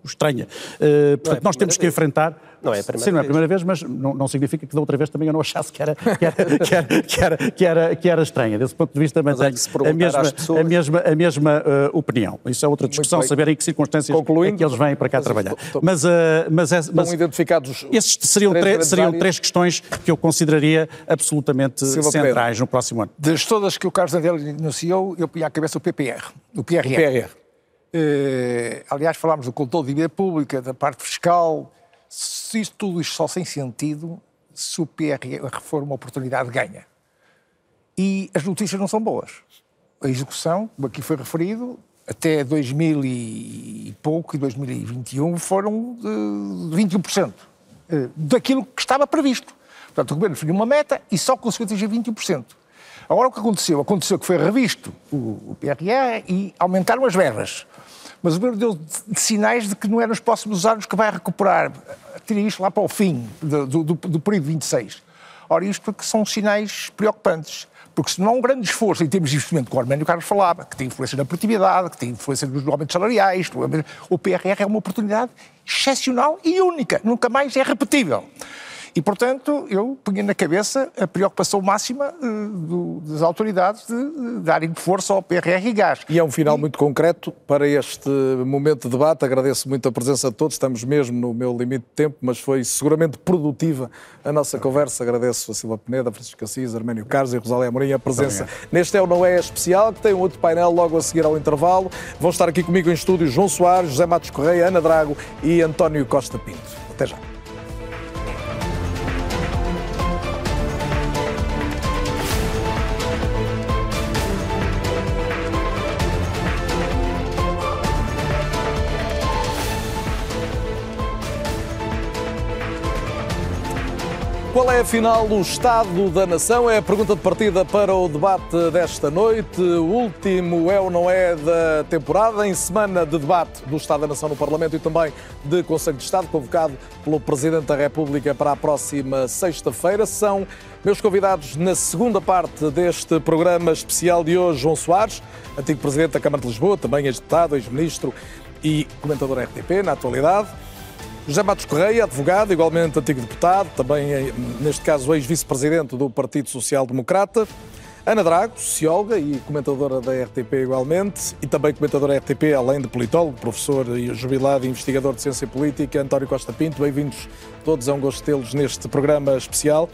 estranha. 0.04 0.48
Uh, 0.76 1.18
portanto, 1.18 1.42
é 1.42 1.44
nós 1.44 1.56
temos 1.56 1.78
que 1.78 1.88
enfrentar. 1.88 2.38
Não 2.62 2.74
é 2.74 2.80
a 2.80 2.84
primeira 2.84 3.04
Sim, 3.04 3.12
não 3.12 3.18
é 3.18 3.22
a 3.22 3.24
primeira 3.26 3.48
vez, 3.48 3.62
mas 3.62 3.82
não, 3.82 4.14
não, 4.14 4.28
significa 4.28 4.66
que 4.66 4.74
da 4.74 4.80
outra 4.80 4.96
vez 4.96 5.10
também 5.10 5.28
eu 5.28 5.34
não 5.34 5.42
achasse 5.42 5.72
que 5.72 5.82
era, 5.82 5.96
que 5.96 6.26
era, 6.26 6.60
que 6.60 6.76
era, 6.76 7.04
que 7.04 7.20
era, 7.20 7.38
que 7.52 7.66
era, 7.66 7.96
que 7.96 8.10
era 8.10 8.24
estranha. 8.24 8.58
Desse 8.58 8.74
ponto 8.74 8.94
de 8.94 9.00
vista, 9.00 9.22
também 9.22 9.36
tenho 9.36 9.48
é 9.86 9.90
a 9.90 9.94
mesma, 9.94 10.32
pessoas... 10.32 10.60
a 10.60 10.64
mesma, 10.64 11.00
a 11.00 11.16
mesma 11.16 11.64
uh, 11.92 11.98
opinião. 11.98 12.40
Isso 12.46 12.66
é 12.66 12.70
outra 12.70 12.88
discussão, 12.88 13.22
saber 13.22 13.50
em 13.50 13.56
que 13.56 13.64
circunstâncias 13.64 14.18
é 14.18 14.52
que 14.54 14.64
eles 14.64 14.78
vêm 14.78 14.96
para 14.96 15.10
cá 15.10 15.18
mas, 15.18 15.26
trabalhar. 15.26 15.50
Tô, 15.50 15.58
tô, 15.74 15.82
mas, 15.84 16.06
uh, 16.06 16.08
mas, 16.50 16.72
é, 16.72 16.80
mas 16.94 17.12
identificados 17.12 17.86
esses 17.92 18.18
seriam, 18.22 18.54
três, 18.54 18.88
seriam 18.88 19.12
três 19.12 19.40
questões 19.40 19.82
que 19.82 20.10
eu 20.10 20.16
consideraria 20.16 20.88
absolutamente 21.06 21.86
Silva 21.86 22.12
centrais 22.12 22.56
Pedro. 22.56 22.62
no 22.62 22.68
próximo 22.68 23.02
ano. 23.02 23.12
Das 23.18 23.46
todas 23.46 23.78
que 23.78 23.86
o 23.86 23.92
Carlos 23.92 24.14
André 24.14 24.30
anunciou, 24.30 25.16
eu 25.18 25.28
punha 25.28 25.48
à 25.48 25.50
cabeça 25.50 25.78
o 25.78 25.82
PPR, 25.82 26.24
o 26.56 26.64
PRR. 26.64 26.88
O 26.88 26.96
PRR. 26.96 27.43
Eh, 27.94 28.84
aliás, 28.90 29.18
falámos 29.18 29.46
do 29.46 29.54
controle 29.54 29.86
de 29.86 29.94
dívida 29.94 30.10
pública, 30.10 30.62
da 30.62 30.74
parte 30.74 31.04
fiscal. 31.04 31.72
Se 32.10 32.60
isto, 32.60 32.76
tudo 32.76 33.00
isto 33.00 33.14
só 33.14 33.28
sem 33.28 33.46
sentido, 33.46 34.20
se 34.54 34.82
o 34.82 34.86
PRR 34.86 35.62
for 35.62 35.84
uma 35.84 35.94
oportunidade, 35.94 36.50
ganha. 36.50 36.88
E 37.96 38.32
as 38.34 38.44
notícias 38.44 38.80
não 38.82 38.88
são 38.88 39.00
boas. 39.00 39.32
A 40.02 40.10
execução, 40.10 40.70
como 40.76 40.88
aqui 40.88 41.02
foi 41.02 41.16
referido, 41.16 41.80
até 42.08 42.44
2000 42.44 43.06
e 43.06 43.96
pouco, 44.02 44.36
e 44.36 44.40
2021, 44.40 45.38
foram 45.38 45.96
de 45.96 46.76
21% 46.76 47.32
eh, 47.90 48.10
daquilo 48.16 48.66
que 48.66 48.82
estava 48.82 49.06
previsto. 49.06 49.56
Portanto, 49.88 50.12
o 50.12 50.16
governo 50.16 50.34
definiu 50.34 50.56
uma 50.56 50.66
meta 50.66 51.00
e 51.12 51.18
só 51.18 51.38
conseguiu 51.38 51.66
atingir 51.66 51.88
21%. 51.88 52.46
Agora, 53.10 53.28
o 53.28 53.32
que 53.32 53.40
aconteceu? 53.40 53.82
Aconteceu 53.82 54.18
que 54.18 54.26
foi 54.26 54.38
revisto 54.38 54.94
o, 55.12 55.56
PRR 55.60 56.24
e 56.28 56.54
aumentaram 56.58 57.06
as 57.06 57.16
verbas. 57.16 57.66
Mas 58.22 58.36
o 58.36 58.40
governo 58.40 58.58
deu 58.58 58.80
sinais 59.16 59.68
de 59.68 59.76
que 59.76 59.88
não 59.88 60.00
é 60.00 60.08
nos 60.08 60.20
próximos 60.20 60.66
anos 60.66 60.86
que 60.86 60.96
vai 60.96 61.12
recuperar. 61.12 61.72
Tira 62.26 62.40
isto 62.40 62.62
lá 62.62 62.72
para 62.72 62.84
o 62.84 62.88
fim 62.88 63.28
do, 63.42 63.66
do, 63.66 63.84
do 63.84 64.20
período 64.20 64.46
26. 64.46 65.04
Ora, 65.50 65.66
isto 65.66 65.82
porque 65.82 66.04
são 66.04 66.26
sinais 66.26 66.90
preocupantes. 66.96 67.68
Porque 67.94 68.12
se 68.12 68.22
não 68.22 68.30
há 68.30 68.32
um 68.32 68.42
grande 68.42 68.68
esforço 68.68 69.04
em 69.04 69.08
termos 69.08 69.30
de 69.30 69.36
investimento, 69.36 69.70
que 69.70 69.76
o 69.76 69.80
Arménio 69.80 70.06
Carlos 70.06 70.26
falava, 70.26 70.66
que 70.66 70.76
tem 70.76 70.88
influência 70.88 71.16
na 71.16 71.26
produtividade, 71.26 71.92
que 71.92 71.98
tem 71.98 72.10
influência 72.10 72.48
nos 72.48 72.68
aumentos 72.68 72.94
salariais, 72.94 73.52
o 74.10 74.18
PRR 74.18 74.56
é 74.60 74.66
uma 74.66 74.80
oportunidade 74.80 75.32
excepcional 75.66 76.40
e 76.44 76.60
única, 76.60 77.00
nunca 77.04 77.30
mais 77.30 77.56
é 77.56 77.62
repetível. 77.62 78.26
E, 78.96 79.02
portanto, 79.02 79.66
eu 79.70 79.98
punha 80.04 80.22
na 80.22 80.36
cabeça 80.36 80.92
a 81.00 81.08
preocupação 81.08 81.62
máxima 81.62 82.14
uh, 82.22 82.48
do, 82.50 83.02
das 83.02 83.24
autoridades 83.24 83.88
de, 83.88 83.96
de, 83.96 84.40
darem 84.42 84.72
força 84.76 85.14
ao 85.14 85.22
PRR 85.22 85.66
e 85.66 85.74
gás. 85.74 86.00
E 86.08 86.20
é 86.20 86.24
um 86.24 86.30
final 86.30 86.58
e... 86.58 86.60
muito 86.60 86.78
concreto 86.78 87.32
para 87.48 87.68
este 87.68 88.10
momento 88.46 88.84
de 88.84 88.90
debate. 88.90 89.26
Agradeço 89.26 89.68
muito 89.68 89.88
a 89.90 89.92
presença 89.92 90.30
de 90.30 90.36
todos. 90.36 90.56
Estamos 90.56 90.84
mesmo 90.84 91.20
no 91.20 91.34
meu 91.34 91.58
limite 91.58 91.86
de 91.86 91.96
tempo, 91.96 92.18
mas 92.22 92.40
foi 92.40 92.64
seguramente 92.64 93.18
produtiva 93.18 93.90
a 94.24 94.32
nossa 94.32 94.60
conversa. 94.60 95.04
Agradeço 95.04 95.52
a 95.52 95.56
Silva 95.56 95.78
Peneda, 95.78 96.12
Francisco 96.12 96.44
Assis, 96.44 96.76
Arménio 96.76 97.06
Carlos 97.06 97.34
e 97.34 97.38
Rosália 97.38 97.70
Amorim 97.70 97.94
a 97.94 98.00
presença 98.00 98.48
neste 98.72 98.96
É 98.96 99.02
ou 99.02 99.08
Não 99.08 99.26
É 99.26 99.40
especial, 99.40 99.92
que 99.92 100.02
tem 100.02 100.14
um 100.14 100.20
outro 100.20 100.38
painel 100.38 100.70
logo 100.70 100.98
a 100.98 101.02
seguir 101.02 101.26
ao 101.26 101.36
intervalo. 101.36 101.90
Vão 102.20 102.30
estar 102.30 102.48
aqui 102.48 102.62
comigo 102.62 102.90
em 102.90 102.94
estúdio 102.94 103.28
João 103.28 103.50
Soares, 103.50 103.90
José 103.90 104.06
Matos 104.06 104.30
Correia, 104.30 104.68
Ana 104.68 104.82
Drago 104.82 105.18
e 105.42 105.62
António 105.62 106.06
Costa 106.06 106.38
Pinto. 106.38 106.60
Até 106.92 107.08
já. 107.08 107.33
Afinal, 124.84 125.26
o 125.26 125.40
estado 125.40 126.10
da 126.10 126.28
nação? 126.28 126.70
É 126.70 126.78
a 126.78 126.82
pergunta 126.82 127.16
de 127.16 127.22
partida 127.22 127.64
para 127.64 127.96
o 127.96 128.10
debate 128.10 128.70
desta 128.70 129.10
noite. 129.10 129.62
O 129.62 129.86
último 129.86 130.70
é 130.70 130.78
ou 130.78 130.92
não 130.92 131.10
é 131.10 131.36
da 131.38 131.86
temporada, 131.90 132.46
em 132.46 132.54
semana 132.54 133.06
de 133.06 133.18
debate 133.18 133.64
do 133.66 133.78
Estado 133.78 134.02
da 134.02 134.08
Nação 134.08 134.28
no 134.28 134.36
Parlamento 134.36 134.76
e 134.76 134.80
também 134.80 135.14
de 135.46 135.64
Conselho 135.64 135.96
de 135.96 136.04
Estado, 136.04 136.28
convocado 136.28 136.78
pelo 137.02 137.18
Presidente 137.18 137.64
da 137.66 137.78
República 137.78 138.36
para 138.36 138.52
a 138.52 138.56
próxima 138.58 139.26
sexta-feira. 139.26 140.06
São 140.06 140.46
meus 140.84 141.00
convidados 141.00 141.56
na 141.56 141.76
segunda 141.76 142.20
parte 142.20 142.70
deste 142.70 143.22
programa 143.22 143.72
especial 143.72 144.22
de 144.22 144.38
hoje, 144.38 144.60
João 144.60 144.76
Soares, 144.76 145.24
antigo 145.58 145.80
Presidente 145.80 146.12
da 146.12 146.20
Câmara 146.20 146.42
de 146.42 146.48
Lisboa, 146.50 146.78
também 146.78 147.06
ex-deputado, 147.06 147.56
ex-ministro 147.56 148.14
e 148.62 148.86
comentador 149.02 149.40
RTP 149.40 149.82
na 149.82 149.94
atualidade. 149.94 150.50
José 151.26 151.42
Matos 151.42 151.64
Correia, 151.64 152.04
advogado, 152.04 152.52
igualmente 152.52 153.00
antigo 153.00 153.22
deputado, 153.22 153.70
também, 153.78 154.12
eh, 154.12 154.34
neste 154.60 154.82
caso, 154.82 155.16
ex-vice-presidente 155.16 155.96
do 155.96 156.10
Partido 156.10 156.50
Social 156.50 156.86
Democrata. 156.86 157.48
Ana 158.06 158.22
Drago, 158.22 158.60
socióloga 158.60 159.18
e 159.18 159.40
comentadora 159.48 160.02
da 160.02 160.12
RTP 160.12 160.64
igualmente, 160.64 161.34
e 161.42 161.48
também 161.48 161.74
comentadora 161.74 162.12
da 162.12 162.20
RTP, 162.20 162.54
além 162.54 162.82
de 162.82 162.90
politólogo, 162.90 163.38
professor 163.40 163.98
e 163.98 164.14
jubilado 164.14 164.68
investigador 164.68 165.14
de 165.14 165.22
ciência 165.22 165.48
política, 165.48 166.02
António 166.02 166.28
Costa 166.28 166.52
Pinto. 166.52 166.82
Bem-vindos 166.82 167.30
todos, 167.64 167.88
é 167.88 167.94
um 167.94 168.02
gosto 168.02 168.22
tê-los 168.22 168.54
neste 168.54 168.90
programa 168.90 169.38
especial. 169.38 169.90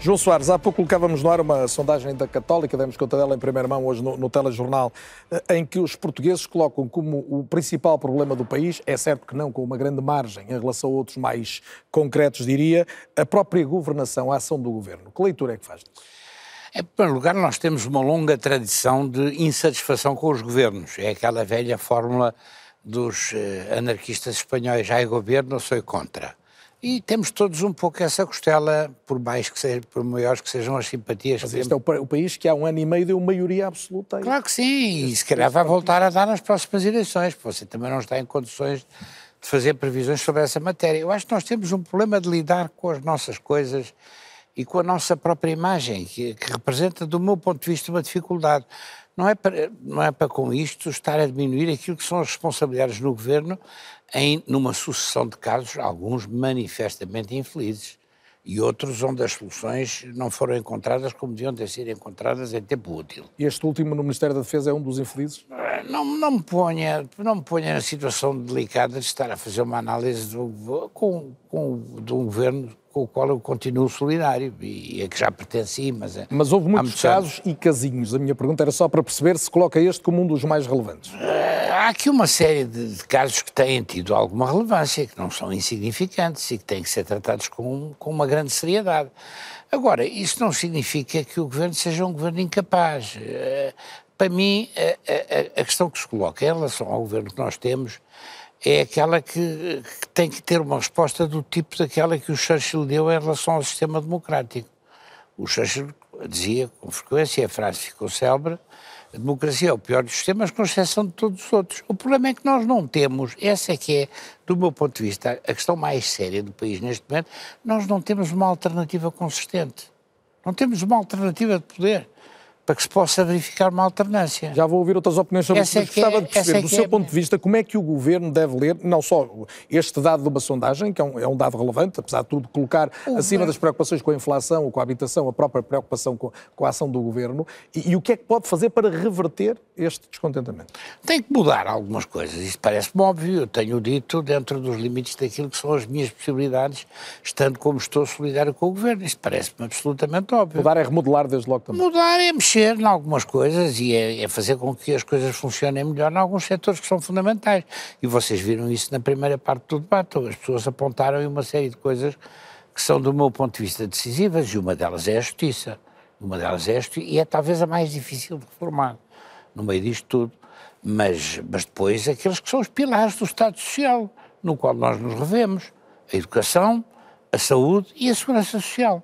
João 0.00 0.16
Soares, 0.16 0.50
há 0.50 0.58
pouco 0.58 0.76
colocávamos 0.76 1.22
no 1.22 1.30
ar 1.30 1.40
uma 1.40 1.66
sondagem 1.66 2.14
da 2.14 2.28
Católica, 2.28 2.76
demos 2.76 2.96
conta 2.96 3.16
dela 3.16 3.34
em 3.34 3.38
primeira 3.38 3.66
mão 3.66 3.84
hoje 3.86 4.02
no, 4.02 4.16
no 4.16 4.30
telejornal, 4.30 4.92
eh, 5.30 5.56
em 5.56 5.64
que 5.66 5.78
os 5.78 5.96
portugueses 5.96 6.46
colocam 6.46 6.86
como 6.88 7.26
o 7.28 7.44
principal 7.44 7.98
problema 7.98 8.36
do 8.36 8.44
país, 8.44 8.80
é 8.86 8.96
certo 8.96 9.26
que 9.26 9.34
não 9.34 9.50
com 9.50 9.64
uma 9.64 9.76
grande 9.76 10.00
margem 10.00 10.44
em 10.48 10.58
relação 10.58 10.90
a 10.90 10.92
outros 10.92 11.16
mais 11.16 11.60
concretos, 11.90 12.46
diria, 12.46 12.86
a 13.16 13.26
própria 13.26 13.64
governação, 13.64 14.30
a 14.30 14.36
ação 14.36 14.60
do 14.60 14.70
governo. 14.70 15.10
Que 15.10 15.22
leitura 15.22 15.54
é 15.54 15.56
que 15.56 15.66
faz 15.66 15.80
disso? 15.80 16.06
Em 16.74 16.84
primeiro 16.84 17.14
lugar, 17.14 17.34
nós 17.34 17.58
temos 17.58 17.86
uma 17.86 18.00
longa 18.00 18.36
tradição 18.36 19.08
de 19.08 19.42
insatisfação 19.42 20.14
com 20.14 20.30
os 20.30 20.42
governos. 20.42 20.98
É 20.98 21.10
aquela 21.10 21.44
velha 21.44 21.78
fórmula 21.78 22.34
dos 22.84 23.32
eh, 23.34 23.76
anarquistas 23.78 24.36
espanhóis, 24.36 24.88
é 24.90 25.04
governo, 25.06 25.58
sou 25.58 25.82
contra. 25.82 26.36
E 26.88 27.00
temos 27.00 27.32
todos 27.32 27.62
um 27.62 27.72
pouco 27.72 28.00
essa 28.00 28.24
costela, 28.24 28.88
por 29.04 29.18
mais 29.18 29.48
que 29.48 29.58
seja, 29.58 29.80
por 29.90 30.04
maiores 30.04 30.40
que 30.40 30.48
sejam 30.48 30.76
as 30.76 30.86
simpatias. 30.86 31.42
Mas 31.42 31.52
este 31.52 31.72
é 31.72 31.74
o, 31.74 31.80
país 31.80 32.36
que 32.36 32.48
há 32.48 32.54
um 32.54 32.64
ano 32.64 32.78
e 32.78 32.86
meio 32.86 33.04
deu 33.04 33.18
maioria 33.18 33.66
absoluta. 33.66 34.20
Claro 34.20 34.44
que 34.44 34.52
sim, 34.52 35.06
e 35.06 35.16
se 35.16 35.24
calhar 35.24 35.50
vai 35.50 35.64
voltar 35.64 36.00
a 36.00 36.10
dar 36.10 36.28
nas 36.28 36.40
próximas 36.40 36.84
eleições, 36.84 37.34
porque 37.34 37.52
você 37.52 37.66
também 37.66 37.90
não 37.90 37.98
está 37.98 38.20
em 38.20 38.24
condições 38.24 38.86
de 39.40 39.48
fazer 39.48 39.74
previsões 39.74 40.20
sobre 40.20 40.44
essa 40.44 40.60
matéria. 40.60 41.00
Eu 41.00 41.10
acho 41.10 41.26
que 41.26 41.34
nós 41.34 41.42
temos 41.42 41.72
um 41.72 41.82
problema 41.82 42.20
de 42.20 42.28
lidar 42.28 42.68
com 42.68 42.90
as 42.90 43.02
nossas 43.02 43.36
coisas 43.36 43.92
e 44.56 44.64
com 44.64 44.78
a 44.78 44.84
nossa 44.84 45.16
própria 45.16 45.50
imagem, 45.50 46.04
que, 46.04 46.34
que 46.34 46.52
representa, 46.52 47.04
do 47.04 47.18
meu 47.18 47.36
ponto 47.36 47.60
de 47.60 47.68
vista, 47.68 47.90
uma 47.90 48.00
dificuldade. 48.00 48.64
Não 49.16 49.28
é, 49.28 49.34
para, 49.34 49.72
não 49.80 50.00
é 50.00 50.12
para 50.12 50.28
com 50.28 50.54
isto 50.54 50.88
estar 50.88 51.18
a 51.18 51.26
diminuir 51.26 51.72
aquilo 51.72 51.96
que 51.96 52.04
são 52.04 52.20
as 52.20 52.28
responsabilidades 52.28 53.00
no 53.00 53.10
governo, 53.10 53.58
em 54.14 54.42
numa 54.46 54.72
sucessão 54.72 55.26
de 55.26 55.36
casos, 55.36 55.78
alguns 55.78 56.26
manifestamente 56.26 57.34
infelizes. 57.36 57.98
e 58.48 58.60
outros 58.60 59.02
onde 59.02 59.24
as 59.24 59.32
soluções 59.32 60.04
não 60.14 60.30
foram 60.30 60.56
encontradas 60.56 61.12
como 61.12 61.34
deviam 61.34 61.52
ter 61.52 61.68
sido 61.68 61.90
encontradas 61.90 62.54
em 62.54 62.62
tempo 62.62 62.94
útil. 62.94 63.24
E 63.36 63.44
este 63.44 63.66
último 63.66 63.92
no 63.92 64.04
Ministério 64.04 64.36
da 64.36 64.42
Defesa 64.42 64.70
é 64.70 64.72
um 64.72 64.80
dos 64.80 65.00
infelizes? 65.00 65.44
Não, 65.90 66.04
não, 66.04 66.30
me, 66.30 66.42
ponha, 66.42 67.08
não 67.18 67.34
me 67.34 67.42
ponha 67.42 67.74
na 67.74 67.80
situação 67.80 68.38
delicada 68.38 69.00
de 69.00 69.04
estar 69.04 69.30
a 69.32 69.36
fazer 69.36 69.62
uma 69.62 69.78
análise 69.78 70.34
do, 70.34 70.88
com, 70.94 71.32
com, 71.56 71.82
de 72.02 72.12
um 72.12 72.26
governo 72.26 72.68
com 72.92 73.04
o 73.04 73.08
qual 73.08 73.28
eu 73.30 73.40
continuo 73.40 73.88
solidário 73.88 74.52
e 74.60 75.00
é 75.00 75.08
que 75.08 75.18
já 75.18 75.30
pertenci, 75.30 75.90
mas... 75.90 76.18
É, 76.18 76.26
mas 76.28 76.52
houve 76.52 76.68
muitos 76.68 77.00
casos 77.00 77.40
anos. 77.40 77.42
e 77.46 77.54
casinhos. 77.54 78.14
A 78.14 78.18
minha 78.18 78.34
pergunta 78.34 78.62
era 78.62 78.70
só 78.70 78.86
para 78.88 79.02
perceber 79.02 79.38
se 79.38 79.50
coloca 79.50 79.80
este 79.80 80.02
como 80.02 80.20
um 80.20 80.26
dos 80.26 80.44
mais 80.44 80.66
relevantes. 80.66 81.10
Uh, 81.14 81.72
há 81.72 81.88
aqui 81.88 82.10
uma 82.10 82.26
série 82.26 82.64
de, 82.64 83.02
casos 83.04 83.40
que 83.40 83.50
têm 83.50 83.82
tido 83.82 84.14
alguma 84.14 84.50
relevância, 84.50 85.06
que 85.06 85.16
não 85.16 85.30
são 85.30 85.50
insignificantes 85.50 86.50
e 86.50 86.58
que 86.58 86.64
têm 86.64 86.82
que 86.82 86.90
ser 86.90 87.04
tratados 87.04 87.48
com, 87.48 87.94
com 87.98 88.10
uma 88.10 88.26
grande 88.26 88.50
seriedade. 88.50 89.10
Agora, 89.72 90.04
isso 90.04 90.38
não 90.44 90.52
significa 90.52 91.24
que 91.24 91.40
o 91.40 91.44
governo 91.44 91.72
seja 91.72 92.04
um 92.04 92.12
governo 92.12 92.40
incapaz. 92.40 93.16
Uh, 93.16 93.74
para 94.18 94.28
mim, 94.28 94.68
a, 94.76 95.58
a, 95.58 95.62
a 95.62 95.64
questão 95.64 95.88
que 95.88 95.98
se 95.98 96.06
coloca 96.06 96.44
em 96.44 96.48
relação 96.48 96.86
ao 96.92 97.00
governo 97.00 97.30
que 97.30 97.38
nós 97.38 97.56
temos 97.56 97.98
é 98.68 98.80
aquela 98.80 99.22
que, 99.22 99.80
que, 100.00 100.08
tem 100.12 100.28
que 100.28 100.42
ter 100.42 100.60
uma 100.60 100.74
resposta 100.76 101.24
do 101.24 101.40
tipo 101.40 101.78
daquela 101.78 102.18
que 102.18 102.32
o 102.32 102.36
Churchill 102.36 102.84
deu 102.84 103.08
em 103.12 103.20
relação 103.20 103.54
ao 103.54 103.62
sistema 103.62 104.00
democrático. 104.00 104.68
O 105.38 105.46
Churchill 105.46 105.94
dizia 106.28 106.68
com 106.80 106.90
frequência, 106.90 107.46
a 107.46 107.48
frase 107.48 107.78
ficou 107.78 108.08
célebre, 108.08 108.58
a 109.14 109.18
democracia 109.18 109.68
é 109.68 109.72
o 109.72 109.78
pior 109.78 110.02
dos 110.02 110.14
sistemas, 110.14 110.50
com 110.50 110.64
exceção 110.64 111.06
de 111.06 111.12
todos 111.12 111.46
os 111.46 111.52
outros. 111.52 111.84
O 111.86 111.94
problema 111.94 112.28
é 112.28 112.34
que 112.34 112.44
nós 112.44 112.66
não 112.66 112.88
temos, 112.88 113.36
essa 113.40 113.72
é 113.72 113.76
que 113.76 113.98
é, 113.98 114.08
do 114.44 114.56
meu 114.56 114.72
ponto 114.72 114.96
de 114.96 115.04
vista, 115.04 115.40
a 115.46 115.54
questão 115.54 115.76
mais 115.76 116.04
séria 116.04 116.42
do 116.42 116.50
país 116.50 116.80
neste 116.80 117.04
momento, 117.08 117.28
nós 117.64 117.86
não 117.86 118.02
temos 118.02 118.32
uma 118.32 118.46
alternativa 118.46 119.12
consistente. 119.12 119.92
Não 120.44 120.52
temos 120.52 120.82
uma 120.82 120.96
alternativa 120.96 121.60
de 121.60 121.64
poder 121.64 122.08
para 122.66 122.74
que 122.74 122.82
se 122.82 122.88
possa 122.88 123.24
verificar 123.24 123.72
uma 123.72 123.84
alternância. 123.84 124.52
Já 124.52 124.66
vou 124.66 124.80
ouvir 124.80 124.96
outras 124.96 125.16
opiniões 125.16 125.46
sobre 125.46 125.62
isso, 125.62 125.78
mas 125.78 125.88
é 125.88 125.94
gostava 125.94 126.16
é, 126.16 126.20
de 126.20 126.32
perceber, 126.32 126.58
é 126.58 126.62
do 126.62 126.68
seu 126.68 126.84
é... 126.84 126.88
ponto 126.88 127.06
de 127.06 127.14
vista, 127.14 127.38
como 127.38 127.56
é 127.56 127.62
que 127.62 127.78
o 127.78 127.82
Governo 127.82 128.32
deve 128.32 128.58
ler, 128.58 128.76
não 128.82 129.00
só 129.00 129.28
este 129.70 130.00
dado 130.00 130.24
de 130.24 130.28
uma 130.28 130.40
sondagem, 130.40 130.92
que 130.92 131.00
é 131.00 131.04
um, 131.04 131.18
é 131.20 131.28
um 131.28 131.36
dado 131.36 131.56
relevante, 131.56 132.00
apesar 132.00 132.22
de 132.22 132.28
tudo, 132.28 132.48
colocar 132.48 132.90
o 133.06 133.18
acima 133.18 133.46
das 133.46 133.56
preocupações 133.56 134.02
com 134.02 134.10
a 134.10 134.16
inflação 134.16 134.64
ou 134.64 134.72
com 134.72 134.80
a 134.80 134.82
habitação, 134.82 135.28
a 135.28 135.32
própria 135.32 135.62
preocupação 135.62 136.16
com, 136.16 136.32
com 136.56 136.66
a 136.66 136.70
ação 136.70 136.90
do 136.90 137.00
Governo, 137.00 137.46
e, 137.72 137.90
e, 137.90 137.96
o 137.96 138.00
que 138.00 138.12
é 138.12 138.16
que 138.16 138.24
pode 138.24 138.48
fazer 138.48 138.70
para 138.70 138.90
reverter 138.90 139.56
este 139.76 140.08
descontentamento? 140.10 140.74
Tem 141.04 141.22
que 141.22 141.32
mudar 141.32 141.68
algumas 141.68 142.04
coisas, 142.04 142.36
isso 142.40 142.58
parece-me 142.58 143.00
óbvio, 143.00 143.42
eu 143.42 143.46
tenho 143.46 143.80
dito 143.80 144.20
dentro 144.22 144.58
dos 144.58 144.74
limites 144.76 145.14
daquilo 145.14 145.48
que 145.48 145.56
são 145.56 145.72
as 145.72 145.86
minhas 145.86 146.10
possibilidades, 146.10 146.84
estando 147.22 147.60
como 147.60 147.78
estou 147.78 148.04
solidário 148.04 148.52
com 148.52 148.66
o 148.66 148.70
Governo, 148.70 149.04
isso 149.04 149.18
parece-me 149.18 149.66
absolutamente 149.66 150.34
óbvio. 150.34 150.58
Mudar 150.58 150.76
é 150.76 150.82
remodelar 150.82 151.28
desde 151.28 151.48
logo 151.48 151.64
também. 151.64 151.80
Mudar 151.80 152.20
é 152.20 152.32
mexer 152.32 152.55
mexer 152.56 152.80
em 152.80 152.84
algumas 152.84 153.22
coisas 153.22 153.78
e 153.80 153.94
é, 153.94 154.22
é, 154.22 154.28
fazer 154.28 154.56
com 154.56 154.74
que 154.74 154.94
as 154.94 155.02
coisas 155.02 155.36
funcionem 155.36 155.84
melhor 155.84 156.10
em 156.10 156.16
alguns 156.16 156.44
setores 156.44 156.80
que 156.80 156.86
são 156.86 156.98
fundamentais. 156.98 157.64
E 158.02 158.06
vocês 158.06 158.40
viram 158.40 158.70
isso 158.70 158.90
na 158.92 158.98
primeira 158.98 159.36
parte 159.36 159.64
do 159.68 159.80
debate. 159.80 160.18
As 160.18 160.36
pessoas 160.36 160.66
apontaram 160.66 161.26
uma 161.28 161.42
série 161.42 161.68
de 161.68 161.76
coisas 161.76 162.16
que 162.74 162.80
são, 162.80 162.98
do 162.98 163.12
meu 163.12 163.30
ponto 163.30 163.56
de 163.56 163.62
vista, 163.62 163.86
decisivas 163.86 164.48
e 164.48 164.58
uma 164.58 164.74
delas 164.74 165.06
é 165.06 165.18
a 165.18 165.20
justiça. 165.20 165.78
Uma 166.18 166.38
delas 166.38 166.66
é 166.66 166.78
a 166.78 166.82
e 166.96 167.18
é 167.18 167.24
talvez 167.26 167.60
a 167.60 167.66
mais 167.66 167.92
difícil 167.92 168.38
de 168.38 168.46
reformar 168.46 168.96
no 169.54 169.62
meio 169.62 169.82
disto 169.82 170.06
tudo. 170.06 170.32
Mas, 170.82 171.42
mas 171.50 171.64
depois 171.66 172.08
aqueles 172.08 172.40
que 172.40 172.48
são 172.48 172.60
os 172.60 172.68
pilares 172.68 173.16
do 173.16 173.24
Estado 173.24 173.58
Social, 173.58 174.10
no 174.42 174.56
qual 174.56 174.72
nós 174.72 174.98
nos 174.98 175.14
revemos: 175.14 175.72
a 176.10 176.16
educação, 176.16 176.82
a 177.30 177.38
saúde 177.38 177.92
e 177.96 178.08
a 178.08 178.14
segurança 178.14 178.52
social. 178.52 179.02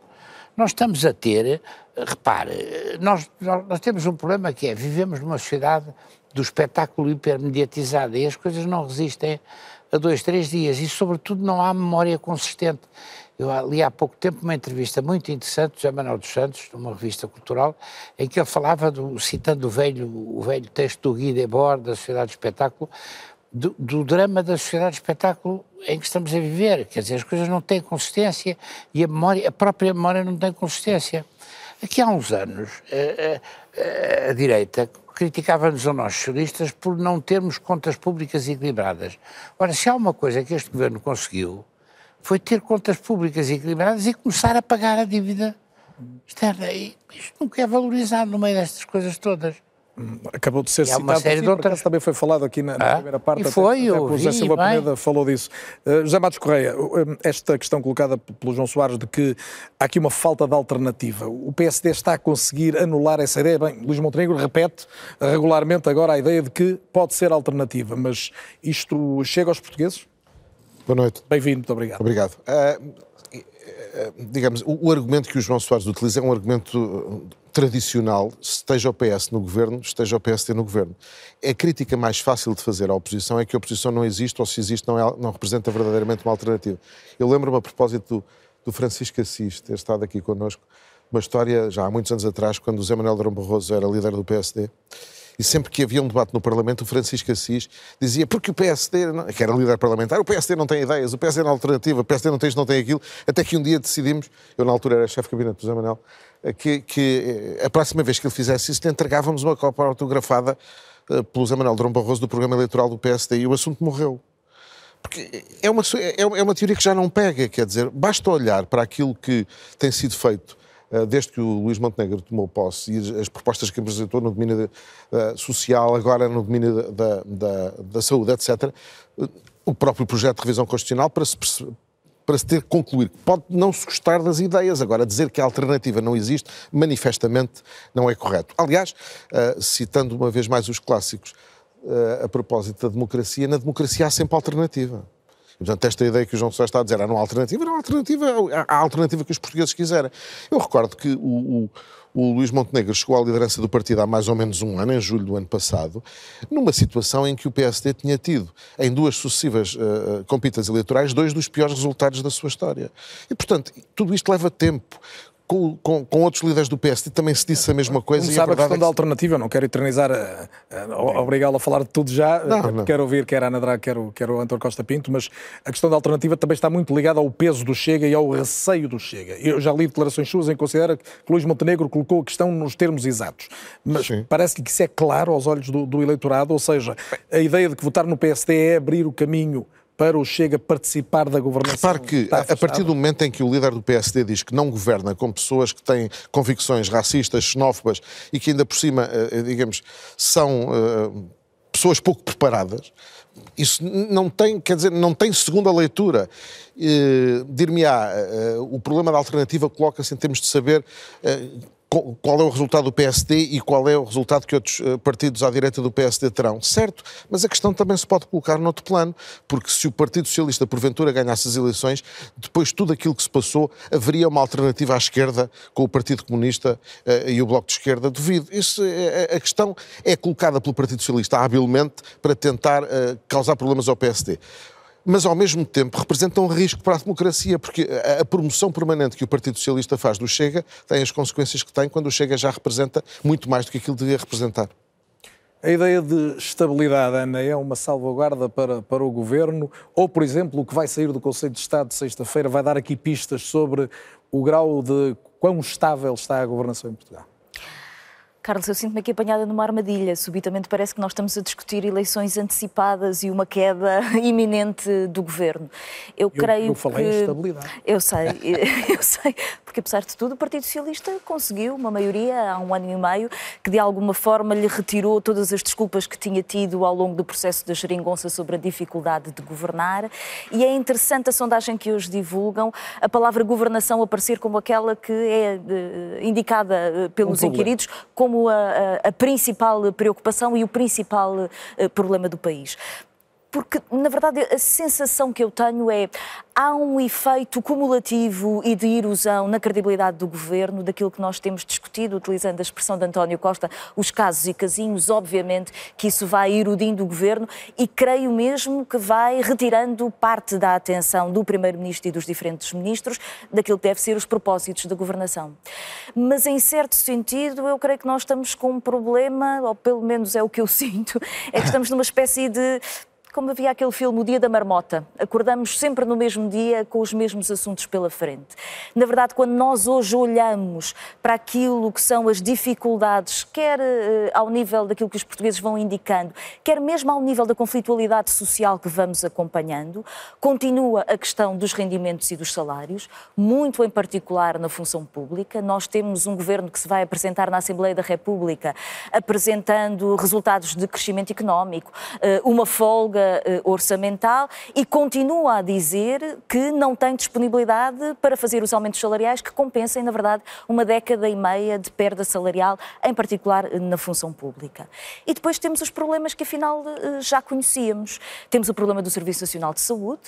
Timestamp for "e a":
28.95-29.09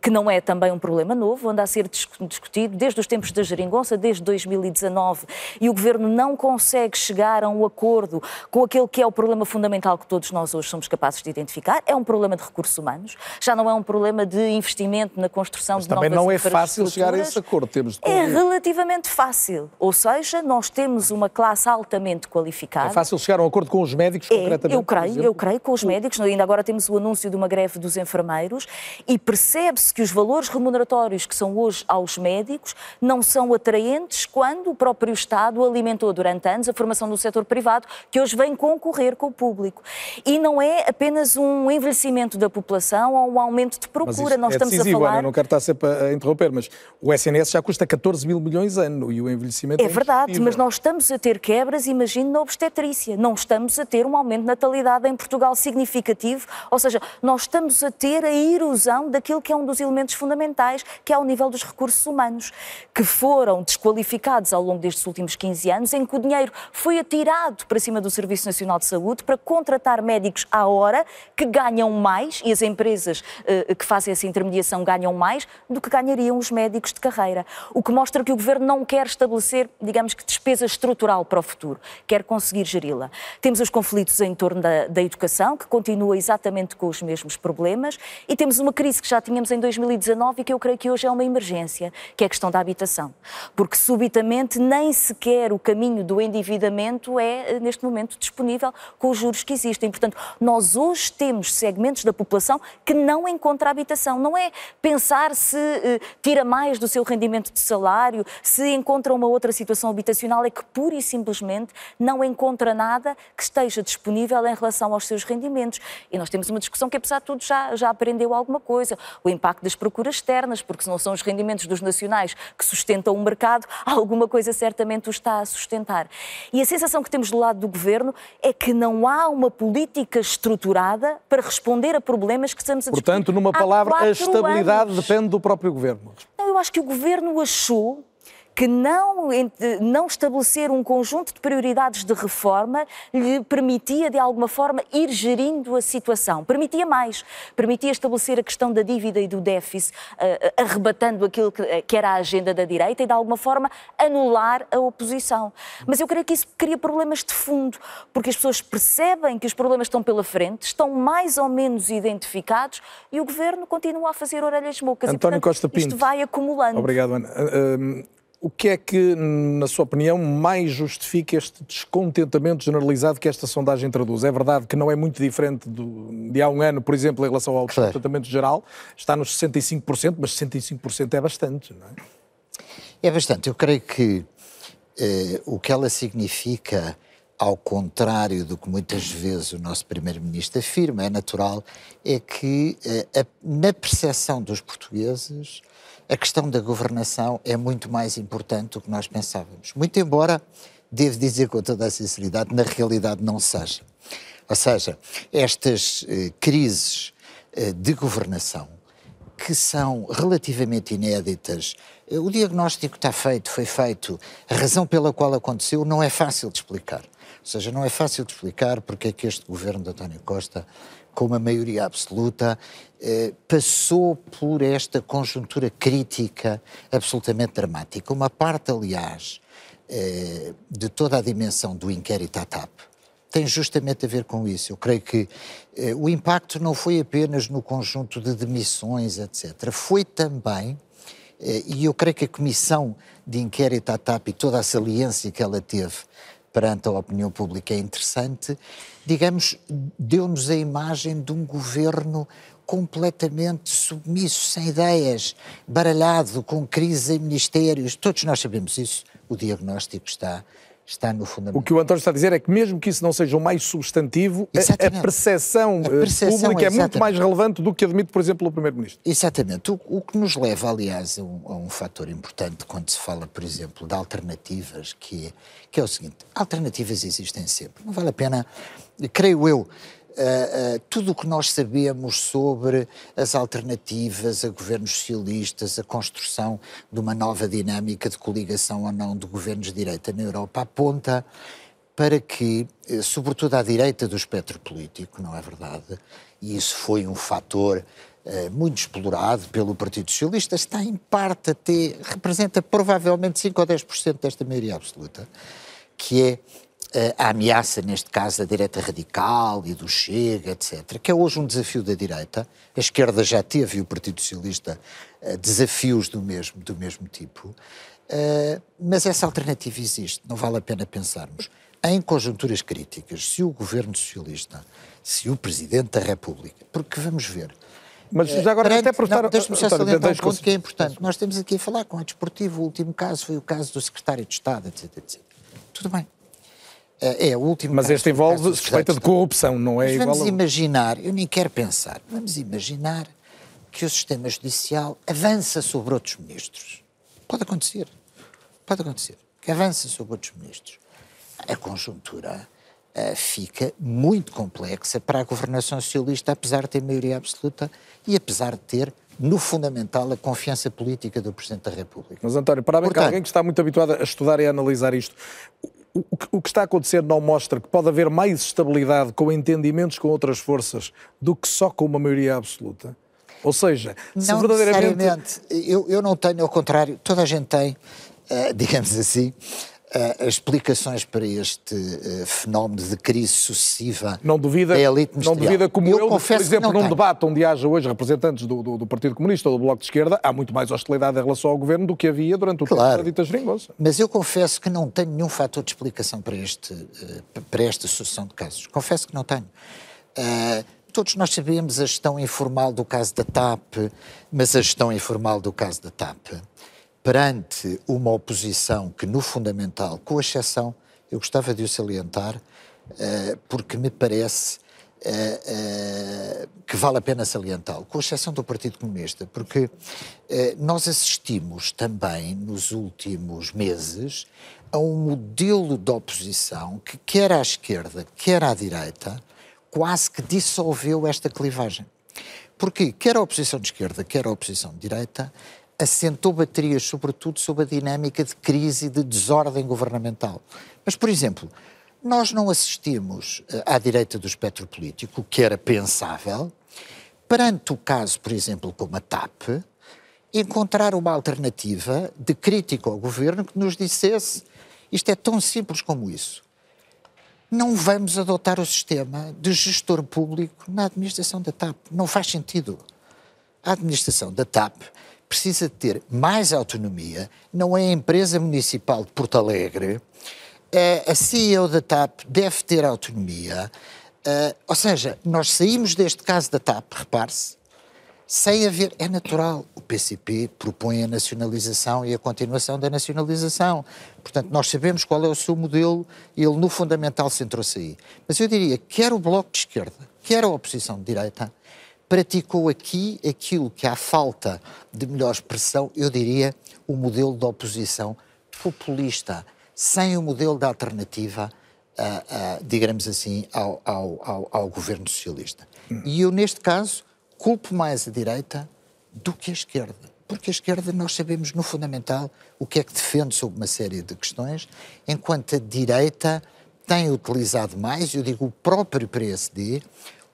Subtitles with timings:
[0.00, 3.42] que não é também um problema novo, anda a ser discutido desde os tempos da
[3.42, 5.26] geringonça, desde 2019,
[5.60, 9.44] e o Governo não consegue chegar a um acordo com aquele que é o problema
[9.44, 11.82] fundamental que todos nós hoje somos capazes de identificar.
[11.86, 15.76] É um problema de recursos humanos, já não é um problema de investimento na construção
[15.76, 17.66] Mas de novas também não é fácil chegar a esse acordo.
[17.66, 18.10] Temos de...
[18.10, 19.70] É relativamente fácil.
[19.78, 22.88] Ou seja, nós temos uma classe altamente qualificada.
[22.88, 24.74] É fácil chegar a um acordo com os médicos, é, concretamente?
[24.74, 26.18] Eu creio, eu creio, com os médicos.
[26.18, 28.66] Ainda agora temos o anúncio de uma greve dos enfermeiros
[29.06, 34.70] e percebe-se que os valores remuneratórios que são hoje aos médicos não são atraentes quando
[34.70, 39.14] o próprio Estado alimentou durante anos a formação do setor privado, que hoje vem concorrer
[39.14, 39.82] com o público.
[40.24, 44.36] E não é apenas um envelhecimento envelhecimento da população ou um aumento de procura.
[44.36, 45.12] Nós é estamos decisivo, a falar.
[45.14, 46.70] Ana, não quero estar sempre a interromper, mas
[47.00, 50.56] o SNS já custa 14 mil milhões ano e o envelhecimento é, é verdade, mas
[50.56, 53.16] nós estamos a ter quebras, imagino, na obstetrícia.
[53.16, 57.82] Não estamos a ter um aumento de natalidade em Portugal significativo, ou seja, nós estamos
[57.82, 61.50] a ter a erosão daquilo que é um dos elementos fundamentais, que é o nível
[61.50, 62.52] dos recursos humanos,
[62.94, 67.66] que foram desqualificados ao longo destes últimos 15 anos, em que o dinheiro foi atirado
[67.66, 71.90] para cima do Serviço Nacional de Saúde para contratar médicos à hora que ganham ganham
[71.90, 76.50] mais e as empresas uh, que fazem essa intermediação ganham mais do que ganhariam os
[76.50, 77.44] médicos de carreira.
[77.72, 81.42] O que mostra que o governo não quer estabelecer, digamos que, despesa estrutural para o
[81.42, 83.10] futuro, quer conseguir geri-la.
[83.40, 87.98] Temos os conflitos em torno da, da educação, que continua exatamente com os mesmos problemas,
[88.28, 91.06] e temos uma crise que já tínhamos em 2019 e que eu creio que hoje
[91.06, 93.14] é uma emergência, que é a questão da habitação.
[93.56, 99.18] Porque subitamente nem sequer o caminho do endividamento é, eh, neste momento, disponível com os
[99.18, 99.90] juros que existem.
[99.90, 104.18] Portanto, nós hoje temos segmentos da população que não encontra habitação.
[104.18, 104.50] Não é
[104.82, 109.90] pensar se uh, tira mais do seu rendimento de salário, se encontra uma outra situação
[109.90, 115.06] habitacional, é que pura e simplesmente não encontra nada que esteja disponível em relação aos
[115.06, 115.80] seus rendimentos.
[116.10, 118.98] E nós temos uma discussão que, apesar de tudo, já, já aprendeu alguma coisa.
[119.22, 123.14] O impacto das procuras externas, porque se não são os rendimentos dos nacionais que sustentam
[123.14, 126.08] o mercado, alguma coisa certamente o está a sustentar.
[126.52, 130.18] E a sensação que temos do lado do governo é que não há uma política
[130.18, 131.57] estruturada para responder
[131.94, 133.04] a problemas que estamos a discutir.
[133.04, 135.06] Portanto, numa palavra, a estabilidade anos.
[135.06, 136.12] depende do próprio governo.
[136.38, 138.07] Não, eu acho que o governo achou
[138.58, 139.28] que não,
[139.80, 142.84] não estabelecer um conjunto de prioridades de reforma
[143.14, 146.44] lhe permitia, de alguma forma, ir gerindo a situação.
[146.44, 147.24] Permitia mais.
[147.54, 152.10] Permitia estabelecer a questão da dívida e do déficit, uh, arrebatando aquilo que, que, era
[152.10, 155.52] a agenda da direita e, de alguma forma, anular a oposição.
[155.86, 157.78] Mas eu creio que isso cria problemas de fundo,
[158.12, 162.82] porque as pessoas percebem que os problemas estão pela frente, estão mais ou menos identificados
[163.12, 165.10] e o governo continua a fazer orelhas mocas.
[165.10, 165.78] António e, portanto, Costa Pinto.
[165.78, 166.76] Isto vai acumulando.
[166.76, 167.28] Obrigado, Ana.
[167.28, 173.28] Uh, uh o que é que, na sua opinião, mais justifica este descontentamento generalizado que
[173.28, 174.22] esta sondagem traduz?
[174.22, 177.28] É verdade que não é muito diferente do, de há um ano, por exemplo, em
[177.28, 178.64] relação ao descontentamento geral,
[178.96, 181.90] está nos 65%, mas 65% é bastante, não é?
[183.02, 183.48] É bastante.
[183.48, 184.24] Eu creio que
[184.98, 186.96] eh, o que ela significa,
[187.36, 191.64] ao contrário do que muitas vezes o nosso Primeiro-Ministro afirma, é natural,
[192.04, 195.62] é que eh, a, na percepção dos portugueses
[196.08, 199.74] a questão da governação é muito mais importante do que nós pensávamos.
[199.74, 200.40] Muito embora,
[200.90, 203.82] devo dizer com toda a sinceridade, na realidade não seja.
[204.48, 204.98] Ou seja,
[205.30, 207.12] estas eh, crises
[207.52, 208.66] eh, de governação,
[209.36, 211.74] que são relativamente inéditas,
[212.10, 216.48] eh, o diagnóstico está feito, foi feito, a razão pela qual aconteceu não é fácil
[216.48, 217.02] de explicar.
[217.48, 220.66] Seja, não é fácil de explicar porque é que este governo de António Costa
[221.18, 222.56] com uma maioria absoluta,
[223.00, 228.12] eh, passou por esta conjuntura crítica absolutamente dramática.
[228.12, 229.40] Uma parte, aliás,
[229.88, 232.70] eh, de toda a dimensão do inquérito à TAP
[233.32, 234.70] tem justamente a ver com isso.
[234.70, 235.28] Eu creio que
[235.76, 239.72] eh, o impacto não foi apenas no conjunto de demissões, etc.
[239.72, 240.78] Foi também,
[241.40, 242.94] e eu creio que a comissão
[243.26, 245.96] de inquérito à TAP e toda a saliência que ela teve
[246.52, 248.58] perante a opinião pública é interessante,
[249.04, 249.58] digamos,
[249.98, 252.26] deu-nos a imagem de um governo
[252.66, 255.34] completamente submisso, sem ideias,
[255.66, 257.96] baralhado, com crises em ministérios.
[257.96, 259.04] Todos nós sabemos isso.
[259.26, 260.44] O diagnóstico está
[260.88, 261.58] está no fundamento.
[261.58, 263.40] O que o António está a dizer é que mesmo que isso não seja o
[263.40, 268.20] mais substantivo, a percepção, a percepção pública é muito mais relevante do que admite, por
[268.20, 269.00] exemplo, o Primeiro-Ministro.
[269.04, 269.70] Exatamente.
[269.70, 273.26] O, o, que nos leva, aliás, a um, a um fator importante quando se fala,
[273.26, 275.32] por exemplo, de alternativas, que é,
[275.70, 277.84] que é o seguinte, alternativas existem sempre.
[277.84, 278.46] Não vale a pena,
[279.12, 279.68] creio eu,
[280.10, 286.58] uh, tudo o que nós sabemos sobre as alternativas a governos socialistas, a construção
[286.92, 291.24] de uma nova dinâmica de coligação ou não de governos de direita na Europa, aponta
[291.94, 295.98] para que, uh, sobretudo à direita do espectro político, não é verdade?
[296.40, 297.84] E isso foi um fator
[298.52, 304.44] muito explorado pelo Partido Socialista, está em parte até, representa provavelmente 5 ou 10% desta
[304.44, 305.26] maioria absoluta,
[305.96, 306.38] que é
[307.18, 311.46] a ameaça, neste caso, da direita radical e do Chega, etc., que é hoje um
[311.46, 312.48] desafio da direita.
[312.76, 314.80] A esquerda já teve, e o Partido Socialista,
[315.20, 317.54] eh, desafios do mesmo, do mesmo tipo.
[318.08, 321.50] Eh, mas essa alternativa existe, não vale a pena pensarmos.
[321.84, 324.64] Em conjunturas críticas, se o governo socialista,
[325.02, 327.54] se o Presidente da República, porque vamos ver,
[328.10, 329.28] mas já agora Perante, até por estar...
[329.28, 330.96] Deixa-me só salientar um ponto que é importante.
[331.00, 333.80] Nós temos aqui a falar com a Desportivo, o último caso foi o caso do
[333.82, 335.20] Secretário de Estado, etc, etc.
[335.74, 336.06] Tudo bem.
[337.00, 337.74] É, é último.
[337.74, 340.28] Mas este envolve suspeita de corrupção, não é Mas igual vamos a...
[340.28, 343.06] imaginar, eu nem quero pensar, vamos imaginar
[343.70, 346.82] que o sistema judicial avança sobre outros ministros.
[347.26, 347.86] Pode acontecer.
[348.66, 349.16] Pode acontecer.
[349.40, 350.78] Que avança sobre outros ministros.
[351.46, 352.48] A conjuntura
[352.96, 357.70] uh, fica muito complexa para a governação socialista, apesar de ter maioria absoluta
[358.06, 362.20] e apesar de ter no fundamental, a confiança política do Presidente da República.
[362.22, 364.50] Mas, António, para bem Portanto, que alguém que está muito habituado a estudar e a
[364.50, 365.14] analisar isto,
[365.94, 370.08] o, que está a acontecer não mostra que pode haver mais estabilidade com entendimentos com
[370.08, 372.96] outras forças do que só com uma maioria absoluta?
[373.42, 375.40] Ou seja, se não verdadeiramente.
[375.50, 377.76] Eu, eu não tenho, ao contrário, toda a gente tem,
[378.30, 379.32] uh, digamos assim,
[379.94, 385.68] uh, explicações para este uh, fenómeno de crise sucessiva não duvida, da elite Não duvida
[385.68, 386.90] como eu, eu por exemplo, num tenho.
[386.90, 390.20] debate onde haja hoje representantes do, do, do, Partido Comunista ou do Bloco de Esquerda,
[390.22, 392.96] há muito mais hostilidade em relação ao governo do que havia durante o claro, tempo
[392.98, 393.72] da dita geringonça.
[393.78, 396.74] Mas eu confesso que não tenho nenhum fator de explicação para, este,
[397.50, 398.66] para esta sucessão de casos.
[398.66, 399.46] Confesso que não tenho.
[400.18, 403.76] Uh, Todos nós sabemos a gestão informal do caso da TAP,
[404.32, 406.32] mas a gestão informal do caso da TAP,
[407.08, 410.74] perante uma oposição que, no fundamental, com exceção,
[411.10, 412.38] eu gostava de o salientar,
[412.98, 414.58] eh, porque me parece
[415.00, 419.70] eh, eh, que vale a pena salientá-lo, com exceção do Partido Comunista, porque
[420.58, 424.26] nós assistimos também nos últimos meses
[424.70, 429.18] a um modelo de oposição que, quer à esquerda, quer à direita,
[429.70, 431.86] quase que dissolveu esta clivagem.
[432.58, 435.32] Porque quer a oposição de esquerda, quer a oposição de direita,
[435.78, 440.42] assentou baterias, sobretudo, sobre a dinâmica de crise e de desordem governamental.
[440.84, 441.48] Mas, por exemplo,
[442.02, 446.52] nós não assistimos eh, à direita do espectro político, que era pensável,
[447.28, 449.62] perante o caso, por exemplo, como a TAP,
[450.34, 454.42] encontrar uma alternativa de crítica ao governo que nos dissesse
[454.90, 456.42] isto é tão simples como isso
[457.50, 461.76] não vamos adotar o sistema de gestor público na administração da TAP.
[461.90, 462.78] Não faz sentido.
[463.62, 464.82] A administração da TAP
[465.28, 470.00] precisa ter mais autonomia, não é a empresa municipal de Porto Alegre,
[470.72, 473.70] é, a CEO da TAP deve ter autonomia,
[474.26, 477.58] uh, ou seja, nós saímos deste caso da TAP, repare-se,
[478.28, 478.94] sem haver.
[478.98, 479.64] É natural.
[479.74, 483.82] O PCP propõe a nacionalização e a continuação da nacionalização.
[484.22, 486.06] Portanto, nós sabemos qual é o seu modelo
[486.36, 487.96] e ele, no fundamental, centrou-se aí.
[488.28, 491.50] Mas eu diria que quer o Bloco de Esquerda, quer a oposição de direita,
[492.08, 494.60] praticou aqui aquilo que, à falta
[494.92, 496.54] de melhor expressão, eu diria
[496.86, 498.16] o modelo de oposição
[498.62, 499.44] populista,
[499.74, 501.50] sem o modelo da alternativa,
[501.98, 505.68] uh, uh, digamos assim, ao, ao, ao, ao governo socialista.
[506.04, 507.04] E eu, neste caso,
[507.36, 508.68] culpo mais a direita
[509.12, 510.18] do que a esquerda.
[510.26, 514.02] Porque a esquerda nós sabemos no fundamental o que é que defende sobre uma série
[514.02, 514.68] de questões,
[515.06, 516.42] enquanto a direita
[516.86, 519.82] tem utilizado mais, eu digo o próprio PSD,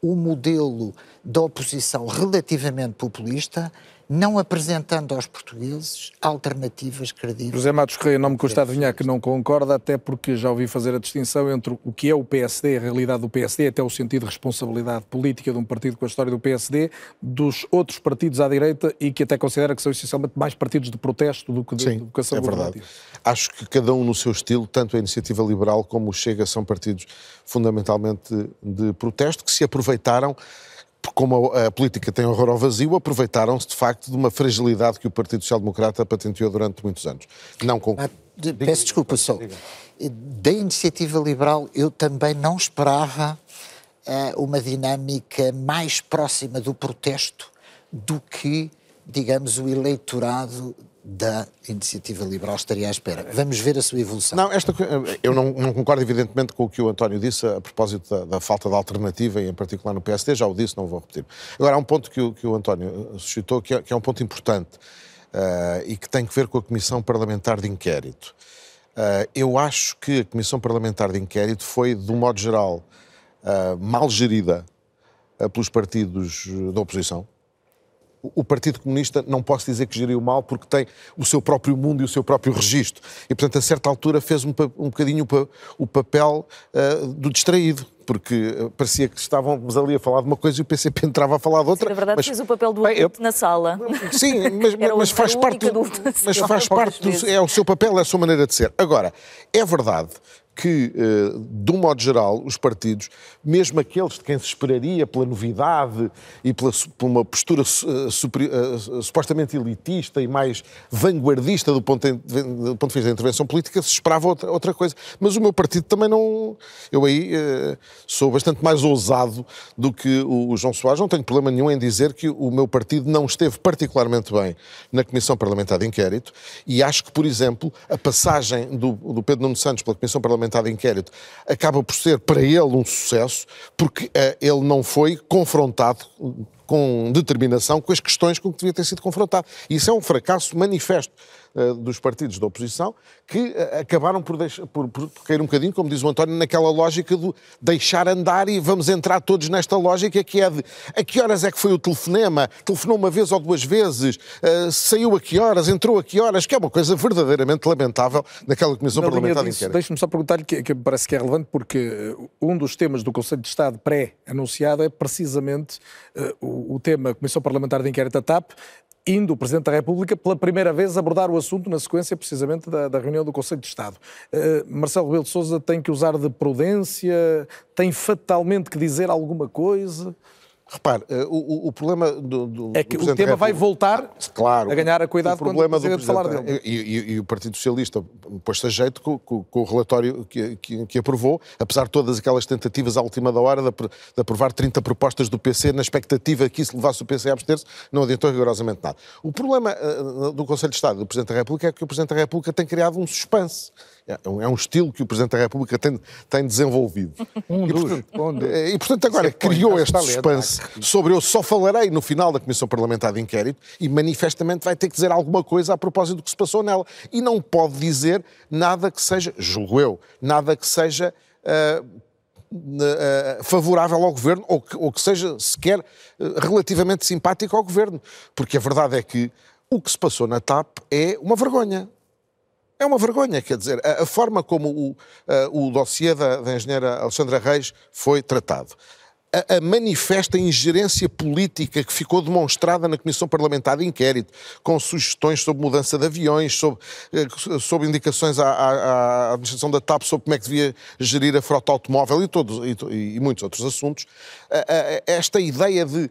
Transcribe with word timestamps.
o 0.05 0.15
modelo 0.15 0.95
da 1.25 1.41
oposição 1.41 2.07
relativamente 2.07 2.93
populista 2.93 3.73
não 4.09 4.39
apresentando 4.39 5.15
aos 5.15 5.27
portugueses 5.27 6.13
alternativas 6.21 7.13
credíveis. 7.13 7.55
José 7.55 7.73
Matos 7.73 7.97
Correia, 7.97 8.19
não 8.19 8.31
me 8.31 8.37
custa 8.37 8.63
adivinhar 8.63 8.95
que 8.95 9.05
não 9.05 9.19
concorda, 9.19 9.75
até 9.75 9.97
porque 9.97 10.37
já 10.37 10.51
ouvi 10.51 10.67
fazer 10.67 10.95
a 10.95 10.99
distinção 10.99 11.51
entre 11.51 11.79
o 11.85 11.93
que 11.93 12.09
é 12.09 12.15
o 12.15 12.25
PSD, 12.25 12.77
a 12.77 12.81
realidade 12.81 13.23
do 13.23 13.29
PSD, 13.29 13.69
até 13.69 13.83
o 13.83 13.91
sentido 13.91 14.21
de 14.21 14.27
responsabilidade 14.27 15.05
política 15.07 15.53
de 15.53 15.59
um 15.59 15.65
partido 15.65 15.97
com 15.97 16.05
a 16.05 16.09
história 16.09 16.31
do 16.31 16.39
PSD, 16.39 16.91
dos 17.21 17.67
outros 17.71 17.99
partidos 17.99 18.41
à 18.41 18.49
direita 18.49 18.95
e 19.01 19.13
que 19.13 19.23
até 19.23 19.39
considera 19.39 19.75
que 19.75 19.83
são 19.83 19.93
essencialmente 19.93 20.35
mais 20.37 20.55
partidos 20.55 20.91
de 20.91 20.99
protesto 20.99 21.53
do 21.53 21.65
que 21.65 21.75
de 21.77 21.85
Sim, 21.85 21.91
educação 21.97 22.39
é 22.39 22.41
verdade. 22.41 22.83
Acho 23.25 23.51
que 23.51 23.67
cada 23.67 23.93
um 23.93 24.05
no 24.05 24.15
seu 24.15 24.33
estilo, 24.33 24.67
tanto 24.67 24.97
a 24.97 24.99
Iniciativa 24.99 25.43
Liberal 25.43 25.83
como 25.85 26.11
o 26.11 26.13
Chega, 26.13 26.45
são 26.47 26.65
partidos 26.65 27.07
fundamentalmente 27.45 28.49
de 28.63 28.93
protesto 28.95 29.45
que 29.45 29.51
se 29.51 29.65
aproveitaram 29.65 30.37
como 31.13 31.53
a, 31.53 31.67
a, 31.67 31.71
política 31.71 32.13
tem 32.13 32.25
horror 32.25 32.49
ao 32.49 32.59
vazio, 32.59 32.95
aproveitaram-se 32.95 33.69
de 33.69 33.77
facto 33.77 34.11
de 34.11 34.17
uma 34.17 34.31
fragilidade 34.31 34.99
que 34.99 35.07
o 35.07 35.11
Partido 35.11 35.43
Social 35.43 35.61
Democrata 35.61 36.05
patenteou 36.07 36.51
durante 36.51 36.83
muitos 36.83 37.07
anos. 37.07 37.27
Não 37.63 37.79
com... 37.81 37.97
Ah, 37.99 38.09
peço 38.59 38.85
desculpa 38.85 39.17
só. 39.17 39.39
Da 40.01 40.51
iniciativa 40.51 41.19
liberal 41.19 41.69
eu 41.75 41.91
também 41.91 42.35
não 42.35 42.57
esperava 42.57 43.39
uh, 44.07 44.43
uma 44.43 44.61
dinâmica 44.61 45.53
mais 45.53 46.01
próxima 46.01 46.61
do 46.61 46.75
protesto 46.75 47.51
do 47.93 48.21
que, 48.21 48.71
digamos, 49.07 49.59
o 49.59 49.69
eleitorado 49.69 50.75
da 51.07 51.47
iniciativa 51.69 52.25
liberal 52.25 52.57
estaria 52.57 52.89
à 52.89 52.91
espera. 52.91 53.27
Vamos 53.31 53.61
ver 53.61 53.77
a 53.77 53.83
sua 53.83 54.01
evolução. 54.01 54.37
Não, 54.37 54.51
esta, 54.51 54.75
eu 55.23 55.35
não, 55.35 55.53
não 55.53 55.75
concordo 55.75 56.01
evidentemente 56.01 56.55
com 56.55 56.65
o 56.65 56.69
que 56.69 56.81
o 56.81 56.89
António 56.89 57.21
disse 57.21 57.47
a 57.47 57.61
propósito 57.61 58.09
da, 58.09 58.25
da, 58.25 58.41
falta 58.41 58.71
de 58.71 58.75
alternativa, 58.75 59.43
e 59.43 59.49
em 59.49 59.53
particular 59.53 59.93
no 59.93 60.01
PSD, 60.01 60.35
já 60.35 60.47
o 60.47 60.55
disse, 60.55 60.75
não 60.79 60.87
vou 60.87 61.01
repetir. 61.01 61.27
Agora, 61.59 61.77
há 61.77 61.79
um 61.79 61.85
ponto 61.85 62.11
que 62.11 62.23
o, 62.23 62.33
que 62.33 62.47
o 62.47 62.55
António 62.55 63.11
suscitou 63.19 63.61
que 63.61 63.75
é, 63.75 63.83
que 63.83 63.93
é 63.93 63.97
um 63.97 64.01
ponto 64.01 64.23
importante 64.23 64.79
uh, 65.35 65.85
e 65.85 65.95
que 65.95 66.09
tem 66.09 66.25
que 66.25 66.35
ver 66.35 66.49
com 66.49 66.57
a 66.57 66.63
Comissão 66.63 67.03
Parlamentar 67.03 67.61
de 67.61 67.69
Inquérito. 67.69 68.35
Uh, 68.97 69.29
eu 69.35 69.59
acho 69.59 69.99
que 69.99 70.21
a 70.21 70.25
Comissão 70.25 70.59
Parlamentar 70.59 71.13
de 71.13 71.19
Inquérito 71.19 71.65
foi, 71.65 71.95
de 71.95 72.11
um 72.11 72.17
modo 72.17 72.41
geral, 72.41 72.83
uh, 73.43 73.77
mal 73.79 74.09
gerida 74.09 74.65
pelos 75.53 75.69
partidos 75.69 76.47
da 76.73 76.81
oposição 76.81 77.27
o 78.35 78.45
Partido 78.45 78.81
Comunista 78.81 79.25
não 79.27 79.43
posso 79.43 79.66
dizer 79.66 79.87
que 79.87 79.99
geriu 79.99 80.20
mal 80.20 80.43
porque 80.43 80.66
tem 80.66 80.87
o 81.16 81.25
seu 81.25 81.41
próprio 81.43 81.77
mundo 81.77 82.03
e 82.03 82.05
o 82.05 82.09
seu 82.09 82.22
próprio 82.22 82.53
registro. 82.53 83.03
E, 83.29 83.35
portanto, 83.35 83.59
a 83.59 83.62
certa 83.62 83.89
altura 83.89 84.20
fez 84.20 84.45
um, 84.45 84.55
um 84.79 84.91
bocadinho 84.91 85.27
o, 85.79 85.87
papel 85.87 86.47
uh, 86.72 87.07
do 87.07 87.31
distraído 87.31 87.87
porque 88.05 88.55
eh, 88.55 88.70
parecia 88.77 89.09
que 89.09 89.18
estávamos 89.18 89.79
ali 89.79 89.95
a 89.95 89.99
falar 89.99 90.20
de 90.20 90.27
uma 90.27 90.37
coisa 90.37 90.61
e 90.61 90.62
o 90.62 90.64
PCP 90.64 91.07
entrava 91.07 91.37
a 91.37 91.39
falar 91.39 91.62
de 91.62 91.70
outra. 91.70 91.87
Sim, 91.87 91.89
na 91.89 91.95
verdade, 91.95 92.16
mas, 92.16 92.27
fez 92.27 92.41
o 92.41 92.45
papel 92.45 92.72
do 92.75 92.87
adulto 92.87 93.18
eu, 93.18 93.22
na 93.22 93.33
sala. 93.33 93.81
Sim, 94.12 94.51
mas, 94.51 94.75
mas 94.75 95.11
faz 95.11 95.35
parte, 95.35 95.66
mas 96.25 96.37
faz 96.37 96.68
parte 96.68 97.01
do, 97.01 97.27
é 97.27 97.41
o 97.41 97.49
seu 97.49 97.64
papel, 97.64 97.99
é 97.99 98.03
a 98.03 98.05
sua 98.05 98.20
maneira 98.20 98.47
de 98.47 98.55
ser. 98.55 98.72
Agora, 98.77 99.11
é 99.53 99.64
verdade 99.64 100.11
que, 100.55 100.93
eh, 100.95 101.39
de 101.51 101.73
um 101.73 101.79
modo 101.79 102.01
geral, 102.01 102.43
os 102.45 102.57
partidos, 102.57 103.09
mesmo 103.45 103.81
aqueles 103.81 104.15
de 104.15 104.21
quem 104.21 104.39
se 104.39 104.47
esperaria 104.47 105.07
pela 105.07 105.27
novidade 105.27 106.11
e 106.43 106.53
pela, 106.55 106.71
por 106.97 107.07
uma 107.07 107.25
postura 107.25 107.63
super, 107.65 108.43
uh, 108.43 109.03
supostamente 109.03 109.57
elitista 109.57 110.23
e 110.23 110.29
mais 110.29 110.63
vanguardista 110.91 111.73
do 111.73 111.83
ponto, 111.83 112.07
de, 112.07 112.43
do 112.43 112.77
ponto 112.77 112.91
de 112.91 112.95
vista 112.95 113.09
da 113.09 113.13
intervenção 113.13 113.47
política, 113.47 113.83
se 113.83 113.89
esperava 113.89 114.29
outra, 114.29 114.51
outra 114.51 114.73
coisa. 114.73 114.95
Mas 115.19 115.37
o 115.37 115.41
meu 115.41 115.53
partido 115.53 115.85
também 115.85 116.09
não. 116.09 116.57
Eu 116.93 117.05
aí 117.05 117.33
sou 118.07 118.31
bastante 118.31 118.63
mais 118.63 118.85
ousado 118.85 119.45
do 119.77 119.93
que 119.93 120.23
o, 120.23 120.57
João 120.57 120.73
Soares. 120.73 121.01
Não 121.01 121.09
tenho 121.09 121.25
problema 121.25 121.51
nenhum 121.51 121.71
em 121.71 121.79
dizer 121.79 122.13
que 122.13 122.29
o 122.29 122.51
meu 122.51 122.69
partido 122.69 123.11
não 123.11 123.27
esteve 123.27 123.59
particularmente 123.59 124.33
bem 124.33 124.57
na 124.93 125.03
Comissão 125.05 125.37
Parlamentar 125.37 125.79
de 125.79 125.87
Inquérito 125.87 126.33
e 126.67 126.83
acho 126.83 127.05
que, 127.05 127.13
por 127.13 127.27
exemplo, 127.27 127.73
a 127.89 127.99
passagem 127.99 128.77
do, 128.77 128.93
do 128.93 129.23
Pedro 129.23 129.43
Nuno 129.43 129.57
Santos 129.57 129.83
pela 129.83 129.95
Comissão 129.95 130.21
Parlamentar 130.21 130.44
parlamentar 130.45 130.63
de 130.63 130.71
inquérito 130.71 131.13
acaba 131.47 131.83
por 131.83 131.95
ser 131.95 132.19
para 132.19 132.43
ele 132.43 132.61
um 132.61 132.85
sucesso, 132.85 133.47
porque 133.77 134.07
uh, 134.07 134.37
ele 134.41 134.61
não 134.61 134.83
foi 134.83 135.17
confrontado 135.29 136.07
com 136.67 137.11
determinação 137.13 137.81
com 137.81 137.93
as 137.93 138.01
questões 138.01 138.39
com 138.39 138.51
que 138.53 138.61
devia 138.61 138.73
ter 138.73 138.85
sido 138.85 139.03
confrontado. 139.03 139.47
E 139.69 139.77
isso 139.77 139.91
é 139.91 139.95
um 139.95 140.01
fracasso 140.01 140.57
manifesto 140.57 141.13
dos 141.79 142.01
partidos 142.01 142.39
da 142.39 142.47
oposição 142.47 142.95
que 143.27 143.39
uh, 143.39 143.81
acabaram 143.81 144.21
por, 144.21 144.37
deixar, 144.37 144.67
por, 144.67 144.89
por, 144.89 145.09
cair 145.25 145.41
um 145.41 145.45
bocadinho, 145.45 145.73
como 145.73 145.89
diz 145.89 146.03
o 146.03 146.09
António, 146.09 146.35
naquela 146.37 146.71
lógica 146.71 147.17
do 147.17 147.35
deixar 147.61 148.09
andar 148.09 148.49
e 148.49 148.59
vamos 148.59 148.89
entrar 148.89 149.21
todos 149.21 149.49
nesta 149.49 149.77
lógica 149.77 150.23
que 150.25 150.41
é 150.41 150.51
de 150.51 150.65
a 150.97 151.05
que 151.05 151.21
horas 151.21 151.45
é 151.45 151.51
que 151.51 151.59
foi 151.59 151.73
o 151.73 151.79
telefonema, 151.79 152.49
telefonou 152.65 152.97
uma 152.97 153.11
vez 153.11 153.31
ou 153.31 153.39
duas 153.39 153.63
vezes, 153.63 154.17
uh, 154.17 154.71
saiu 154.73 155.15
a 155.15 155.21
que 155.21 155.39
horas, 155.39 155.69
entrou 155.69 155.99
a 155.99 156.03
que 156.03 156.21
horas, 156.21 156.45
que 156.45 156.55
é 156.55 156.59
uma 156.59 156.71
coisa 156.71 156.97
verdadeiramente 156.97 157.67
lamentável 157.69 158.25
naquela 158.47 158.77
Comissão 158.77 159.03
Na 159.03 159.11
Parlamentar 159.11 159.45
de 159.45 159.51
Inquérito. 159.51 159.73
Deixe-me 159.73 159.99
só 159.99 160.07
perguntar-lhe, 160.07 160.45
que, 160.45 160.63
que 160.63 160.75
parece 160.75 161.07
que 161.07 161.15
é 161.15 161.19
relevante, 161.19 161.49
porque 161.53 162.17
um 162.41 162.59
dos 162.59 162.75
temas 162.75 163.03
do 163.03 163.13
Conselho 163.13 163.41
de 163.41 163.49
Estado 163.49 163.79
pré-anunciado 163.79 164.83
é 164.83 164.89
precisamente 164.89 165.79
o, 166.41 166.75
o 166.75 166.81
tema 166.81 167.15
Comissão 167.15 167.41
Parlamentar 167.41 167.83
de 167.83 167.89
Inquérito 167.89 168.15
da 168.15 168.23
TAP, 168.23 168.53
indo 169.07 169.35
o 169.35 169.37
Presidente 169.37 169.65
da 169.65 169.73
República 169.73 170.17
pela 170.17 170.35
primeira 170.35 170.73
vez 170.73 170.97
abordar 170.97 171.31
o 171.31 171.37
assunto 171.37 171.69
na 171.69 171.79
sequência 171.79 172.17
precisamente 172.17 172.71
da, 172.71 172.89
da 172.89 172.99
reunião 172.99 173.25
do 173.25 173.33
Conselho 173.33 173.61
de 173.61 173.67
Estado. 173.67 173.97
Uh, 174.33 174.65
Marcelo 174.67 175.07
Rebelo 175.07 175.25
de 175.25 175.31
Sousa 175.31 175.61
tem 175.61 175.83
que 175.83 175.91
usar 175.91 176.17
de 176.17 176.31
prudência, 176.31 177.47
tem 177.75 177.93
fatalmente 177.93 178.71
que 178.71 178.79
dizer 178.79 179.11
alguma 179.11 179.49
coisa? 179.49 180.15
Repare, 180.67 181.05
eh, 181.11 181.27
o, 181.29 181.69
o, 181.69 181.73
problema 181.73 182.11
do, 182.11 182.47
do 182.47 182.73
É 182.75 182.83
que 182.83 182.97
do 182.97 183.11
o 183.11 183.15
tema 183.15 183.37
vai 183.37 183.53
voltar 183.53 184.11
claro, 184.33 184.73
a 184.73 184.75
ganhar 184.75 185.03
a 185.03 185.07
cuidado 185.07 185.35
o 185.35 185.39
problema 185.39 185.79
quando 185.79 185.99
do 185.99 186.03
falar 186.03 186.27
dele. 186.27 186.59
E, 186.65 186.71
e, 186.71 187.12
e, 187.12 187.21
o 187.21 187.25
Partido 187.25 187.55
Socialista 187.55 188.03
pôs-se 188.43 188.67
a 188.67 188.71
jeito 188.71 189.03
com, 189.03 189.19
com, 189.19 189.45
com 189.45 189.61
o 189.61 189.65
relatório 189.65 190.25
que, 190.25 190.57
que, 190.57 190.87
que, 190.87 190.99
aprovou, 190.99 191.39
apesar 191.59 191.85
de 191.85 191.91
todas 191.91 192.19
aquelas 192.19 192.47
tentativas 192.47 192.97
à 192.97 193.03
última 193.03 193.31
da 193.31 193.41
hora 193.41 193.61
de, 193.61 193.71
de, 193.71 193.91
aprovar 194.17 194.55
30 194.55 194.81
propostas 194.81 195.29
do 195.29 195.39
PC 195.39 195.71
na 195.71 195.83
expectativa 195.83 196.49
que 196.49 196.62
isso 196.62 196.75
levasse 196.75 197.03
o 197.03 197.05
PC 197.05 197.29
a 197.29 197.35
abster-se, 197.35 197.67
não 197.93 198.05
adiantou 198.05 198.31
rigorosamente 198.31 198.81
nada. 198.83 198.97
O 199.23 199.31
problema 199.31 199.77
uh, 199.77 200.33
do 200.33 200.47
Conselho 200.47 200.71
de 200.71 200.77
Estado 200.77 200.99
do 200.99 201.07
Presidente 201.07 201.29
da 201.29 201.35
República 201.35 201.69
é 201.69 201.73
que 201.73 201.85
o 201.85 201.87
Presidente 201.87 202.15
da 202.15 202.17
República 202.17 202.55
tem 202.55 202.65
criado 202.65 202.99
um 202.99 203.07
suspense. 203.07 203.71
É, 204.07 204.19
é 204.23 204.29
um, 204.29 204.43
é 204.43 204.49
um 204.49 204.55
estilo 204.55 204.93
que 204.93 205.03
o 205.03 205.07
Presidente 205.07 205.31
da 205.33 205.39
República 205.39 205.79
tem, 205.79 205.99
tem 206.29 206.47
desenvolvido. 206.47 207.15
Um 207.49 207.67
e, 207.67 207.73
portanto, 207.73 208.47
e, 208.47 208.79
portanto, 208.79 209.07
agora 209.07 209.31
criou 209.31 209.79
este 209.79 209.97
suspense 209.99 210.61
sobre 210.81 211.13
eu 211.13 211.21
só 211.21 211.43
falarei 211.43 211.91
no 211.91 212.01
final 212.01 212.33
da 212.33 212.41
Comissão 212.41 212.67
Parlamentar 212.67 213.13
de 213.13 213.21
Inquérito 213.21 213.61
e 213.79 213.89
manifestamente 213.89 214.65
vai 214.65 214.75
ter 214.75 214.89
que 214.89 214.95
dizer 214.95 215.13
alguma 215.13 215.45
coisa 215.45 215.75
a 215.75 215.79
propósito 215.79 216.17
do 216.17 216.23
que 216.23 216.31
se 216.31 216.37
passou 216.37 216.63
nela. 216.63 216.85
E 217.13 217.21
não 217.21 217.41
pode 217.41 217.75
dizer 217.75 218.25
nada 218.51 218.91
que 218.91 219.01
seja, 219.01 219.33
julgo 219.37 219.79
eu, 219.81 220.01
nada 220.21 220.57
que 220.57 220.67
seja. 220.67 221.13
Uh, 221.45 222.05
favorável 223.43 224.01
ao 224.05 224.13
governo 224.13 224.45
ou 224.47 224.61
que, 224.61 224.77
ou 224.77 224.93
que 224.93 225.01
seja 225.01 225.37
sequer 225.41 225.81
uh, 225.81 225.85
relativamente 226.41 227.05
simpático 227.05 227.57
ao 227.57 227.65
governo. 227.65 228.01
Porque 228.35 228.57
a 228.57 228.61
verdade 228.61 228.97
é 228.97 229.03
que 229.03 229.31
o 229.69 229.81
que 229.81 229.91
se 229.91 229.99
passou 229.99 230.27
na 230.27 230.41
TAP 230.41 230.79
é 230.91 231.19
uma 231.21 231.37
vergonha. 231.37 231.89
É 232.79 232.85
uma 232.85 232.99
vergonha, 232.99 233.41
quer 233.41 233.57
dizer, 233.57 233.81
a, 233.85 234.03
a 234.03 234.07
forma 234.07 234.43
como 234.43 234.68
o, 234.68 234.97
a, 235.27 235.49
o 235.51 235.70
dossiê 235.70 236.14
da, 236.14 236.41
da 236.41 236.55
engenheira 236.55 236.97
Alexandra 236.97 237.39
Reis 237.39 237.72
foi 237.93 238.22
tratado. 238.22 238.75
A, 239.33 239.61
manifesta 239.61 240.39
ingerência 240.39 241.09
política 241.09 241.83
que 241.83 241.93
ficou 241.93 242.22
demonstrada 242.22 242.87
na 242.87 242.97
Comissão 242.97 243.27
Parlamentar 243.27 243.77
de 243.77 243.85
Inquérito, 243.85 244.33
com 244.62 244.79
sugestões 244.79 245.41
sobre 245.41 245.61
mudança 245.61 245.99
de 245.99 246.07
aviões, 246.07 246.57
sobre, 246.57 246.79
eh, 247.12 247.59
sobre 247.59 247.89
indicações 247.89 248.39
à, 248.39 248.49
à, 248.49 248.68
à, 248.68 249.33
administração 249.33 249.72
da 249.72 249.81
TAP 249.81 250.05
sobre 250.05 250.25
como 250.25 250.35
é 250.35 250.39
que 250.39 250.45
devia 250.45 250.75
gerir 251.01 251.37
a 251.37 251.43
frota 251.43 251.72
automóvel 251.72 252.22
e, 252.22 252.29
todos, 252.29 252.64
e, 252.64 253.16
e 253.16 253.20
muitos 253.20 253.43
outros 253.43 253.64
assuntos, 253.64 254.07
esta 255.05 255.41
ideia 255.41 255.85
de 255.85 256.09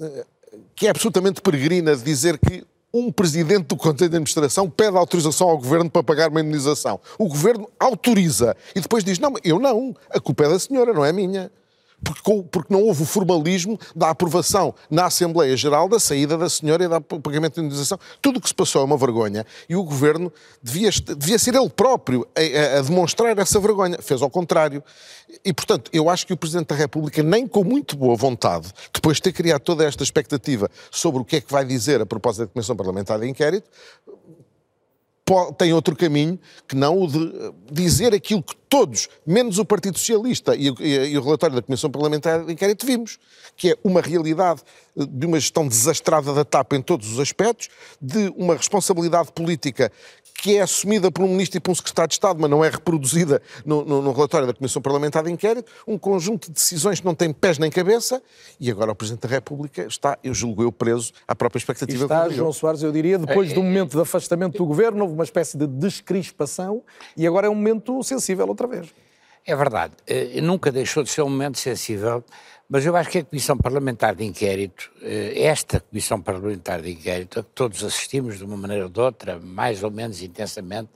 eh, 0.00 0.26
que 0.74 0.86
é 0.88 0.90
absolutamente 0.90 1.40
peregrina 1.40 1.94
de 1.96 2.02
dizer 2.02 2.38
que 2.38 2.64
um 2.94 3.10
presidente 3.10 3.66
do 3.66 3.76
Conselho 3.76 3.98
de 3.98 4.04
Administração 4.04 4.70
pede 4.70 4.96
autorização 4.96 5.48
ao 5.48 5.58
governo 5.58 5.90
para 5.90 6.04
pagar 6.04 6.30
uma 6.30 6.40
indenização. 6.40 7.00
O 7.18 7.26
governo 7.26 7.68
autoriza 7.78 8.56
e 8.74 8.80
depois 8.80 9.02
diz: 9.02 9.18
Não, 9.18 9.34
eu 9.42 9.58
não, 9.58 9.94
a 10.08 10.20
culpa 10.20 10.44
é 10.44 10.48
da 10.48 10.58
senhora, 10.60 10.92
não 10.92 11.04
é 11.04 11.12
minha 11.12 11.50
porque, 12.02 12.44
porque 12.50 12.72
não 12.72 12.82
houve 12.82 13.02
o 13.02 13.06
formalismo 13.06 13.78
da 13.94 14.10
aprovação 14.10 14.74
na 14.90 15.06
Assembleia 15.06 15.56
Geral 15.56 15.88
da 15.88 15.98
saída 15.98 16.36
da 16.36 16.48
senhora 16.48 16.84
e 16.84 16.88
do 16.88 17.20
pagamento 17.20 17.54
de 17.54 17.60
indenização. 17.60 17.98
Tudo 18.20 18.38
o 18.38 18.40
que 18.40 18.48
se 18.48 18.54
passou 18.54 18.82
é 18.82 18.84
uma 18.84 18.96
vergonha 18.96 19.46
e 19.68 19.76
o 19.76 19.82
Governo 19.82 20.32
devia, 20.62 20.90
devia 21.16 21.38
ser 21.38 21.54
ele 21.54 21.70
próprio 21.70 22.26
a, 22.36 22.78
a, 22.78 22.82
demonstrar 22.82 23.36
essa 23.38 23.58
vergonha. 23.60 23.98
Fez 24.00 24.22
ao 24.22 24.30
contrário. 24.30 24.82
E, 25.44 25.52
portanto, 25.52 25.90
eu 25.92 26.08
acho 26.08 26.26
que 26.26 26.32
o 26.32 26.36
Presidente 26.36 26.68
da 26.68 26.74
República, 26.74 27.22
nem 27.22 27.46
com 27.46 27.64
muito 27.64 27.96
boa 27.96 28.16
vontade, 28.16 28.70
depois 28.92 29.16
de 29.16 29.22
ter 29.22 29.32
criado 29.32 29.60
toda 29.60 29.84
esta 29.84 30.02
expectativa 30.02 30.70
sobre 30.90 31.22
o 31.22 31.24
que 31.24 31.36
é 31.36 31.40
que 31.40 31.50
vai 31.50 31.64
dizer 31.64 32.00
a 32.00 32.06
propósito 32.06 32.46
da 32.46 32.52
Comissão 32.52 32.76
Parlamentar 32.76 33.18
de 33.18 33.28
Inquérito, 33.28 33.68
tem 35.56 35.72
outro 35.72 35.96
caminho 35.96 36.38
que 36.68 36.76
não 36.76 37.00
o 37.00 37.08
de 37.08 37.18
eh, 37.18 37.52
dizer 37.72 38.14
aquilo 38.14 38.42
que 38.42 38.54
todos, 38.74 39.08
menos 39.24 39.60
o 39.60 39.64
Partido 39.64 39.96
Socialista 39.96 40.56
e 40.56 40.68
o, 40.68 40.74
e 40.82 41.16
o 41.16 41.22
relatório 41.22 41.54
da 41.54 41.62
Comissão 41.62 41.88
Parlamentar 41.88 42.44
de 42.44 42.52
Inquérito, 42.52 42.84
vimos, 42.84 43.20
que 43.56 43.70
é 43.70 43.76
uma 43.84 44.00
realidade 44.00 44.62
eh, 44.98 45.06
de 45.08 45.26
uma 45.26 45.38
gestão 45.38 45.68
desastrada 45.68 46.34
da 46.34 46.44
TAP 46.44 46.72
em 46.72 46.82
todos 46.82 47.12
os 47.12 47.20
aspectos, 47.20 47.68
de 48.02 48.34
uma 48.36 48.56
responsabilidade 48.56 49.30
política 49.30 49.92
que 50.44 50.58
é 50.58 50.60
assumida 50.60 51.10
por 51.10 51.24
um 51.24 51.28
ministro 51.28 51.56
e 51.56 51.60
por 51.60 51.70
um 51.70 51.74
secretário 51.74 52.08
de 52.08 52.14
Estado, 52.14 52.38
mas 52.38 52.50
não 52.50 52.62
é 52.64 52.68
reproduzida 52.68 53.40
no, 53.64 53.84
no, 53.84 54.02
no, 54.02 54.12
relatório 54.12 54.46
da 54.46 54.52
Comissão 54.52 54.82
Parlamentar 54.82 55.22
de 55.22 55.30
Inquérito, 55.30 55.72
um 55.86 55.96
conjunto 55.96 56.48
de 56.48 56.52
decisões 56.52 57.00
que 57.00 57.06
não 57.06 57.14
tem 57.14 57.32
pés 57.32 57.56
nem 57.56 57.70
cabeça, 57.70 58.20
e 58.60 58.70
agora 58.70 58.92
o 58.92 58.94
Presidente 58.94 59.22
da 59.22 59.28
República 59.28 59.86
está, 59.86 60.18
eu 60.22 60.34
julgo 60.34 60.62
eu, 60.62 60.70
preso 60.70 61.12
à 61.26 61.34
própria 61.34 61.58
expectativa. 61.58 62.02
E 62.02 62.02
está, 62.02 62.28
João 62.28 62.52
Soares, 62.52 62.82
eu 62.82 62.92
diria, 62.92 63.18
depois 63.18 63.52
é, 63.52 63.54
do 63.54 63.62
momento 63.62 63.92
de 63.92 64.02
afastamento 64.02 64.58
do 64.58 64.66
Governo, 64.66 65.02
houve 65.02 65.14
uma 65.14 65.24
espécie 65.24 65.56
de 65.56 65.66
descrispação, 65.66 66.82
e 67.16 67.26
agora 67.26 67.46
é 67.46 67.50
um 67.50 67.54
momento 67.54 68.02
sensível 68.02 68.46
outra 68.46 68.63
vez. 68.66 68.94
É 69.46 69.54
verdade, 69.54 69.92
eh, 70.06 70.40
nunca 70.40 70.72
deixou 70.72 71.02
de 71.02 71.10
ser 71.10 71.22
um 71.22 71.28
momento 71.28 71.58
sensível, 71.58 72.24
mas 72.68 72.86
eu 72.86 72.96
acho 72.96 73.10
que 73.10 73.18
a 73.18 73.24
Comissão 73.24 73.58
Parlamentar 73.58 74.14
de 74.14 74.24
Inquérito, 74.24 74.90
eh, 75.02 75.42
esta 75.42 75.80
Comissão 75.80 76.20
Parlamentar 76.20 76.80
de 76.80 76.90
Inquérito, 76.92 77.40
a 77.40 77.42
que 77.42 77.50
todos 77.50 77.84
assistimos 77.84 78.38
de 78.38 78.44
uma 78.44 78.56
maneira 78.56 78.84
ou 78.84 78.90
de 78.90 79.00
outra, 79.00 79.38
mais 79.38 79.82
ou 79.82 79.90
menos 79.90 80.22
intensamente, 80.22 80.90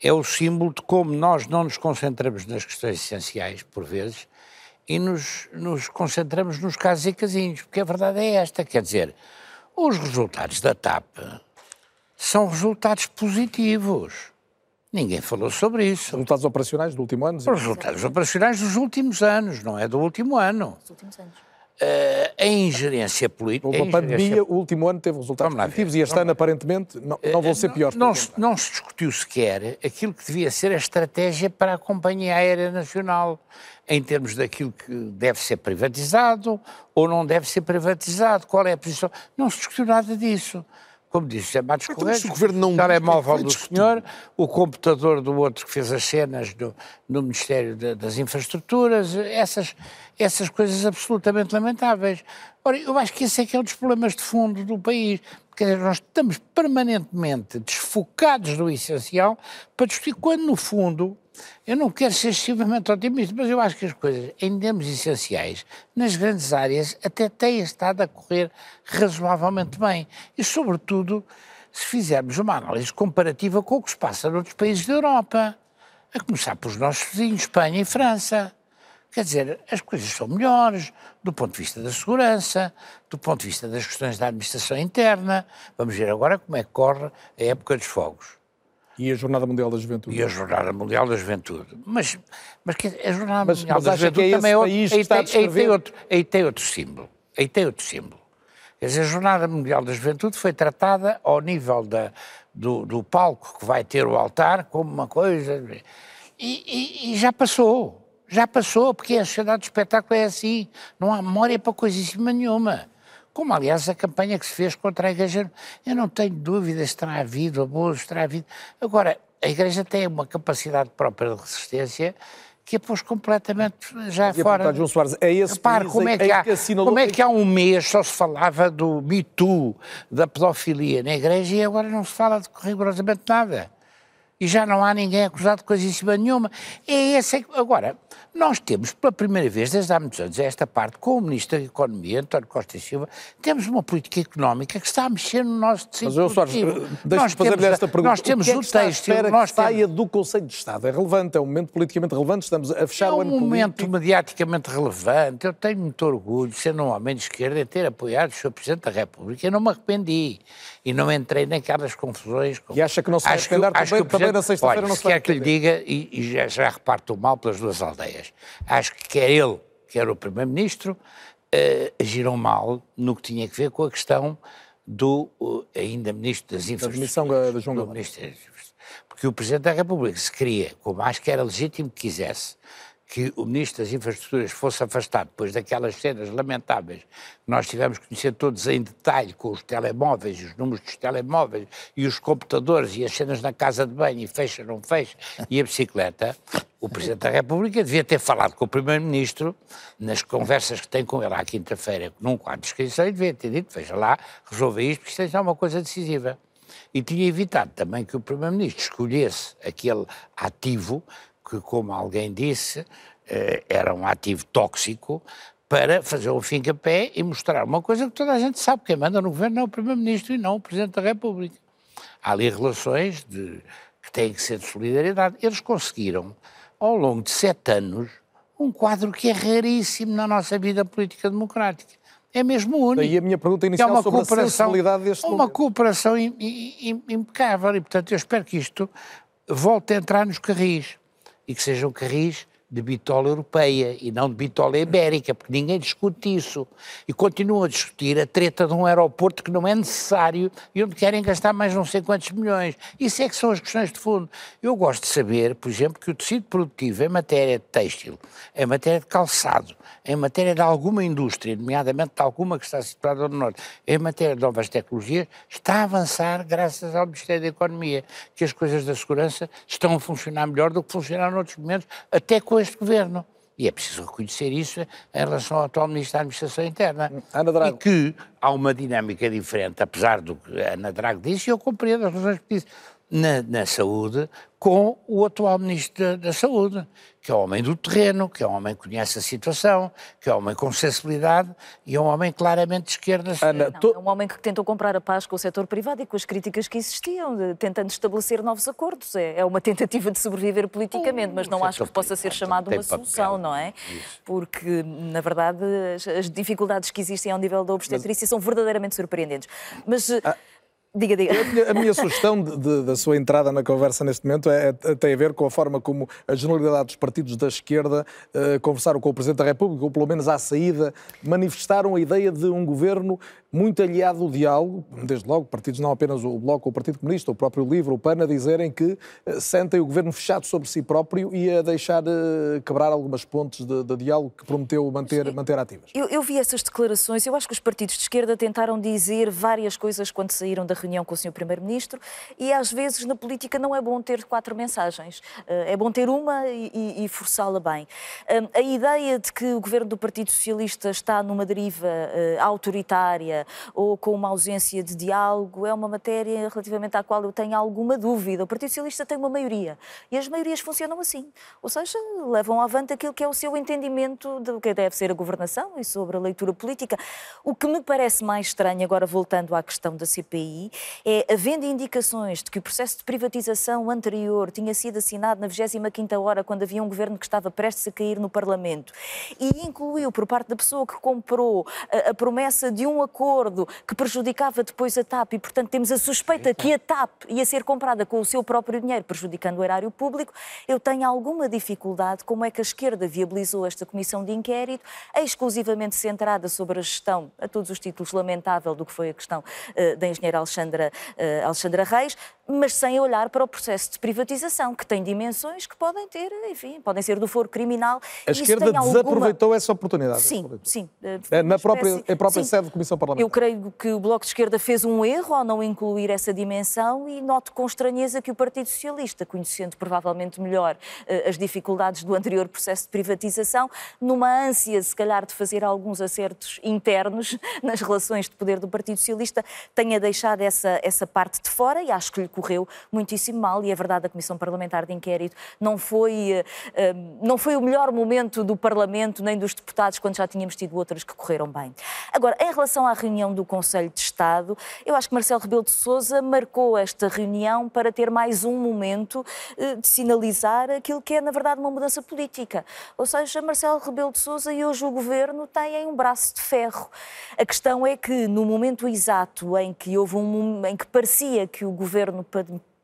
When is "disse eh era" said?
212.32-213.94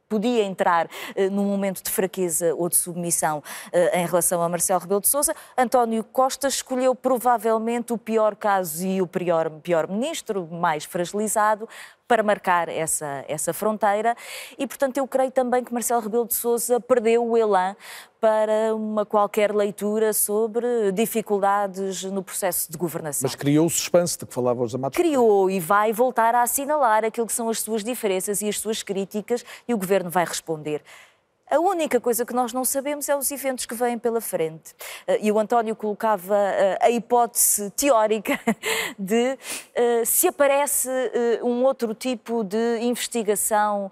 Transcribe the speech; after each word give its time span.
podia 0.09 0.45
entrar 0.45 0.87
uh, 0.87 1.31
num 1.31 1.45
momento 1.45 1.83
de 1.83 1.91
fraqueza 1.91 2.55
ou 2.55 2.69
de 2.69 2.77
submissão 2.77 3.39
uh, 3.39 3.97
em 3.97 4.07
relação 4.07 4.43
a 4.43 4.49
Marcelo 4.49 4.81
Rebelo 4.81 5.01
de 5.01 5.09
Sousa. 5.09 5.35
António 5.57 6.03
Costa 6.05 6.49
escolheu 6.49 6.95
provavelmente 6.95 7.93
o 7.93 7.99
pior 7.99 8.35
caso 8.35 8.87
e 8.87 9.03
o 9.03 9.07
pior, 9.07 9.51
pior 9.61 9.89
ministro, 9.89 10.49
mais 10.51 10.85
fragilizado, 10.85 11.69
para 12.09 12.23
marcar 12.23 12.69
essa, 12.71 13.25
essa 13.29 13.53
fronteira 13.53 14.17
e, 14.59 14.67
portanto, 14.67 14.97
eu 14.97 15.07
creio 15.07 15.31
também 15.31 15.63
que 15.63 15.73
Marcelo 15.73 16.01
Rebelo 16.01 16.27
de 16.27 16.35
Sousa 16.35 16.81
perdeu 16.81 17.25
o 17.25 17.37
elan 17.37 17.77
para 18.21 18.75
uma 18.75 19.07
qualquer 19.07 19.55
leitura 19.55 20.13
sobre 20.13 20.91
dificuldades 20.93 22.03
no 22.05 22.23
processo 22.23 22.73
de 22.73 22.77
governação. 22.77 23.29
Mas 23.29 23.37
criou 23.37 23.67
o 23.67 23.71
suspense 23.71 24.19
de 24.19 24.27
que 24.27 24.35
falava 24.35 24.63
os 24.63 24.75
amados. 24.75 24.97
Criou 24.97 25.49
e 25.51 25.61
vai 25.61 25.93
voltar 25.93 26.35
a 26.35 26.43
assinalar 26.43 27.05
aquilo 27.05 27.27
que 27.27 27.33
são 27.33 27.49
as 27.49 27.61
suas 27.61 27.85
diferenças 27.85 28.41
e 28.41 28.49
as 28.49 28.59
suas 28.59 28.83
críticas 28.83 29.45
e 29.69 29.75
o 29.75 29.79
governo 29.79 30.11
vai 30.11 30.25
responder. 30.25 30.83
A 31.51 31.59
única 31.59 31.99
coisa 31.99 32.27
que 32.27 32.35
nós 32.35 32.53
não 32.53 32.63
sabemos 32.63 33.09
é 33.09 33.17
os 33.17 33.31
eventos 33.31 33.65
que 33.65 33.75
vêm 33.75 33.99
pela 33.99 34.21
frente. 34.21 34.75
Eh, 35.07 35.21
e 35.23 35.33
o 35.33 35.39
António 35.39 35.75
colocava 35.75 36.37
eh, 36.37 36.79
a 36.79 36.91
hipótese 36.91 37.71
teórica 37.71 38.39
de 38.99 39.39
eh, 39.75 40.05
se 40.05 40.29
aparece 40.29 40.89
um 41.43 41.65
outro 41.65 41.95
tipo 41.95 42.45
de 42.45 42.79
investigação 42.81 43.91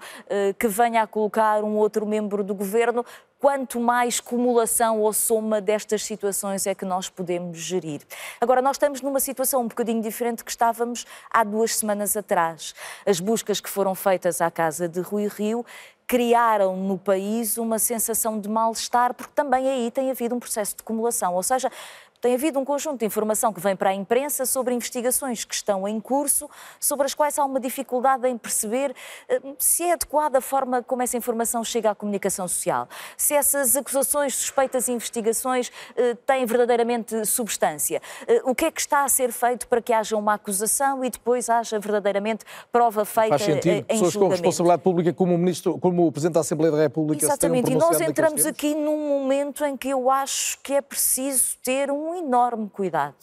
que 0.58 0.68
venha 0.68 1.02
a 1.02 1.06
colocar 1.06 1.62
um 1.62 1.76
outro 1.76 2.06
membro 2.06 2.44
do 2.44 2.54
governo, 2.54 3.04
quanto 3.38 3.78
mais 3.78 4.18
cumulação 4.18 5.00
ou 5.00 5.12
soma 5.12 5.60
destas 5.60 6.02
situações 6.02 6.66
é 6.66 6.74
que 6.74 6.84
nós 6.84 7.08
podemos 7.08 7.58
gerir. 7.58 8.00
Agora, 8.40 8.62
nós 8.62 8.76
estamos 8.76 9.00
numa 9.00 9.20
situação 9.20 9.62
um 9.62 9.68
bocadinho 9.68 10.02
diferente 10.02 10.42
que 10.42 10.50
estávamos 10.50 11.06
há 11.30 11.44
duas 11.44 11.76
semanas 11.76 12.16
atrás. 12.16 12.74
As 13.04 13.20
buscas 13.20 13.60
que 13.60 13.68
foram 13.68 13.94
feitas 13.94 14.40
à 14.40 14.50
casa 14.50 14.88
de 14.88 15.00
Rui 15.00 15.28
Rio 15.28 15.64
criaram 16.06 16.76
no 16.76 16.96
país 16.96 17.58
uma 17.58 17.78
sensação 17.78 18.38
de 18.38 18.48
mal-estar, 18.48 19.12
porque 19.14 19.32
também 19.34 19.68
aí 19.68 19.90
tem 19.90 20.10
havido 20.10 20.34
um 20.34 20.38
processo 20.38 20.76
de 20.76 20.82
acumulação. 20.82 21.34
Ou 21.34 21.42
seja, 21.42 21.70
tem 22.20 22.34
havido 22.34 22.58
um 22.58 22.64
conjunto 22.64 22.98
de 23.00 23.06
informação 23.06 23.52
que 23.52 23.60
vem 23.60 23.76
para 23.76 23.90
a 23.90 23.94
imprensa 23.94 24.46
sobre 24.46 24.74
investigações 24.74 25.44
que 25.44 25.54
estão 25.54 25.86
em 25.86 26.00
curso, 26.00 26.48
sobre 26.80 27.06
as 27.06 27.14
quais 27.14 27.38
há 27.38 27.44
uma 27.44 27.60
dificuldade 27.60 28.26
em 28.26 28.36
perceber 28.36 28.94
eh, 29.28 29.40
se 29.58 29.84
é 29.84 29.92
adequada 29.92 30.38
a 30.38 30.40
forma 30.40 30.82
como 30.82 31.02
essa 31.02 31.16
informação 31.16 31.62
chega 31.62 31.90
à 31.90 31.94
comunicação 31.94 32.48
social, 32.48 32.88
se 33.16 33.34
essas 33.34 33.76
acusações, 33.76 34.34
suspeitas 34.34 34.88
e 34.88 34.92
investigações 34.92 35.70
eh, 35.96 36.16
têm 36.26 36.44
verdadeiramente 36.46 37.24
substância. 37.24 38.00
Eh, 38.26 38.42
o 38.44 38.54
que 38.54 38.64
é 38.64 38.70
que 38.70 38.80
está 38.80 39.04
a 39.04 39.08
ser 39.08 39.30
feito 39.30 39.68
para 39.68 39.80
que 39.80 39.92
haja 39.92 40.16
uma 40.16 40.34
acusação 40.34 41.04
e 41.04 41.10
depois 41.10 41.48
haja 41.50 41.78
verdadeiramente 41.78 42.44
prova 42.72 43.04
feita 43.04 43.30
Faz 43.38 43.42
sentido. 43.42 43.68
em 43.68 43.84
Pessoas 43.84 44.12
julgamento. 44.12 44.42
com 44.42 44.48
responsabilidade 44.48 44.82
pública 44.82 45.12
como 45.12 45.34
o, 45.34 45.38
ministro, 45.38 45.78
como 45.78 45.95
o 45.98 46.12
Presidente 46.12 46.34
da 46.34 46.40
Assembleia 46.40 46.72
da 46.72 46.78
República 46.78 47.24
Exatamente, 47.24 47.72
e 47.72 47.74
nós 47.74 48.00
entramos 48.00 48.46
aqui 48.46 48.74
num 48.74 49.08
momento 49.08 49.64
em 49.64 49.76
que 49.76 49.88
eu 49.88 50.10
acho 50.10 50.58
que 50.62 50.72
é 50.74 50.80
preciso 50.80 51.56
ter 51.62 51.90
um 51.90 52.06
um 52.06 52.14
enorme 52.14 52.68
cuidado. 52.68 53.14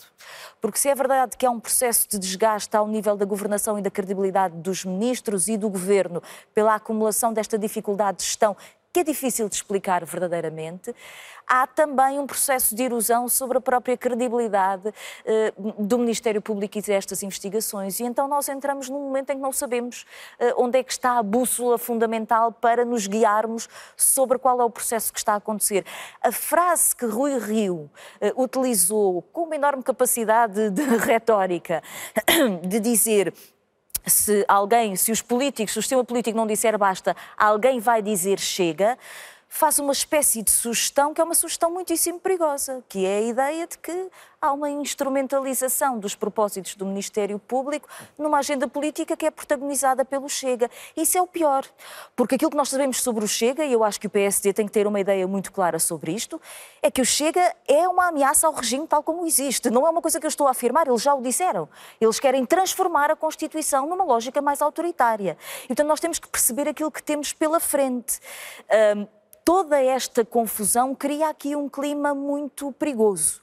Porque 0.61 0.77
se 0.77 0.89
é 0.89 0.95
verdade 0.95 1.37
que 1.37 1.45
há 1.45 1.51
um 1.51 1.59
processo 1.59 2.07
de 2.09 2.17
desgaste 2.17 2.75
ao 2.75 2.87
nível 2.87 3.15
da 3.15 3.25
governação 3.25 3.77
e 3.77 3.81
da 3.81 3.89
credibilidade 3.89 4.55
dos 4.57 4.83
ministros 4.85 5.47
e 5.47 5.57
do 5.57 5.69
governo 5.69 6.21
pela 6.53 6.75
acumulação 6.75 7.33
desta 7.33 7.57
dificuldade 7.57 8.19
de 8.19 8.25
gestão 8.25 8.55
que 8.93 8.99
é 8.99 9.03
difícil 9.03 9.49
de 9.49 9.55
explicar 9.55 10.05
verdadeiramente, 10.05 10.93
há 11.47 11.65
também 11.65 12.19
um 12.19 12.27
processo 12.27 12.75
de 12.75 12.83
erosão 12.83 13.27
sobre 13.27 13.57
a 13.57 13.61
própria 13.61 13.97
credibilidade 13.97 14.93
eh, 15.25 15.51
do 15.79 15.97
Ministério 15.97 16.41
Público 16.41 16.77
e 16.77 16.81
destas 16.81 17.23
investigações. 17.23 17.99
E 17.99 18.03
então 18.03 18.27
nós 18.27 18.47
entramos 18.47 18.89
num 18.89 18.99
momento 18.99 19.31
em 19.31 19.35
que 19.35 19.41
não 19.41 19.51
sabemos 19.51 20.05
eh, 20.39 20.53
onde 20.57 20.77
é 20.77 20.83
que 20.83 20.91
está 20.91 21.17
a 21.17 21.23
bússola 21.23 21.79
fundamental 21.79 22.51
para 22.51 22.85
nos 22.85 23.07
guiarmos 23.07 23.67
sobre 23.97 24.37
qual 24.37 24.61
é 24.61 24.63
o 24.63 24.69
processo 24.69 25.11
que 25.11 25.17
está 25.17 25.33
a 25.33 25.37
acontecer. 25.37 25.85
A 26.21 26.31
frase 26.31 26.95
que 26.95 27.07
Rui 27.07 27.39
Rio 27.39 27.89
eh, 28.21 28.31
utilizou 28.37 29.23
com 29.33 29.45
uma 29.45 29.55
enorme 29.55 29.81
capacidade 29.81 30.69
de 30.69 30.83
retórica, 30.83 31.81
de 32.61 32.79
dizer 32.79 33.33
se 34.05 34.43
alguém, 34.47 34.95
se 34.95 35.11
os 35.11 35.21
políticos, 35.21 35.73
se 35.73 35.79
o 35.79 35.81
sistema 35.81 36.03
político 36.03 36.37
não 36.37 36.47
disser 36.47 36.77
basta, 36.77 37.15
alguém 37.37 37.79
vai 37.79 38.01
dizer 38.01 38.39
chega, 38.39 38.97
faz 39.53 39.77
uma 39.77 39.93
espécie 39.93 40.41
de 40.41 40.49
sugestão 40.49 41.13
que 41.13 41.21
é 41.21 41.23
uma 41.23 41.35
sugestão 41.35 41.69
muitíssimo 41.69 42.19
perigosa, 42.19 42.83
que 42.89 43.05
é 43.05 43.17
a 43.17 43.21
ideia 43.21 43.67
de 43.67 43.77
que 43.77 44.09
há 44.41 44.51
uma 44.51 44.67
instrumentalização 44.67 45.99
dos 45.99 46.15
propósitos 46.15 46.75
do 46.75 46.87
Ministério 46.87 47.37
Público 47.37 47.87
numa 48.17 48.39
agenda 48.39 48.67
política 48.67 49.15
que 49.15 49.27
é 49.27 49.29
protagonizada 49.29 50.03
pelo 50.03 50.27
Chega. 50.27 50.71
Isso 50.97 51.19
é 51.19 51.21
o 51.21 51.27
pior, 51.27 51.63
porque 52.15 52.33
aquilo 52.33 52.49
que 52.49 52.57
nós 52.57 52.67
sabemos 52.67 52.99
sobre 53.03 53.23
o 53.23 53.27
Chega, 53.27 53.63
e 53.63 53.71
eu 53.71 53.83
acho 53.83 53.99
que 53.99 54.07
o 54.07 54.09
PSD 54.09 54.53
tem 54.53 54.65
que 54.65 54.71
ter 54.71 54.87
uma 54.87 54.99
ideia 54.99 55.27
muito 55.27 55.51
clara 55.51 55.77
sobre 55.77 56.13
isto, 56.13 56.41
é 56.81 56.89
que 56.89 56.99
o 56.99 57.05
Chega 57.05 57.55
é 57.67 57.87
uma 57.87 58.07
ameaça 58.07 58.47
ao 58.47 58.53
regime 58.53 58.87
tal 58.87 59.03
como 59.03 59.23
existe. 59.23 59.69
Não 59.69 59.85
é 59.85 59.89
uma 59.91 60.01
coisa 60.01 60.19
que 60.19 60.25
eu 60.25 60.29
estou 60.29 60.47
a 60.47 60.49
afirmar, 60.49 60.87
eles 60.87 61.03
já 61.03 61.13
o 61.13 61.21
disseram. 61.21 61.69
Eles 62.01 62.19
querem 62.19 62.43
transformar 62.43 63.11
a 63.11 63.15
Constituição 63.15 63.87
numa 63.87 64.03
lógica 64.03 64.41
mais 64.41 64.63
autoritária. 64.63 65.37
Então 65.69 65.85
nós 65.85 65.99
temos 65.99 66.17
que 66.17 66.27
perceber 66.27 66.67
aquilo 66.67 66.89
que 66.89 67.03
temos 67.03 67.33
pela 67.33 67.59
frente. 67.59 68.19
Um, 68.97 69.22
toda 69.43 69.81
esta 69.81 70.23
confusão 70.25 70.95
cria 70.95 71.29
aqui 71.29 71.55
um 71.55 71.69
clima 71.69 72.13
muito 72.13 72.71
perigoso. 72.73 73.41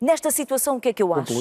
Nesta 0.00 0.30
situação, 0.30 0.76
o 0.76 0.80
que 0.80 0.88
é 0.88 0.92
que 0.92 1.02
eu 1.02 1.14
acho? 1.14 1.32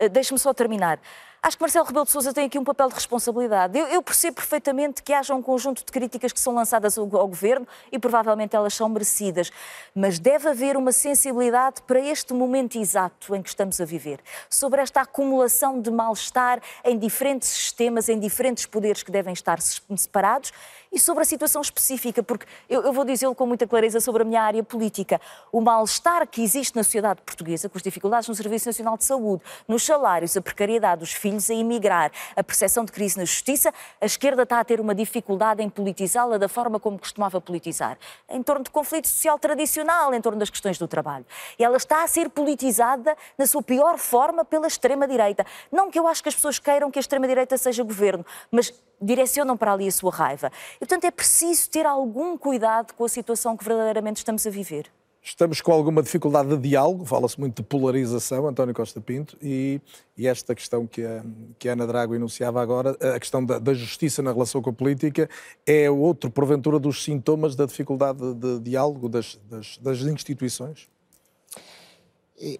Uh, 0.00 0.08
Deixe-me 0.10 0.38
só 0.38 0.52
terminar. 0.52 1.00
Acho 1.44 1.56
que 1.56 1.62
Marcelo 1.64 1.84
Rebelo 1.84 2.04
de 2.04 2.12
Sousa 2.12 2.32
tem 2.32 2.46
aqui 2.46 2.56
um 2.56 2.62
papel 2.62 2.88
de 2.88 2.94
responsabilidade. 2.94 3.76
Eu, 3.76 3.88
eu, 3.88 4.00
percebo 4.00 4.36
perfeitamente 4.36 5.02
que 5.02 5.12
haja 5.12 5.34
um 5.34 5.42
conjunto 5.42 5.84
de 5.84 5.90
críticas 5.90 6.32
que 6.32 6.38
são 6.38 6.54
lançadas 6.54 6.96
ao, 6.96 7.04
ao, 7.16 7.26
governo 7.26 7.66
e 7.90 7.98
provavelmente 7.98 8.54
elas 8.54 8.74
são 8.74 8.88
merecidas, 8.88 9.50
mas 9.92 10.20
deve 10.20 10.48
haver 10.48 10.76
uma 10.76 10.92
sensibilidade 10.92 11.82
para 11.82 11.98
este 11.98 12.32
momento 12.32 12.78
exato 12.78 13.34
em 13.34 13.42
que 13.42 13.48
estamos 13.48 13.80
a 13.80 13.84
viver, 13.84 14.20
sobre 14.48 14.80
esta 14.82 15.00
acumulação 15.00 15.80
de 15.80 15.90
mal-estar 15.90 16.62
em 16.84 16.96
diferentes 16.96 17.48
sistemas, 17.48 18.08
em 18.08 18.20
diferentes 18.20 18.64
poderes 18.64 19.02
que 19.02 19.10
devem 19.10 19.32
estar 19.32 19.60
separados 19.60 20.52
e 20.92 21.00
sobre 21.00 21.22
a 21.22 21.24
situação 21.24 21.60
específica, 21.60 22.22
porque 22.22 22.46
eu, 22.68 22.82
eu 22.82 22.92
vou 22.92 23.04
dizê-lo 23.04 23.34
com 23.34 23.46
muita 23.46 23.66
clareza 23.66 23.98
sobre 23.98 24.22
a 24.22 24.24
minha 24.24 24.42
área 24.42 24.62
política. 24.62 25.20
O 25.50 25.60
mal-estar 25.60 26.24
que 26.28 26.40
existe 26.40 26.76
na 26.76 26.84
sociedade 26.84 27.20
portuguesa, 27.22 27.68
com 27.68 27.78
as 27.78 27.82
dificuldades 27.82 28.28
no 28.28 28.34
Serviço 28.36 28.68
Nacional 28.68 28.96
de 28.96 29.04
Saúde, 29.04 29.42
nos 29.66 29.82
salários, 29.82 30.36
a 30.36 30.40
precariedade, 30.40 31.02
os 31.02 31.12
filhos 31.12 31.31
filhos 31.32 31.50
a 31.50 31.54
emigrar. 31.54 32.12
A 32.36 32.42
percepção 32.42 32.84
de 32.84 32.92
crise 32.92 33.16
na 33.16 33.24
justiça, 33.24 33.72
a 34.00 34.06
esquerda 34.06 34.42
está 34.42 34.60
a 34.60 34.64
ter 34.64 34.80
uma 34.80 34.94
dificuldade 34.94 35.62
em 35.62 35.68
politizá-la 35.68 36.38
da 36.38 36.48
forma 36.48 36.78
como 36.78 36.98
costumava 36.98 37.40
politizar, 37.40 37.98
em 38.28 38.42
torno 38.42 38.64
de 38.64 38.70
conflito 38.70 39.08
social 39.08 39.38
tradicional, 39.38 40.12
em 40.14 40.20
torno 40.20 40.38
das 40.38 40.50
questões 40.50 40.78
do 40.78 40.86
trabalho. 40.86 41.24
E 41.58 41.64
ela 41.64 41.76
está 41.76 42.02
a 42.02 42.06
ser 42.06 42.28
politizada 42.28 43.16
na 43.38 43.46
sua 43.46 43.62
pior 43.62 43.98
forma 43.98 44.44
pela 44.44 44.66
extrema-direita. 44.66 45.46
Não 45.70 45.90
que 45.90 45.98
eu 45.98 46.06
acho 46.06 46.22
que 46.22 46.28
as 46.28 46.34
pessoas 46.34 46.58
queiram 46.58 46.90
que 46.90 46.98
a 46.98 47.00
extrema-direita 47.00 47.56
seja 47.56 47.82
governo, 47.82 48.24
mas 48.50 48.72
direcionam 49.00 49.56
para 49.56 49.72
ali 49.72 49.88
a 49.88 49.92
sua 49.92 50.12
raiva. 50.12 50.50
E, 50.76 50.78
portanto, 50.80 51.04
é 51.04 51.10
preciso 51.10 51.70
ter 51.70 51.86
algum 51.86 52.36
cuidado 52.36 52.92
com 52.94 53.04
a 53.04 53.08
situação 53.08 53.56
que 53.56 53.64
verdadeiramente 53.64 54.18
estamos 54.18 54.46
a 54.46 54.50
viver. 54.50 54.90
Estamos 55.24 55.60
com 55.60 55.70
alguma 55.70 56.02
dificuldade 56.02 56.48
de 56.48 56.68
diálogo, 56.68 57.04
fala-se 57.04 57.38
muito 57.38 57.62
de 57.62 57.68
polarização, 57.68 58.48
António 58.48 58.74
Costa 58.74 59.00
Pinto, 59.00 59.38
e, 59.40 59.80
e, 60.18 60.26
esta 60.26 60.52
questão 60.52 60.84
que 60.84 61.00
a, 61.00 61.24
que 61.60 61.68
a 61.68 61.74
Ana 61.74 61.86
Drago 61.86 62.12
enunciava 62.16 62.60
agora, 62.60 62.96
a 63.14 63.20
questão 63.20 63.44
da, 63.44 63.60
da, 63.60 63.72
justiça 63.72 64.20
na 64.20 64.32
relação 64.32 64.60
com 64.60 64.70
a 64.70 64.72
política, 64.72 65.30
é 65.64 65.88
outro, 65.88 66.28
porventura, 66.28 66.80
dos 66.80 67.04
sintomas 67.04 67.54
da 67.54 67.66
dificuldade 67.66 68.18
de, 68.18 68.34
de 68.34 68.60
diálogo 68.70 69.08
das, 69.08 69.38
das, 69.48 69.78
das 69.78 70.00
instituições? 70.00 70.88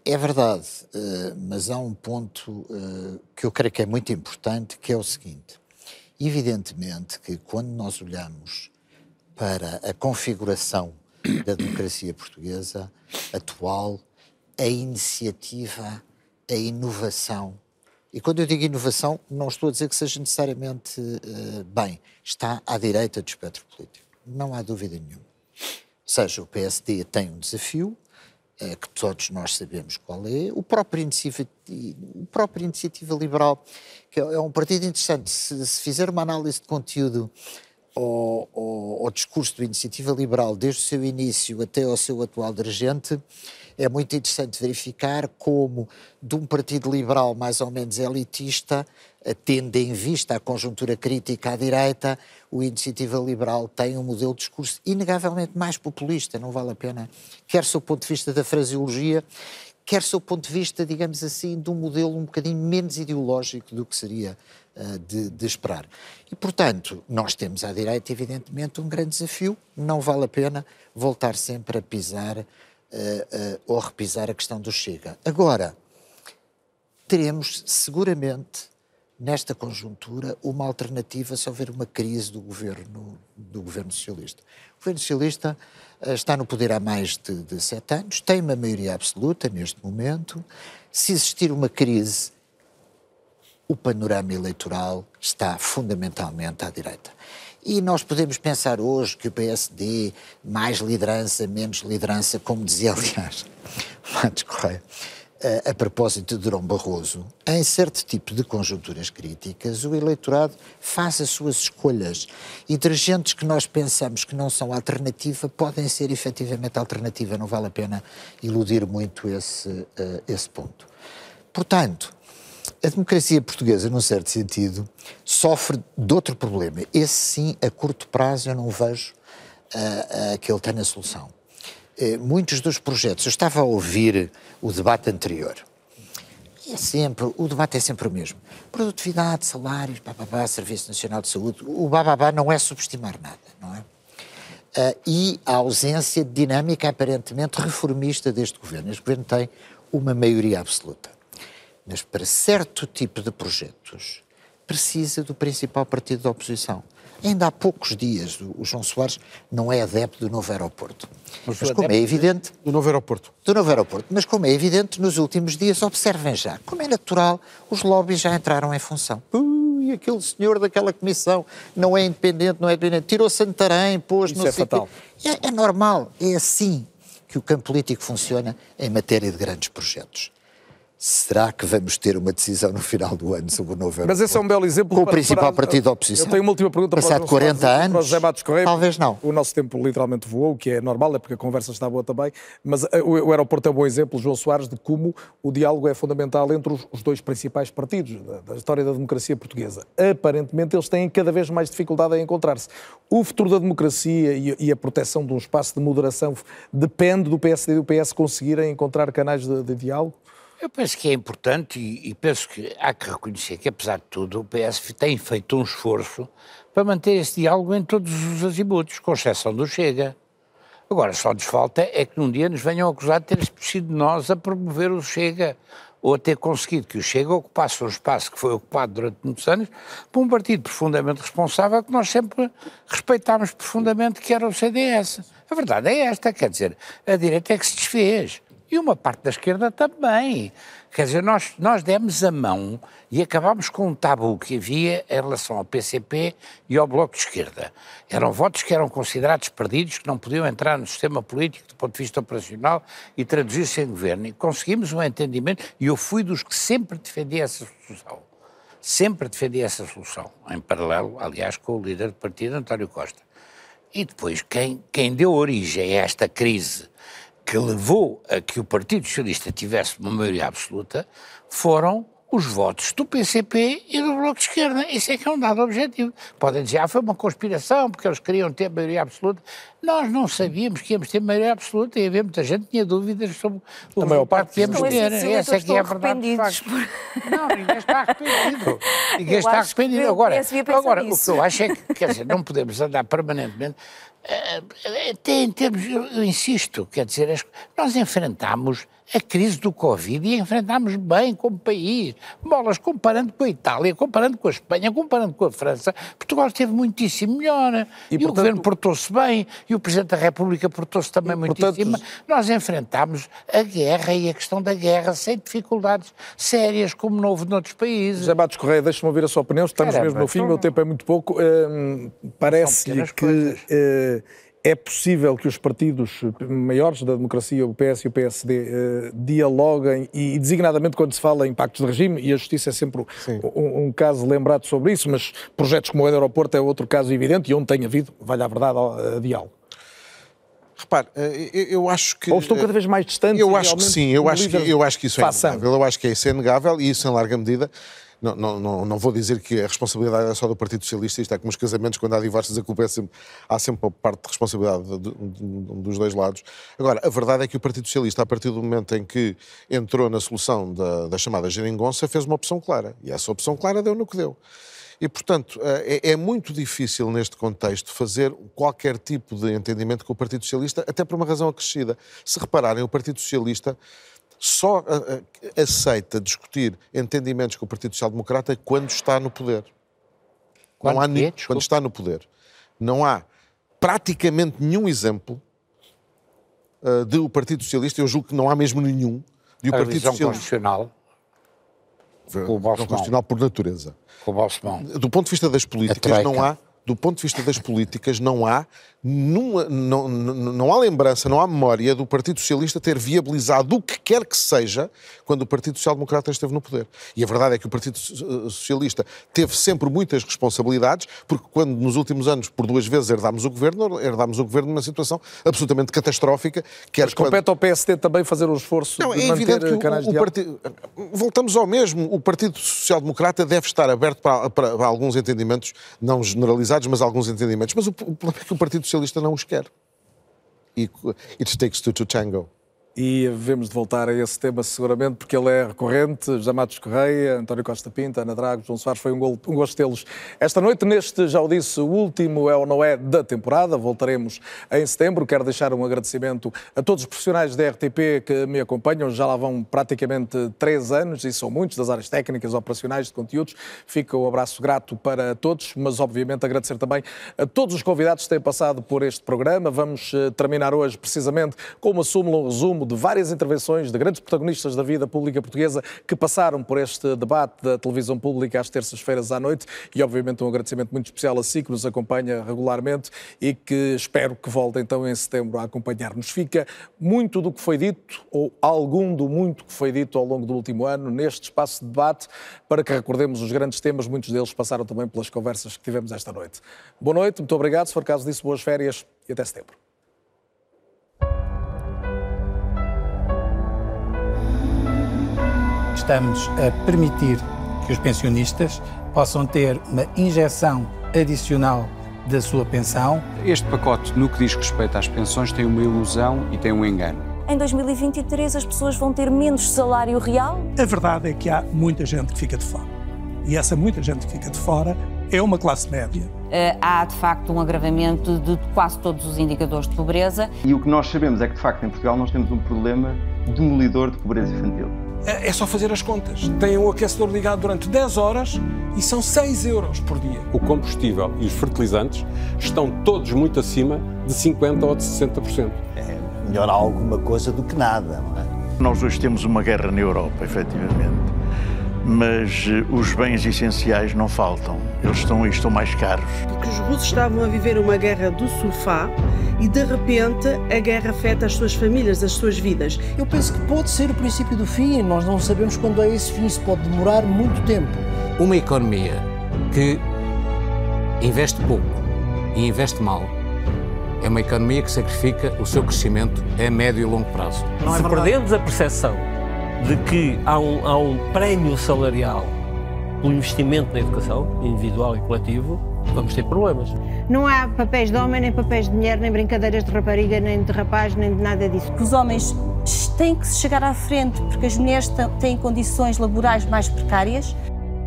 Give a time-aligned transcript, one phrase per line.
[0.04, 4.78] É verdade, eh, mas há um ponto eh, que eu creio que é muito importante,
[4.78, 5.60] que é o seguinte.
[6.20, 8.70] Evidentemente que quando nós olhamos
[9.34, 11.01] para a configuração
[11.44, 12.92] da democracia portuguesa
[13.32, 14.00] atual,
[14.58, 16.02] a iniciativa,
[16.50, 17.58] a inovação,
[18.12, 22.60] e quando eu digo inovação, não estou a dizer que seja necessariamente uh, bem, está
[22.66, 25.24] à direita do espectro político, não há dúvida nenhuma.
[25.24, 27.96] Ou seja, o PSD tem um desafio,
[28.60, 31.48] uh, que todos nós sabemos qual é, o próprio Iniciativa,
[32.14, 33.64] o próprio iniciativa Liberal
[34.10, 35.30] que é um partido interessante.
[35.30, 37.30] Se, se fizer uma análise de conteúdo
[37.94, 42.52] ao, ao, ao, discurso do Iniciativa Liberal, desde o seu início até ao seu atual
[42.52, 43.20] dirigente,
[43.76, 45.88] é muito interessante verificar como,
[46.22, 48.86] de um partido liberal mais ou menos elitista,
[49.44, 52.18] tendo em vista a conjuntura crítica à direita,
[52.50, 57.08] o Iniciativa Liberal tem um modelo de discurso inegavelmente mais populista, não vale a pena,
[57.46, 59.24] quer do ponto de vista da fraseologia,
[59.84, 63.86] quer do ponto de vista, digamos assim, de um modelo um bocadinho menos ideológico do
[63.86, 64.36] que seria
[65.06, 65.86] de, de, esperar.
[66.30, 69.56] E, portanto, nós temos à direita, evidentemente, um grande desafio.
[69.76, 74.72] Não vale a pena voltar sempre a pisar uh, uh, ou repisar a questão do
[74.72, 75.18] Chega.
[75.24, 75.76] Agora,
[77.06, 78.70] teremos seguramente,
[79.20, 84.42] nesta conjuntura, uma alternativa se houver uma crise do governo, do governo socialista.
[84.76, 85.56] O governo socialista
[86.00, 89.78] eh, está no poder há mais de, de sete anos, tem uma maioria absoluta neste
[89.84, 90.44] momento.
[90.90, 92.32] Se existir uma crise,
[93.72, 97.10] o panorama eleitoral está fundamentalmente à direita.
[97.64, 100.12] E nós podemos pensar hoje que o PSD,
[100.44, 103.46] mais liderança, menos liderança, como dizia, aliás,
[104.12, 104.82] Matos Correia,
[105.66, 111.22] a, a propósito de Durão Barroso, em certo tipo de conjunturas críticas, o eleitorado faz
[111.22, 112.28] as suas escolhas
[112.68, 117.68] e dirigentes que nós pensamos que não são alternativa podem ser efetivamente alternativa, não vale
[117.68, 118.04] a pena
[118.42, 120.86] iludir muito esse, uh, esse ponto.
[121.52, 122.12] Portanto,
[122.84, 124.88] a democracia portuguesa, num certo sentido,
[125.24, 126.82] sofre de outro problema.
[126.92, 129.12] Esse sim, a curto prazo, eu não vejo
[129.74, 131.28] uh, uh, que ele tenha solução
[131.98, 134.30] eh, muitos dos projetos, eu estava a ouvir
[134.60, 135.54] o debate anterior,
[136.68, 138.38] é sempre, o debate é sempre o mesmo.
[138.70, 143.80] Produtividade, salários, bababá, Serviço Nacional de Saúde, o bababá não é subestimar nada, não é?
[143.80, 148.90] Uh, e a ausência de dinâmica aparentemente reformista deste governo.
[148.90, 149.48] Este governo tem
[149.92, 151.10] uma maioria absoluta.
[151.86, 154.22] Mas para certo tipo de projetos
[154.66, 156.82] precisa do principal partido da oposição.
[157.24, 161.08] Ainda há poucos dias, o João Soares não é adepto do novo aeroporto.
[161.46, 162.52] Mas, Mas como é evidente...
[162.64, 163.32] Do novo aeroporto.
[163.44, 164.06] Do novo aeroporto.
[164.10, 167.40] Mas como é evidente, nos últimos dias, observem já, como é natural,
[167.70, 169.22] os lobbies já entraram em função.
[169.32, 171.46] Ui, aquele senhor daquela comissão
[171.76, 174.32] não é independente, não é independente, tirou Santarém, pôs...
[174.32, 174.88] Isso é fatal.
[175.24, 176.84] É, é normal, é assim
[177.28, 180.31] que o campo político funciona em matéria de grandes projetos.
[181.04, 184.36] Será que vamos ter uma decisão no final do ano sobre o novo Mas esse
[184.36, 184.96] é um belo exemplo.
[184.96, 186.26] Com o principal para, partido da oposição.
[186.26, 188.64] Eu tenho uma última pergunta Passado para 40 anos, para José Matos Correia.
[188.64, 189.18] Talvez não.
[189.20, 192.04] O nosso tempo literalmente voou, o que é normal, é porque a conversa está boa
[192.04, 192.30] também.
[192.62, 195.12] Mas eh, o, o aeroporto é um bom exemplo, João Soares, de como
[195.42, 199.36] o diálogo é fundamental entre os, os dois principais partidos da, da, história da democracia
[199.36, 199.84] portuguesa.
[199.98, 202.68] Aparentemente, eles têm cada vez mais dificuldade em encontrar-se.
[203.10, 206.32] O futuro da democracia e, e, a proteção de um espaço de moderação
[206.72, 210.14] depende do PSD e do PS conseguirem encontrar canais de, de diálogo?
[210.62, 214.04] Eu penso que é importante e, e, penso que há que reconhecer que, apesar de
[214.08, 216.28] tudo, o PS tem feito um esforço
[216.72, 220.16] para manter esse diálogo em todos os azimutos, com exceção do Chega.
[220.88, 224.30] Agora, só nos falta é que num dia nos venham acusar de ter sido nós
[224.30, 225.56] a promover o Chega,
[226.00, 229.48] ou a ter conseguido que o Chega ocupasse um espaço que foi ocupado durante muitos
[229.48, 229.68] anos
[230.12, 232.48] por um partido profundamente responsável que nós sempre
[232.86, 235.22] respeitámos profundamente, que era o CDS.
[235.50, 238.40] A verdade é esta, quer dizer, a direita é que se desfez
[238.72, 240.50] e uma parte da esquerda também.
[240.90, 242.80] Quer dizer, nós, nós demos a mão
[243.10, 246.34] e acabámos com um tabu que havia em relação ao PCP
[246.70, 247.70] e ao Bloco de Esquerda.
[248.08, 251.92] Eram votos que eram considerados perdidos, que não podiam entrar no sistema político do ponto
[251.92, 252.82] de vista operacional
[253.14, 254.26] e traduzir-se em governo.
[254.26, 258.20] E conseguimos um entendimento, e eu fui dos que sempre defendi essa solução.
[258.80, 263.22] sempre defendi essa solução, em paralelo, aliás, com o líder do partido, António Costa.
[263.94, 266.88] E depois, quem, quem deu origem a esta crise
[267.44, 271.06] que levou a que o Partido Socialista tivesse uma maioria absoluta
[271.48, 274.86] foram os votos do PCP e do Bloco de Esquerda.
[274.90, 276.14] Isso é que é um dado objetivo.
[276.38, 279.42] Podem dizer, ah, foi uma conspiração, porque eles queriam ter maioria absoluta.
[279.82, 283.36] Nós não sabíamos que íamos ter maioria absoluta e havia muita gente que tinha dúvidas
[283.36, 283.60] sobre
[283.94, 285.12] o maior parte que íamos ter.
[285.12, 286.36] Essa é que é a verdade.
[286.62, 287.30] Por...
[287.30, 288.78] Não, ninguém está arrependido.
[289.18, 290.08] Ninguém está arrependido.
[290.08, 290.40] Agora,
[290.74, 293.76] agora o que eu acho é que, quer dizer, não podemos andar permanentemente
[295.10, 297.44] até em termos, eu insisto, quer dizer,
[297.76, 302.14] nós enfrentámos a crise do Covid e enfrentámos bem como país.
[302.42, 306.72] Bolas, comparando com a Itália, comparando com a Espanha, comparando com a França, Portugal esteve
[306.72, 307.86] muitíssimo melhor.
[308.10, 311.36] E, e portanto, o governo portou-se bem, e o Presidente da República portou-se também e,
[311.36, 317.20] muitíssimo portanto, Nós enfrentámos a guerra e a questão da guerra sem dificuldades sérias, como
[317.20, 318.20] não houve noutros países.
[318.20, 320.58] José Matos Correia, deixe-me ouvir a sua opinião, estamos Caramba, mesmo no fim, o meu
[320.58, 321.36] tempo é muito pouco.
[321.40, 324.22] Hum, Parece-lhe que.
[324.64, 330.08] É possível que os partidos maiores da democracia, o PS e o PSD, eh, dialoguem
[330.14, 333.04] e, designadamente quando se fala em pactos de regime, e a justiça é sempre
[333.42, 337.12] um, um, caso lembrado sobre isso, mas projetos como o do aeroporto é outro caso
[337.12, 338.78] evidente e onde tem havido, vale a verdade,
[339.16, 339.50] a diálogo.
[340.76, 342.30] Repare, eh, eu acho que.
[342.30, 343.40] Ou estão cada vez mais distantes?
[343.40, 345.72] Eu acho que sim, eu acho que, eu acho que isso é inegável.
[345.72, 347.70] Eu acho que isso é inegável e isso, em larga medida,
[348.22, 351.34] não, não, não, não, vou dizer que a responsabilidade é só do Partido Socialista, isto
[351.34, 353.10] é como os casamentos, quando há divórcios, a culpa é sempre,
[353.48, 356.44] há sempre parte de responsabilidade de, de, de, dos dois lados.
[356.78, 359.36] Agora, a verdade é que o Partido Socialista, a partir do momento em que
[359.68, 362.94] entrou na solução da, da chamada geringonça, fez uma opção clara.
[363.02, 364.36] E essa opção clara deu no que deu.
[365.02, 370.12] E, portanto, eh, é, é, muito difícil neste contexto fazer qualquer tipo de entendimento com
[370.12, 371.98] o Partido Socialista, até por uma razão acrescida.
[372.24, 373.76] Se repararem, o Partido Socialista
[374.44, 379.64] só eh, eh, aceita discutir entendimentos com o Partido Social Democrata quando está no poder.
[380.80, 381.32] Quando, não há é?
[381.46, 382.28] quando está no poder.
[382.80, 383.22] Não há
[383.78, 385.40] praticamente nenhum exemplo
[386.82, 389.22] uh, de o Partido Socialista, eu julgo que não há mesmo nenhum,
[389.62, 390.24] de o a Partido Socialista.
[390.26, 390.92] constitucional.
[392.32, 393.94] Com o constitucional por natureza.
[394.24, 397.58] Com o Do ponto de vista das políticas, não há do ponto de vista das
[397.58, 398.66] políticas, não há,
[399.02, 403.98] numa, não, não há lembrança, não há memória do Partido Socialista ter viabilizado o que
[404.00, 404.90] quer que seja
[405.24, 406.86] quando o Partido Social Democrata esteve no poder.
[407.16, 411.94] E a verdade é que o Partido Socialista teve sempre muitas responsabilidades, porque quando nos
[411.94, 416.64] últimos anos, por duas vezes, herdámos o governo, herdámos o governo numa situação absolutamente catastrófica.
[416.90, 417.48] Quer Mas compete quando...
[417.50, 420.60] ao PSD também fazer um esforço não, de é manter canais o, o, partido...
[421.12, 422.12] Voltamos ao mesmo.
[422.12, 427.02] O Partido Social Democrata deve estar aberto para, para, para alguns entendimentos não generalizados mas
[427.02, 427.74] alguns entendimentos.
[427.74, 429.66] Mas o, o problema é que o Partido Socialista não os quer.
[430.76, 430.88] E
[431.38, 432.48] it takes two to tango
[432.96, 436.26] e devemos de voltar a esse tema seguramente, porque ele é recorrente.
[436.26, 439.76] José Matos Correia, António Costa Pinta, Ana Drago, João Soares, foi um, gol, um gosto
[439.76, 440.04] tê-los
[440.38, 440.84] esta noite.
[440.84, 444.40] Neste, já o disse, o último é ou não é da temporada, voltaremos
[444.70, 445.26] em setembro.
[445.26, 449.36] Quero deixar um agradecimento a todos os profissionais da RTP que me acompanham, já lá
[449.36, 453.54] vão praticamente três anos, e são muitos, das áreas técnicas, operacionais, de conteúdos.
[453.86, 457.02] Fica o um abraço grato para todos, mas obviamente agradecer também
[457.38, 459.70] a todos os convidados que têm passado por este programa.
[459.70, 464.20] Vamos eh, terminar hoje precisamente com uma súmula, um resumo de várias intervenções de grandes
[464.20, 469.32] protagonistas da vida pública portuguesa que passaram por este debate da televisão pública às terças-feiras
[469.32, 473.10] à noite e, obviamente, um agradecimento muito especial a si que nos acompanha regularmente
[473.40, 476.30] e que espero que volte então em setembro a acompanhar-nos.
[476.30, 476.66] Fica
[477.00, 480.54] muito do que foi dito, ou algum do muito que foi dito ao longo do
[480.54, 482.28] último ano, neste espaço de debate,
[482.68, 486.32] para que recordemos os grandes temas, muitos deles passaram também pelas conversas que tivemos esta
[486.32, 486.60] noite.
[487.00, 487.86] Boa noite, muito obrigado.
[487.86, 489.81] Se for caso disso, boas férias e até setembro.
[496.02, 497.38] Estamos a permitir
[497.86, 498.82] que os pensionistas
[499.14, 501.88] possam ter uma injeção adicional
[502.26, 503.22] da sua pensão.
[503.44, 507.18] Este pacote, no que diz respeito às pensões, tem uma ilusão e tem um engano.
[507.48, 510.60] Em 2023 as pessoas vão ter menos salário real?
[510.76, 512.90] A verdade é que há muita gente que fica de fora.
[513.46, 514.96] E essa muita gente que fica de fora
[515.30, 516.22] é uma classe média.
[516.22, 520.50] Uh, há, de facto, um agravamento de quase todos os indicadores de pobreza.
[520.64, 523.14] E o que nós sabemos é que, de facto, em Portugal nós temos um problema
[523.56, 525.01] demolidor de pobreza infantil.
[525.24, 526.48] É, é só fazer as contas.
[526.58, 528.60] Tem o aquecedor ligado durante 10 horas
[528.96, 530.40] e são 6 euros por dia.
[530.52, 532.26] O combustível e os fertilizantes
[532.58, 535.70] estão todos muito acima de 50% ou de 60%.
[535.96, 536.18] É
[536.48, 538.46] melhor alguma coisa do que nada, não é?
[538.78, 541.32] Nós hoje temos uma guerra na Europa, efetivamente
[542.04, 544.78] mas eh, os bens essenciais não faltam.
[545.02, 546.24] Eles estão, estão mais caros.
[546.48, 549.08] Porque os russos estavam a viver uma guerra do sofá
[549.60, 552.98] e de repente a guerra afeta as suas famílias, as suas vidas.
[553.16, 556.32] Eu penso que pode ser o princípio do fim, nós não sabemos quando é esse
[556.32, 557.90] fim, isso pode demorar muito tempo.
[558.38, 559.22] Uma economia
[559.72, 559.98] que
[561.20, 561.84] investe pouco
[562.56, 563.22] e investe mal
[564.22, 567.64] é uma economia que sacrifica o seu crescimento a médio e longo prazo.
[567.84, 569.31] Não é Se perdemos a percepção
[569.86, 572.44] de que há um, há um prémio salarial
[573.20, 575.80] pelo investimento na educação, individual e coletivo,
[576.14, 576.92] vamos ter problemas.
[577.28, 580.72] Não há papéis de homem, nem papéis de mulher, nem brincadeiras de rapariga, nem de
[580.72, 581.92] rapaz, nem de nada disso.
[582.00, 582.56] Os homens
[583.16, 587.56] têm que se chegar à frente porque as mulheres têm condições laborais mais precárias.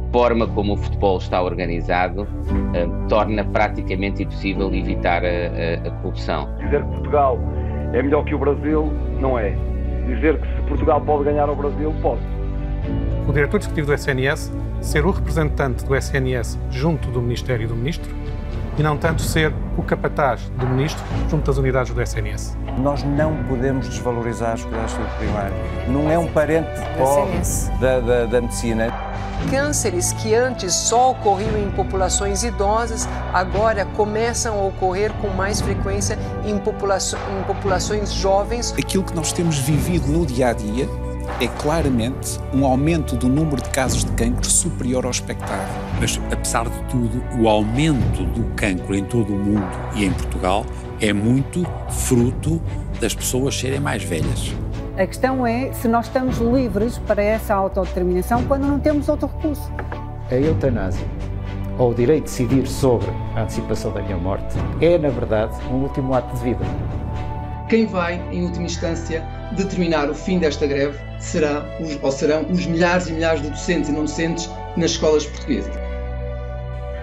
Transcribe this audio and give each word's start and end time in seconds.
A 0.10 0.12
forma 0.18 0.48
como 0.48 0.74
o 0.74 0.78
futebol 0.78 1.18
está 1.18 1.42
organizado 1.42 2.24
uh, 2.24 3.08
torna 3.10 3.44
praticamente 3.44 4.24
impossível 4.24 4.74
evitar 4.74 5.24
a, 5.24 5.28
a, 5.28 5.88
a 5.88 5.92
corrupção. 6.02 6.50
Dizer 6.58 6.84
que 6.84 6.90
Portugal 6.92 7.38
é 7.94 8.02
melhor 8.02 8.24
que 8.26 8.34
o 8.34 8.40
Brasil, 8.40 8.92
não 9.20 9.38
é. 9.38 9.56
Dizer 10.06 10.40
que 10.40 10.48
se 10.48 10.62
Portugal 10.68 11.02
pode 11.02 11.24
ganhar 11.24 11.50
ao 11.50 11.56
Brasil, 11.56 11.94
pode. 12.02 12.22
O 13.28 13.34
diretor 13.34 13.60
executivo 13.60 13.88
do 13.88 13.94
SNS 13.94 14.52
ser 14.82 15.06
o 15.06 15.12
representante 15.12 15.84
do 15.84 15.96
SNS 15.96 16.60
junto 16.70 17.10
do 17.10 17.22
Ministério 17.22 17.64
e 17.64 17.68
do 17.68 17.76
Ministro 17.76 18.14
e 18.78 18.84
não 18.84 18.98
tanto 18.98 19.22
ser 19.22 19.54
o 19.78 19.84
capataz 19.84 20.50
do 20.58 20.68
Ministro 20.68 21.04
junto 21.30 21.50
às 21.50 21.58
unidades 21.58 21.94
do 21.94 22.02
SNS. 22.02 22.58
Nós 22.78 23.04
não 23.04 23.36
podemos 23.46 23.88
desvalorizar 23.88 24.56
os 24.56 24.64
cuidados 24.64 24.92
de 24.92 25.18
primário. 25.18 25.54
Não 25.88 26.12
é 26.12 26.20
um 26.20 26.28
parente 26.28 26.70
pobre 26.98 27.40
da, 27.80 28.00
da, 28.00 28.26
da 28.26 28.42
medicina. 28.42 28.88
Cânceres 29.50 30.12
que 30.14 30.34
antes 30.34 30.74
só 30.74 31.12
ocorriam 31.12 31.58
em 31.58 31.70
populações 31.72 32.44
idosas, 32.44 33.08
agora 33.34 33.86
começam 33.86 34.60
a 34.60 34.66
ocorrer 34.66 35.14
com 35.22 35.30
mais 35.30 35.62
frequência 35.62 36.18
em, 36.46 36.58
popula 36.58 36.98
em 36.98 37.44
populações 37.44 38.14
jovens. 38.14 38.74
Aquilo 38.78 39.04
que 39.04 39.14
nós 39.14 39.32
temos 39.32 39.58
vivido 39.60 40.08
no 40.08 40.26
dia 40.26 40.50
a 40.50 40.54
dia 40.54 40.90
é 41.40 41.48
claramente 41.48 42.40
um 42.54 42.66
aumento 42.66 43.16
do 43.16 43.28
número 43.28 43.62
de 43.62 43.70
casos 43.70 44.06
de 44.06 44.12
cancro 44.12 44.50
superior 44.50 45.06
ao 45.06 45.12
expectável. 45.12 45.82
Mas, 46.00 46.20
apesar 46.32 46.70
de 46.70 46.80
tudo, 46.84 47.24
o 47.40 47.50
aumento 47.50 48.24
do 48.24 48.44
cancro 48.56 48.96
em 48.96 49.04
todo 49.04 49.34
o 49.34 49.38
mundo 49.38 49.68
e 49.96 50.06
em 50.06 50.12
Portugal 50.12 50.66
é 51.02 51.14
muito 51.14 51.66
fruto 51.90 52.62
das 53.00 53.14
pessoas 53.14 53.58
serem 53.58 53.80
mais 53.80 54.04
velhas. 54.04 54.54
A 54.98 55.06
questão 55.06 55.46
é 55.46 55.74
se 55.74 55.88
nós 55.88 56.06
estamos 56.06 56.38
livres 56.38 56.98
para 57.00 57.22
essa 57.22 57.54
autodeterminação 57.54 58.44
quando 58.46 58.66
não 58.66 58.80
temos 58.80 59.10
outro 59.10 59.28
recurso. 59.28 59.70
A 60.32 60.36
eutanásia, 60.36 61.06
ou 61.78 61.92
o 61.92 61.94
direito 61.94 62.26
de 62.26 62.32
decidir 62.32 62.68
sobre 62.68 63.08
a 63.36 63.42
antecipação 63.42 63.92
da 63.92 64.02
minha 64.02 64.18
morte, 64.18 64.56
é, 64.80 64.98
na 64.98 65.10
verdade, 65.10 65.54
um 65.70 65.84
último 65.84 66.14
ato 66.14 66.36
de 66.38 66.44
vida. 66.44 66.66
Quem 67.68 67.86
vai, 67.88 68.22
em 68.32 68.44
última 68.44 68.66
instância, 68.66 69.26
determinar 69.58 70.10
o 70.10 70.16
fim 70.16 70.40
desta 70.40 70.66
greve 70.66 70.98
será, 71.20 71.66
ou 72.02 72.12
serão 72.12 72.44
os 72.50 72.66
milhares 72.66 73.08
e 73.08 73.14
milhares 73.14 73.42
de 73.42 73.50
docentes 73.50 73.90
e 73.90 73.92
não 73.92 74.02
docentes 74.02 74.50
nas 74.78 74.92
escolas 74.92 75.26
portuguesas. 75.26 75.85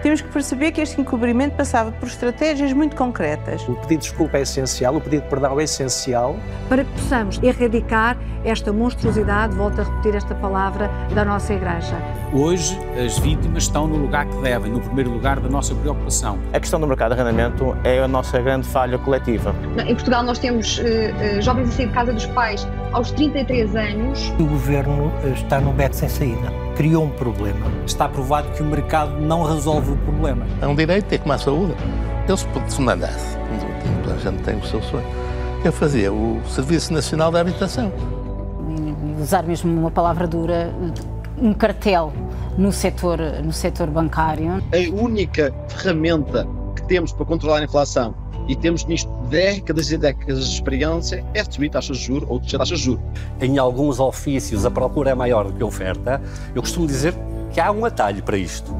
Temos 0.03 0.19
que 0.19 0.27
perceber 0.27 0.73
que 0.73 0.81
este 0.81 0.99
encobrimento 0.99 1.55
passava 1.55 1.89
por 1.93 2.09
estratégias 2.09 2.73
muito 2.73 2.93
concretas. 2.93 3.61
O 3.69 3.73
pedido 3.75 3.87
de 3.87 3.97
desculpa 4.09 4.37
é 4.37 4.41
essencial, 4.41 4.97
o 4.97 4.99
pedido 4.99 5.23
de 5.23 5.29
perdão 5.29 5.57
é 5.57 5.63
essencial. 5.63 6.35
Para 6.67 6.83
que 6.83 6.91
possamos 6.91 7.41
erradicar 7.41 8.17
esta 8.43 8.73
monstruosidade, 8.73 9.55
volto 9.55 9.79
a 9.79 9.85
repetir 9.85 10.13
esta 10.13 10.35
palavra, 10.35 10.91
da 11.15 11.23
nossa 11.23 11.53
Igreja. 11.53 11.95
Hoje, 12.33 12.77
as 13.01 13.17
vítimas 13.17 13.63
estão 13.63 13.87
no 13.87 13.95
lugar 13.95 14.25
que 14.25 14.35
devem, 14.41 14.73
no 14.73 14.81
primeiro 14.81 15.09
lugar 15.09 15.39
da 15.39 15.47
nossa 15.47 15.73
preocupação. 15.73 16.37
A 16.51 16.59
questão 16.59 16.81
do 16.81 16.85
mercado 16.85 17.15
de 17.15 17.21
arrendamento 17.21 17.73
é 17.85 17.99
a 17.99 18.07
nossa 18.07 18.41
grande 18.41 18.67
falha 18.67 18.97
coletiva. 18.97 19.55
Em 19.87 19.95
Portugal, 19.95 20.21
nós 20.23 20.37
temos 20.37 20.79
uh, 20.79 20.81
uh, 20.81 21.41
jovens 21.41 21.69
a 21.69 21.71
sair 21.71 21.87
de 21.87 21.93
casa 21.93 22.11
dos 22.11 22.25
pais 22.25 22.67
aos 22.91 23.09
33 23.11 23.73
anos. 23.73 24.33
O 24.37 24.45
governo 24.47 25.13
está 25.33 25.61
num 25.61 25.71
beco 25.71 25.95
sem 25.95 26.09
saída. 26.09 26.62
Criou 26.75 27.03
um 27.03 27.09
problema. 27.09 27.65
Está 27.85 28.09
provado 28.09 28.49
que 28.51 28.61
o 28.61 28.65
mercado 28.65 29.19
não 29.19 29.43
resolve 29.43 29.91
o 29.91 29.97
problema. 29.97 30.45
É 30.61 30.67
um 30.67 30.75
direito 30.75 31.05
ter 31.05 31.19
como 31.19 31.33
a 31.33 31.37
saúde. 31.37 31.75
Eu, 32.27 32.37
se 32.37 32.81
mandasse, 32.81 33.37
a 34.11 34.17
gente 34.17 34.41
tem 34.43 34.55
o 34.55 34.65
seu 34.65 34.81
sonho, 34.81 35.05
eu 35.63 35.71
fazia 35.71 36.11
o 36.11 36.41
Serviço 36.47 36.93
Nacional 36.93 37.31
da 37.31 37.41
Habitação. 37.41 37.91
Usar 39.21 39.43
mesmo 39.43 39.71
uma 39.77 39.91
palavra 39.91 40.25
dura, 40.25 40.73
um 41.37 41.53
cartel 41.53 42.13
no 42.57 42.71
setor, 42.71 43.19
no 43.43 43.51
setor 43.51 43.87
bancário. 43.87 44.63
A 44.71 45.01
única 45.01 45.53
ferramenta 45.67 46.47
que 46.75 46.83
temos 46.83 47.11
para 47.11 47.25
controlar 47.25 47.59
a 47.59 47.63
inflação 47.63 48.15
e 48.47 48.55
temos 48.55 48.85
nisto 48.85 49.09
décadas 49.29 49.91
e 49.91 49.97
décadas 49.97 50.47
de 50.47 50.53
experiência, 50.55 51.23
é 51.33 51.43
subir 51.43 51.69
taxas 51.69 51.97
de 51.97 52.05
juros 52.05 52.29
ou 52.29 52.39
descer 52.39 52.57
taxas 52.57 52.79
de 52.79 52.85
juros. 52.85 53.03
Em 53.41 53.57
alguns 53.57 53.99
ofícios 53.99 54.65
a 54.65 54.71
procura 54.71 55.11
é 55.11 55.15
maior 55.15 55.45
do 55.45 55.53
que 55.53 55.63
a 55.63 55.65
oferta. 55.65 56.21
Eu 56.53 56.61
costumo 56.61 56.85
dizer 56.87 57.13
que 57.51 57.59
há 57.59 57.71
um 57.71 57.85
atalho 57.85 58.21
para 58.23 58.37
isto. 58.37 58.75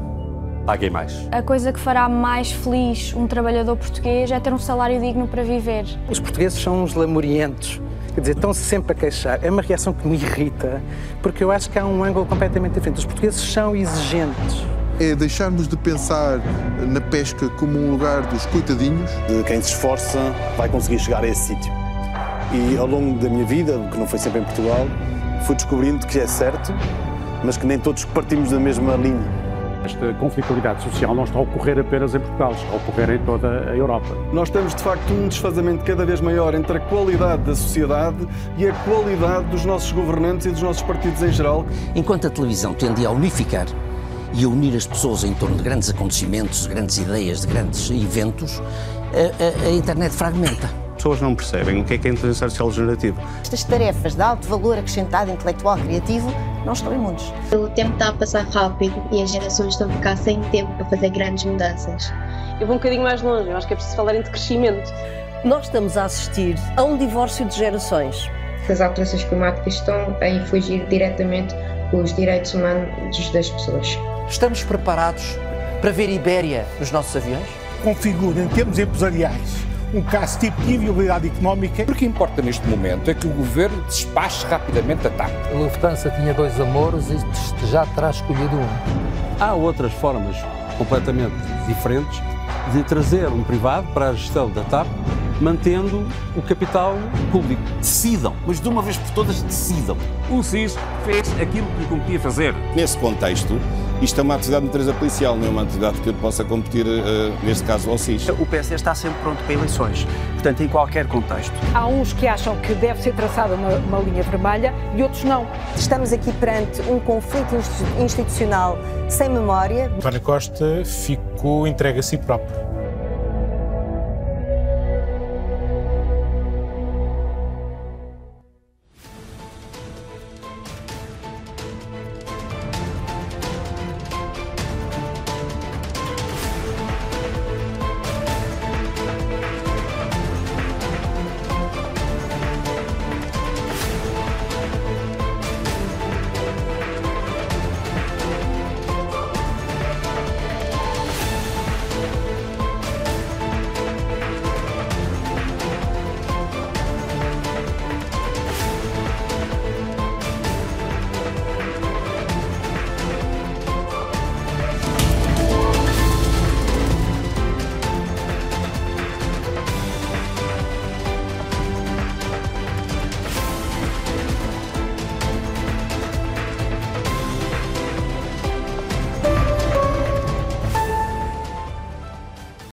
Paguem 0.66 0.90
mais. 0.90 1.28
A 1.30 1.42
coisa 1.42 1.72
que 1.72 1.78
fará 1.78 2.08
mais 2.08 2.50
feliz 2.50 3.12
um 3.14 3.26
trabalhador 3.26 3.76
português 3.76 4.30
é 4.30 4.40
ter 4.40 4.52
um 4.52 4.58
salário 4.58 4.98
digno 4.98 5.28
para 5.28 5.42
viver. 5.42 5.84
Os 6.08 6.18
portugueses 6.18 6.60
são 6.60 6.82
uns 6.82 6.94
lamurientos. 6.94 7.80
Quer 8.14 8.20
dizer, 8.20 8.36
estão 8.36 8.54
sempre 8.54 8.92
a 8.92 8.94
queixar. 8.94 9.40
É 9.42 9.50
uma 9.50 9.60
reação 9.60 9.92
que 9.92 10.06
me 10.06 10.14
irrita, 10.14 10.80
porque 11.20 11.42
eu 11.42 11.50
acho 11.50 11.68
que 11.68 11.78
há 11.78 11.84
um 11.84 12.02
ângulo 12.02 12.24
completamente 12.24 12.74
diferente. 12.74 12.98
Os 12.98 13.04
portugueses 13.04 13.40
são 13.40 13.74
exigentes 13.74 14.64
é 15.00 15.14
deixarmos 15.14 15.66
de 15.66 15.76
pensar 15.76 16.40
na 16.86 17.00
pesca 17.00 17.48
como 17.50 17.78
um 17.78 17.90
lugar 17.90 18.22
dos 18.26 18.46
coitadinhos. 18.46 19.10
De 19.26 19.42
quem 19.44 19.60
se 19.60 19.70
esforça 19.70 20.18
vai 20.56 20.68
conseguir 20.68 20.98
chegar 20.98 21.24
a 21.24 21.28
esse 21.28 21.48
sítio. 21.48 21.72
E 22.52 22.76
ao 22.76 22.86
longo 22.86 23.18
da 23.18 23.28
minha 23.28 23.44
vida, 23.44 23.88
que 23.90 23.98
não 23.98 24.06
foi 24.06 24.18
sempre 24.18 24.40
em 24.40 24.44
Portugal, 24.44 24.86
fui 25.46 25.56
descobrindo 25.56 26.06
que 26.06 26.18
é 26.18 26.26
certo, 26.26 26.72
mas 27.42 27.56
que 27.56 27.66
nem 27.66 27.78
todos 27.78 28.04
partimos 28.04 28.50
da 28.50 28.60
mesma 28.60 28.94
linha. 28.94 29.44
Esta 29.84 30.14
conflitualidade 30.14 30.82
social 30.82 31.14
não 31.14 31.24
está 31.24 31.38
a 31.38 31.42
ocorrer 31.42 31.78
apenas 31.78 32.14
em 32.14 32.20
Portugal, 32.20 32.52
está 32.52 32.72
a 32.72 32.76
ocorrer 32.76 33.10
em 33.10 33.18
toda 33.18 33.70
a 33.70 33.76
Europa. 33.76 34.16
Nós 34.32 34.48
temos, 34.48 34.74
de 34.74 34.82
facto, 34.82 35.12
um 35.12 35.28
desfazamento 35.28 35.84
cada 35.84 36.06
vez 36.06 36.22
maior 36.22 36.54
entre 36.54 36.78
a 36.78 36.80
qualidade 36.80 37.42
da 37.42 37.54
sociedade 37.54 38.26
e 38.56 38.66
a 38.66 38.72
qualidade 38.72 39.44
dos 39.46 39.64
nossos 39.64 39.92
governantes 39.92 40.46
e 40.46 40.50
dos 40.50 40.62
nossos 40.62 40.82
partidos 40.82 41.22
em 41.22 41.32
geral. 41.32 41.66
Enquanto 41.94 42.26
a 42.26 42.30
televisão 42.30 42.72
tende 42.72 43.04
a 43.04 43.10
unificar 43.10 43.66
e 44.36 44.44
a 44.44 44.48
unir 44.48 44.76
as 44.76 44.86
pessoas 44.86 45.22
em 45.24 45.32
torno 45.34 45.56
de 45.56 45.62
grandes 45.62 45.88
acontecimentos, 45.88 46.62
de 46.62 46.68
grandes 46.68 46.98
ideias, 46.98 47.42
de 47.42 47.46
grandes 47.46 47.90
eventos, 47.90 48.60
a, 48.60 49.66
a, 49.66 49.68
a 49.68 49.70
internet 49.70 50.12
fragmenta. 50.12 50.66
As 50.66 50.96
pessoas 50.96 51.20
não 51.20 51.34
percebem 51.34 51.80
o 51.80 51.84
que 51.84 51.94
é 51.94 51.98
que 51.98 52.08
é 52.08 52.10
a 52.10 52.14
inteligência 52.14 52.44
artificial 52.46 52.70
generativa. 52.70 53.22
Estas 53.42 53.64
tarefas 53.64 54.14
de 54.14 54.22
alto 54.22 54.48
valor 54.48 54.78
acrescentado 54.78 55.30
intelectual 55.30 55.76
criativo 55.78 56.32
não 56.64 56.72
estão 56.72 56.92
imundos. 56.92 57.32
O 57.52 57.68
tempo 57.70 57.92
está 57.92 58.08
a 58.08 58.12
passar 58.12 58.44
rápido 58.46 58.94
e 59.12 59.22
as 59.22 59.30
gerações 59.30 59.74
estão 59.74 59.88
a 59.88 59.92
ficar 59.92 60.16
sem 60.16 60.40
tempo 60.44 60.72
para 60.74 60.86
fazer 60.86 61.10
grandes 61.10 61.44
mudanças. 61.44 62.12
Eu 62.60 62.66
vou 62.66 62.76
um 62.76 62.78
bocadinho 62.78 63.02
mais 63.02 63.20
longe, 63.22 63.50
eu 63.50 63.56
acho 63.56 63.66
que 63.66 63.74
é 63.74 63.76
preciso 63.76 63.96
falar 63.96 64.14
de 64.14 64.30
crescimento. 64.30 64.90
Nós 65.44 65.66
estamos 65.66 65.96
a 65.96 66.04
assistir 66.04 66.56
a 66.76 66.82
um 66.82 66.96
divórcio 66.96 67.44
de 67.44 67.56
gerações. 67.56 68.30
As 68.68 68.80
alterações 68.80 69.24
climáticas 69.24 69.74
estão 69.74 70.16
a 70.20 70.28
infligir 70.28 70.86
diretamente 70.86 71.54
os 71.92 72.14
direitos 72.14 72.54
humanos 72.54 73.30
das 73.30 73.50
pessoas. 73.50 73.98
Estamos 74.28 74.62
preparados 74.64 75.38
para 75.80 75.90
ver 75.90 76.08
Ibéria 76.08 76.66
nos 76.80 76.90
nossos 76.90 77.14
aviões? 77.14 77.46
Configura, 77.82 78.40
em 78.40 78.48
termos 78.48 78.78
empresariais, 78.78 79.64
um 79.92 80.02
caso 80.02 80.38
tipo 80.38 80.60
de 80.62 80.74
inviolabilidade 80.74 81.28
económica. 81.28 81.82
O 81.82 81.94
que 81.94 82.06
importa 82.06 82.40
neste 82.40 82.66
momento 82.66 83.10
é 83.10 83.14
que 83.14 83.26
o 83.26 83.30
governo 83.30 83.82
despache 83.84 84.46
rapidamente 84.46 85.06
a 85.06 85.10
TAP. 85.10 85.30
A 85.52 85.58
Lufthansa 85.58 86.10
tinha 86.10 86.32
dois 86.32 86.58
amores 86.58 87.06
e 87.10 87.66
já 87.66 87.84
terá 87.86 88.10
escolhido 88.10 88.56
um. 88.56 88.66
Há 89.38 89.52
outras 89.54 89.92
formas 89.92 90.36
completamente 90.78 91.34
diferentes 91.68 92.20
de 92.72 92.82
trazer 92.82 93.28
um 93.28 93.44
privado 93.44 93.86
para 93.92 94.08
a 94.08 94.12
gestão 94.14 94.50
da 94.50 94.62
TAP, 94.64 94.86
mantendo 95.44 96.06
o 96.34 96.40
capital 96.40 96.96
público. 97.30 97.62
Decidam, 97.78 98.34
mas 98.46 98.58
de 98.60 98.68
uma 98.68 98.80
vez 98.80 98.96
por 98.96 99.10
todas 99.10 99.42
decidam. 99.42 99.96
O 100.30 100.42
SIS 100.42 100.74
fez 101.04 101.30
aquilo 101.40 101.66
que 101.66 101.80
lhe 101.80 101.86
competia 101.86 102.18
fazer. 102.18 102.54
Nesse 102.74 102.96
contexto, 102.96 103.60
isto 104.00 104.18
é 104.18 104.22
uma 104.22 104.36
atividade 104.36 104.62
de 104.62 104.66
natureza 104.68 104.94
policial, 104.94 105.36
não 105.36 105.46
é 105.46 105.50
uma 105.50 105.62
atividade 105.62 106.00
que 106.00 106.12
possa 106.14 106.42
competir, 106.44 106.86
uh, 106.86 107.44
neste 107.44 107.64
caso, 107.64 107.90
ao 107.90 107.98
SIS. 107.98 108.28
O 108.30 108.46
PSD 108.46 108.74
está 108.74 108.94
sempre 108.94 109.18
pronto 109.22 109.42
para 109.44 109.52
eleições, 109.52 110.06
portanto, 110.32 110.62
em 110.62 110.68
qualquer 110.68 111.06
contexto. 111.06 111.52
Há 111.74 111.86
uns 111.86 112.14
que 112.14 112.26
acham 112.26 112.56
que 112.56 112.74
deve 112.74 113.02
ser 113.02 113.14
traçada 113.14 113.54
uma, 113.54 113.76
uma 113.76 113.98
linha 113.98 114.22
vermelha 114.22 114.74
e 114.96 115.02
outros 115.02 115.24
não. 115.24 115.46
Estamos 115.76 116.10
aqui 116.10 116.32
perante 116.32 116.80
um 116.82 116.98
conflito 116.98 117.54
institucional 118.02 118.78
sem 119.10 119.28
memória. 119.28 119.92
António 119.94 120.20
Costa 120.22 120.82
ficou 120.84 121.66
entregue 121.66 121.98
a 121.98 122.02
si 122.02 122.16
próprio 122.16 122.63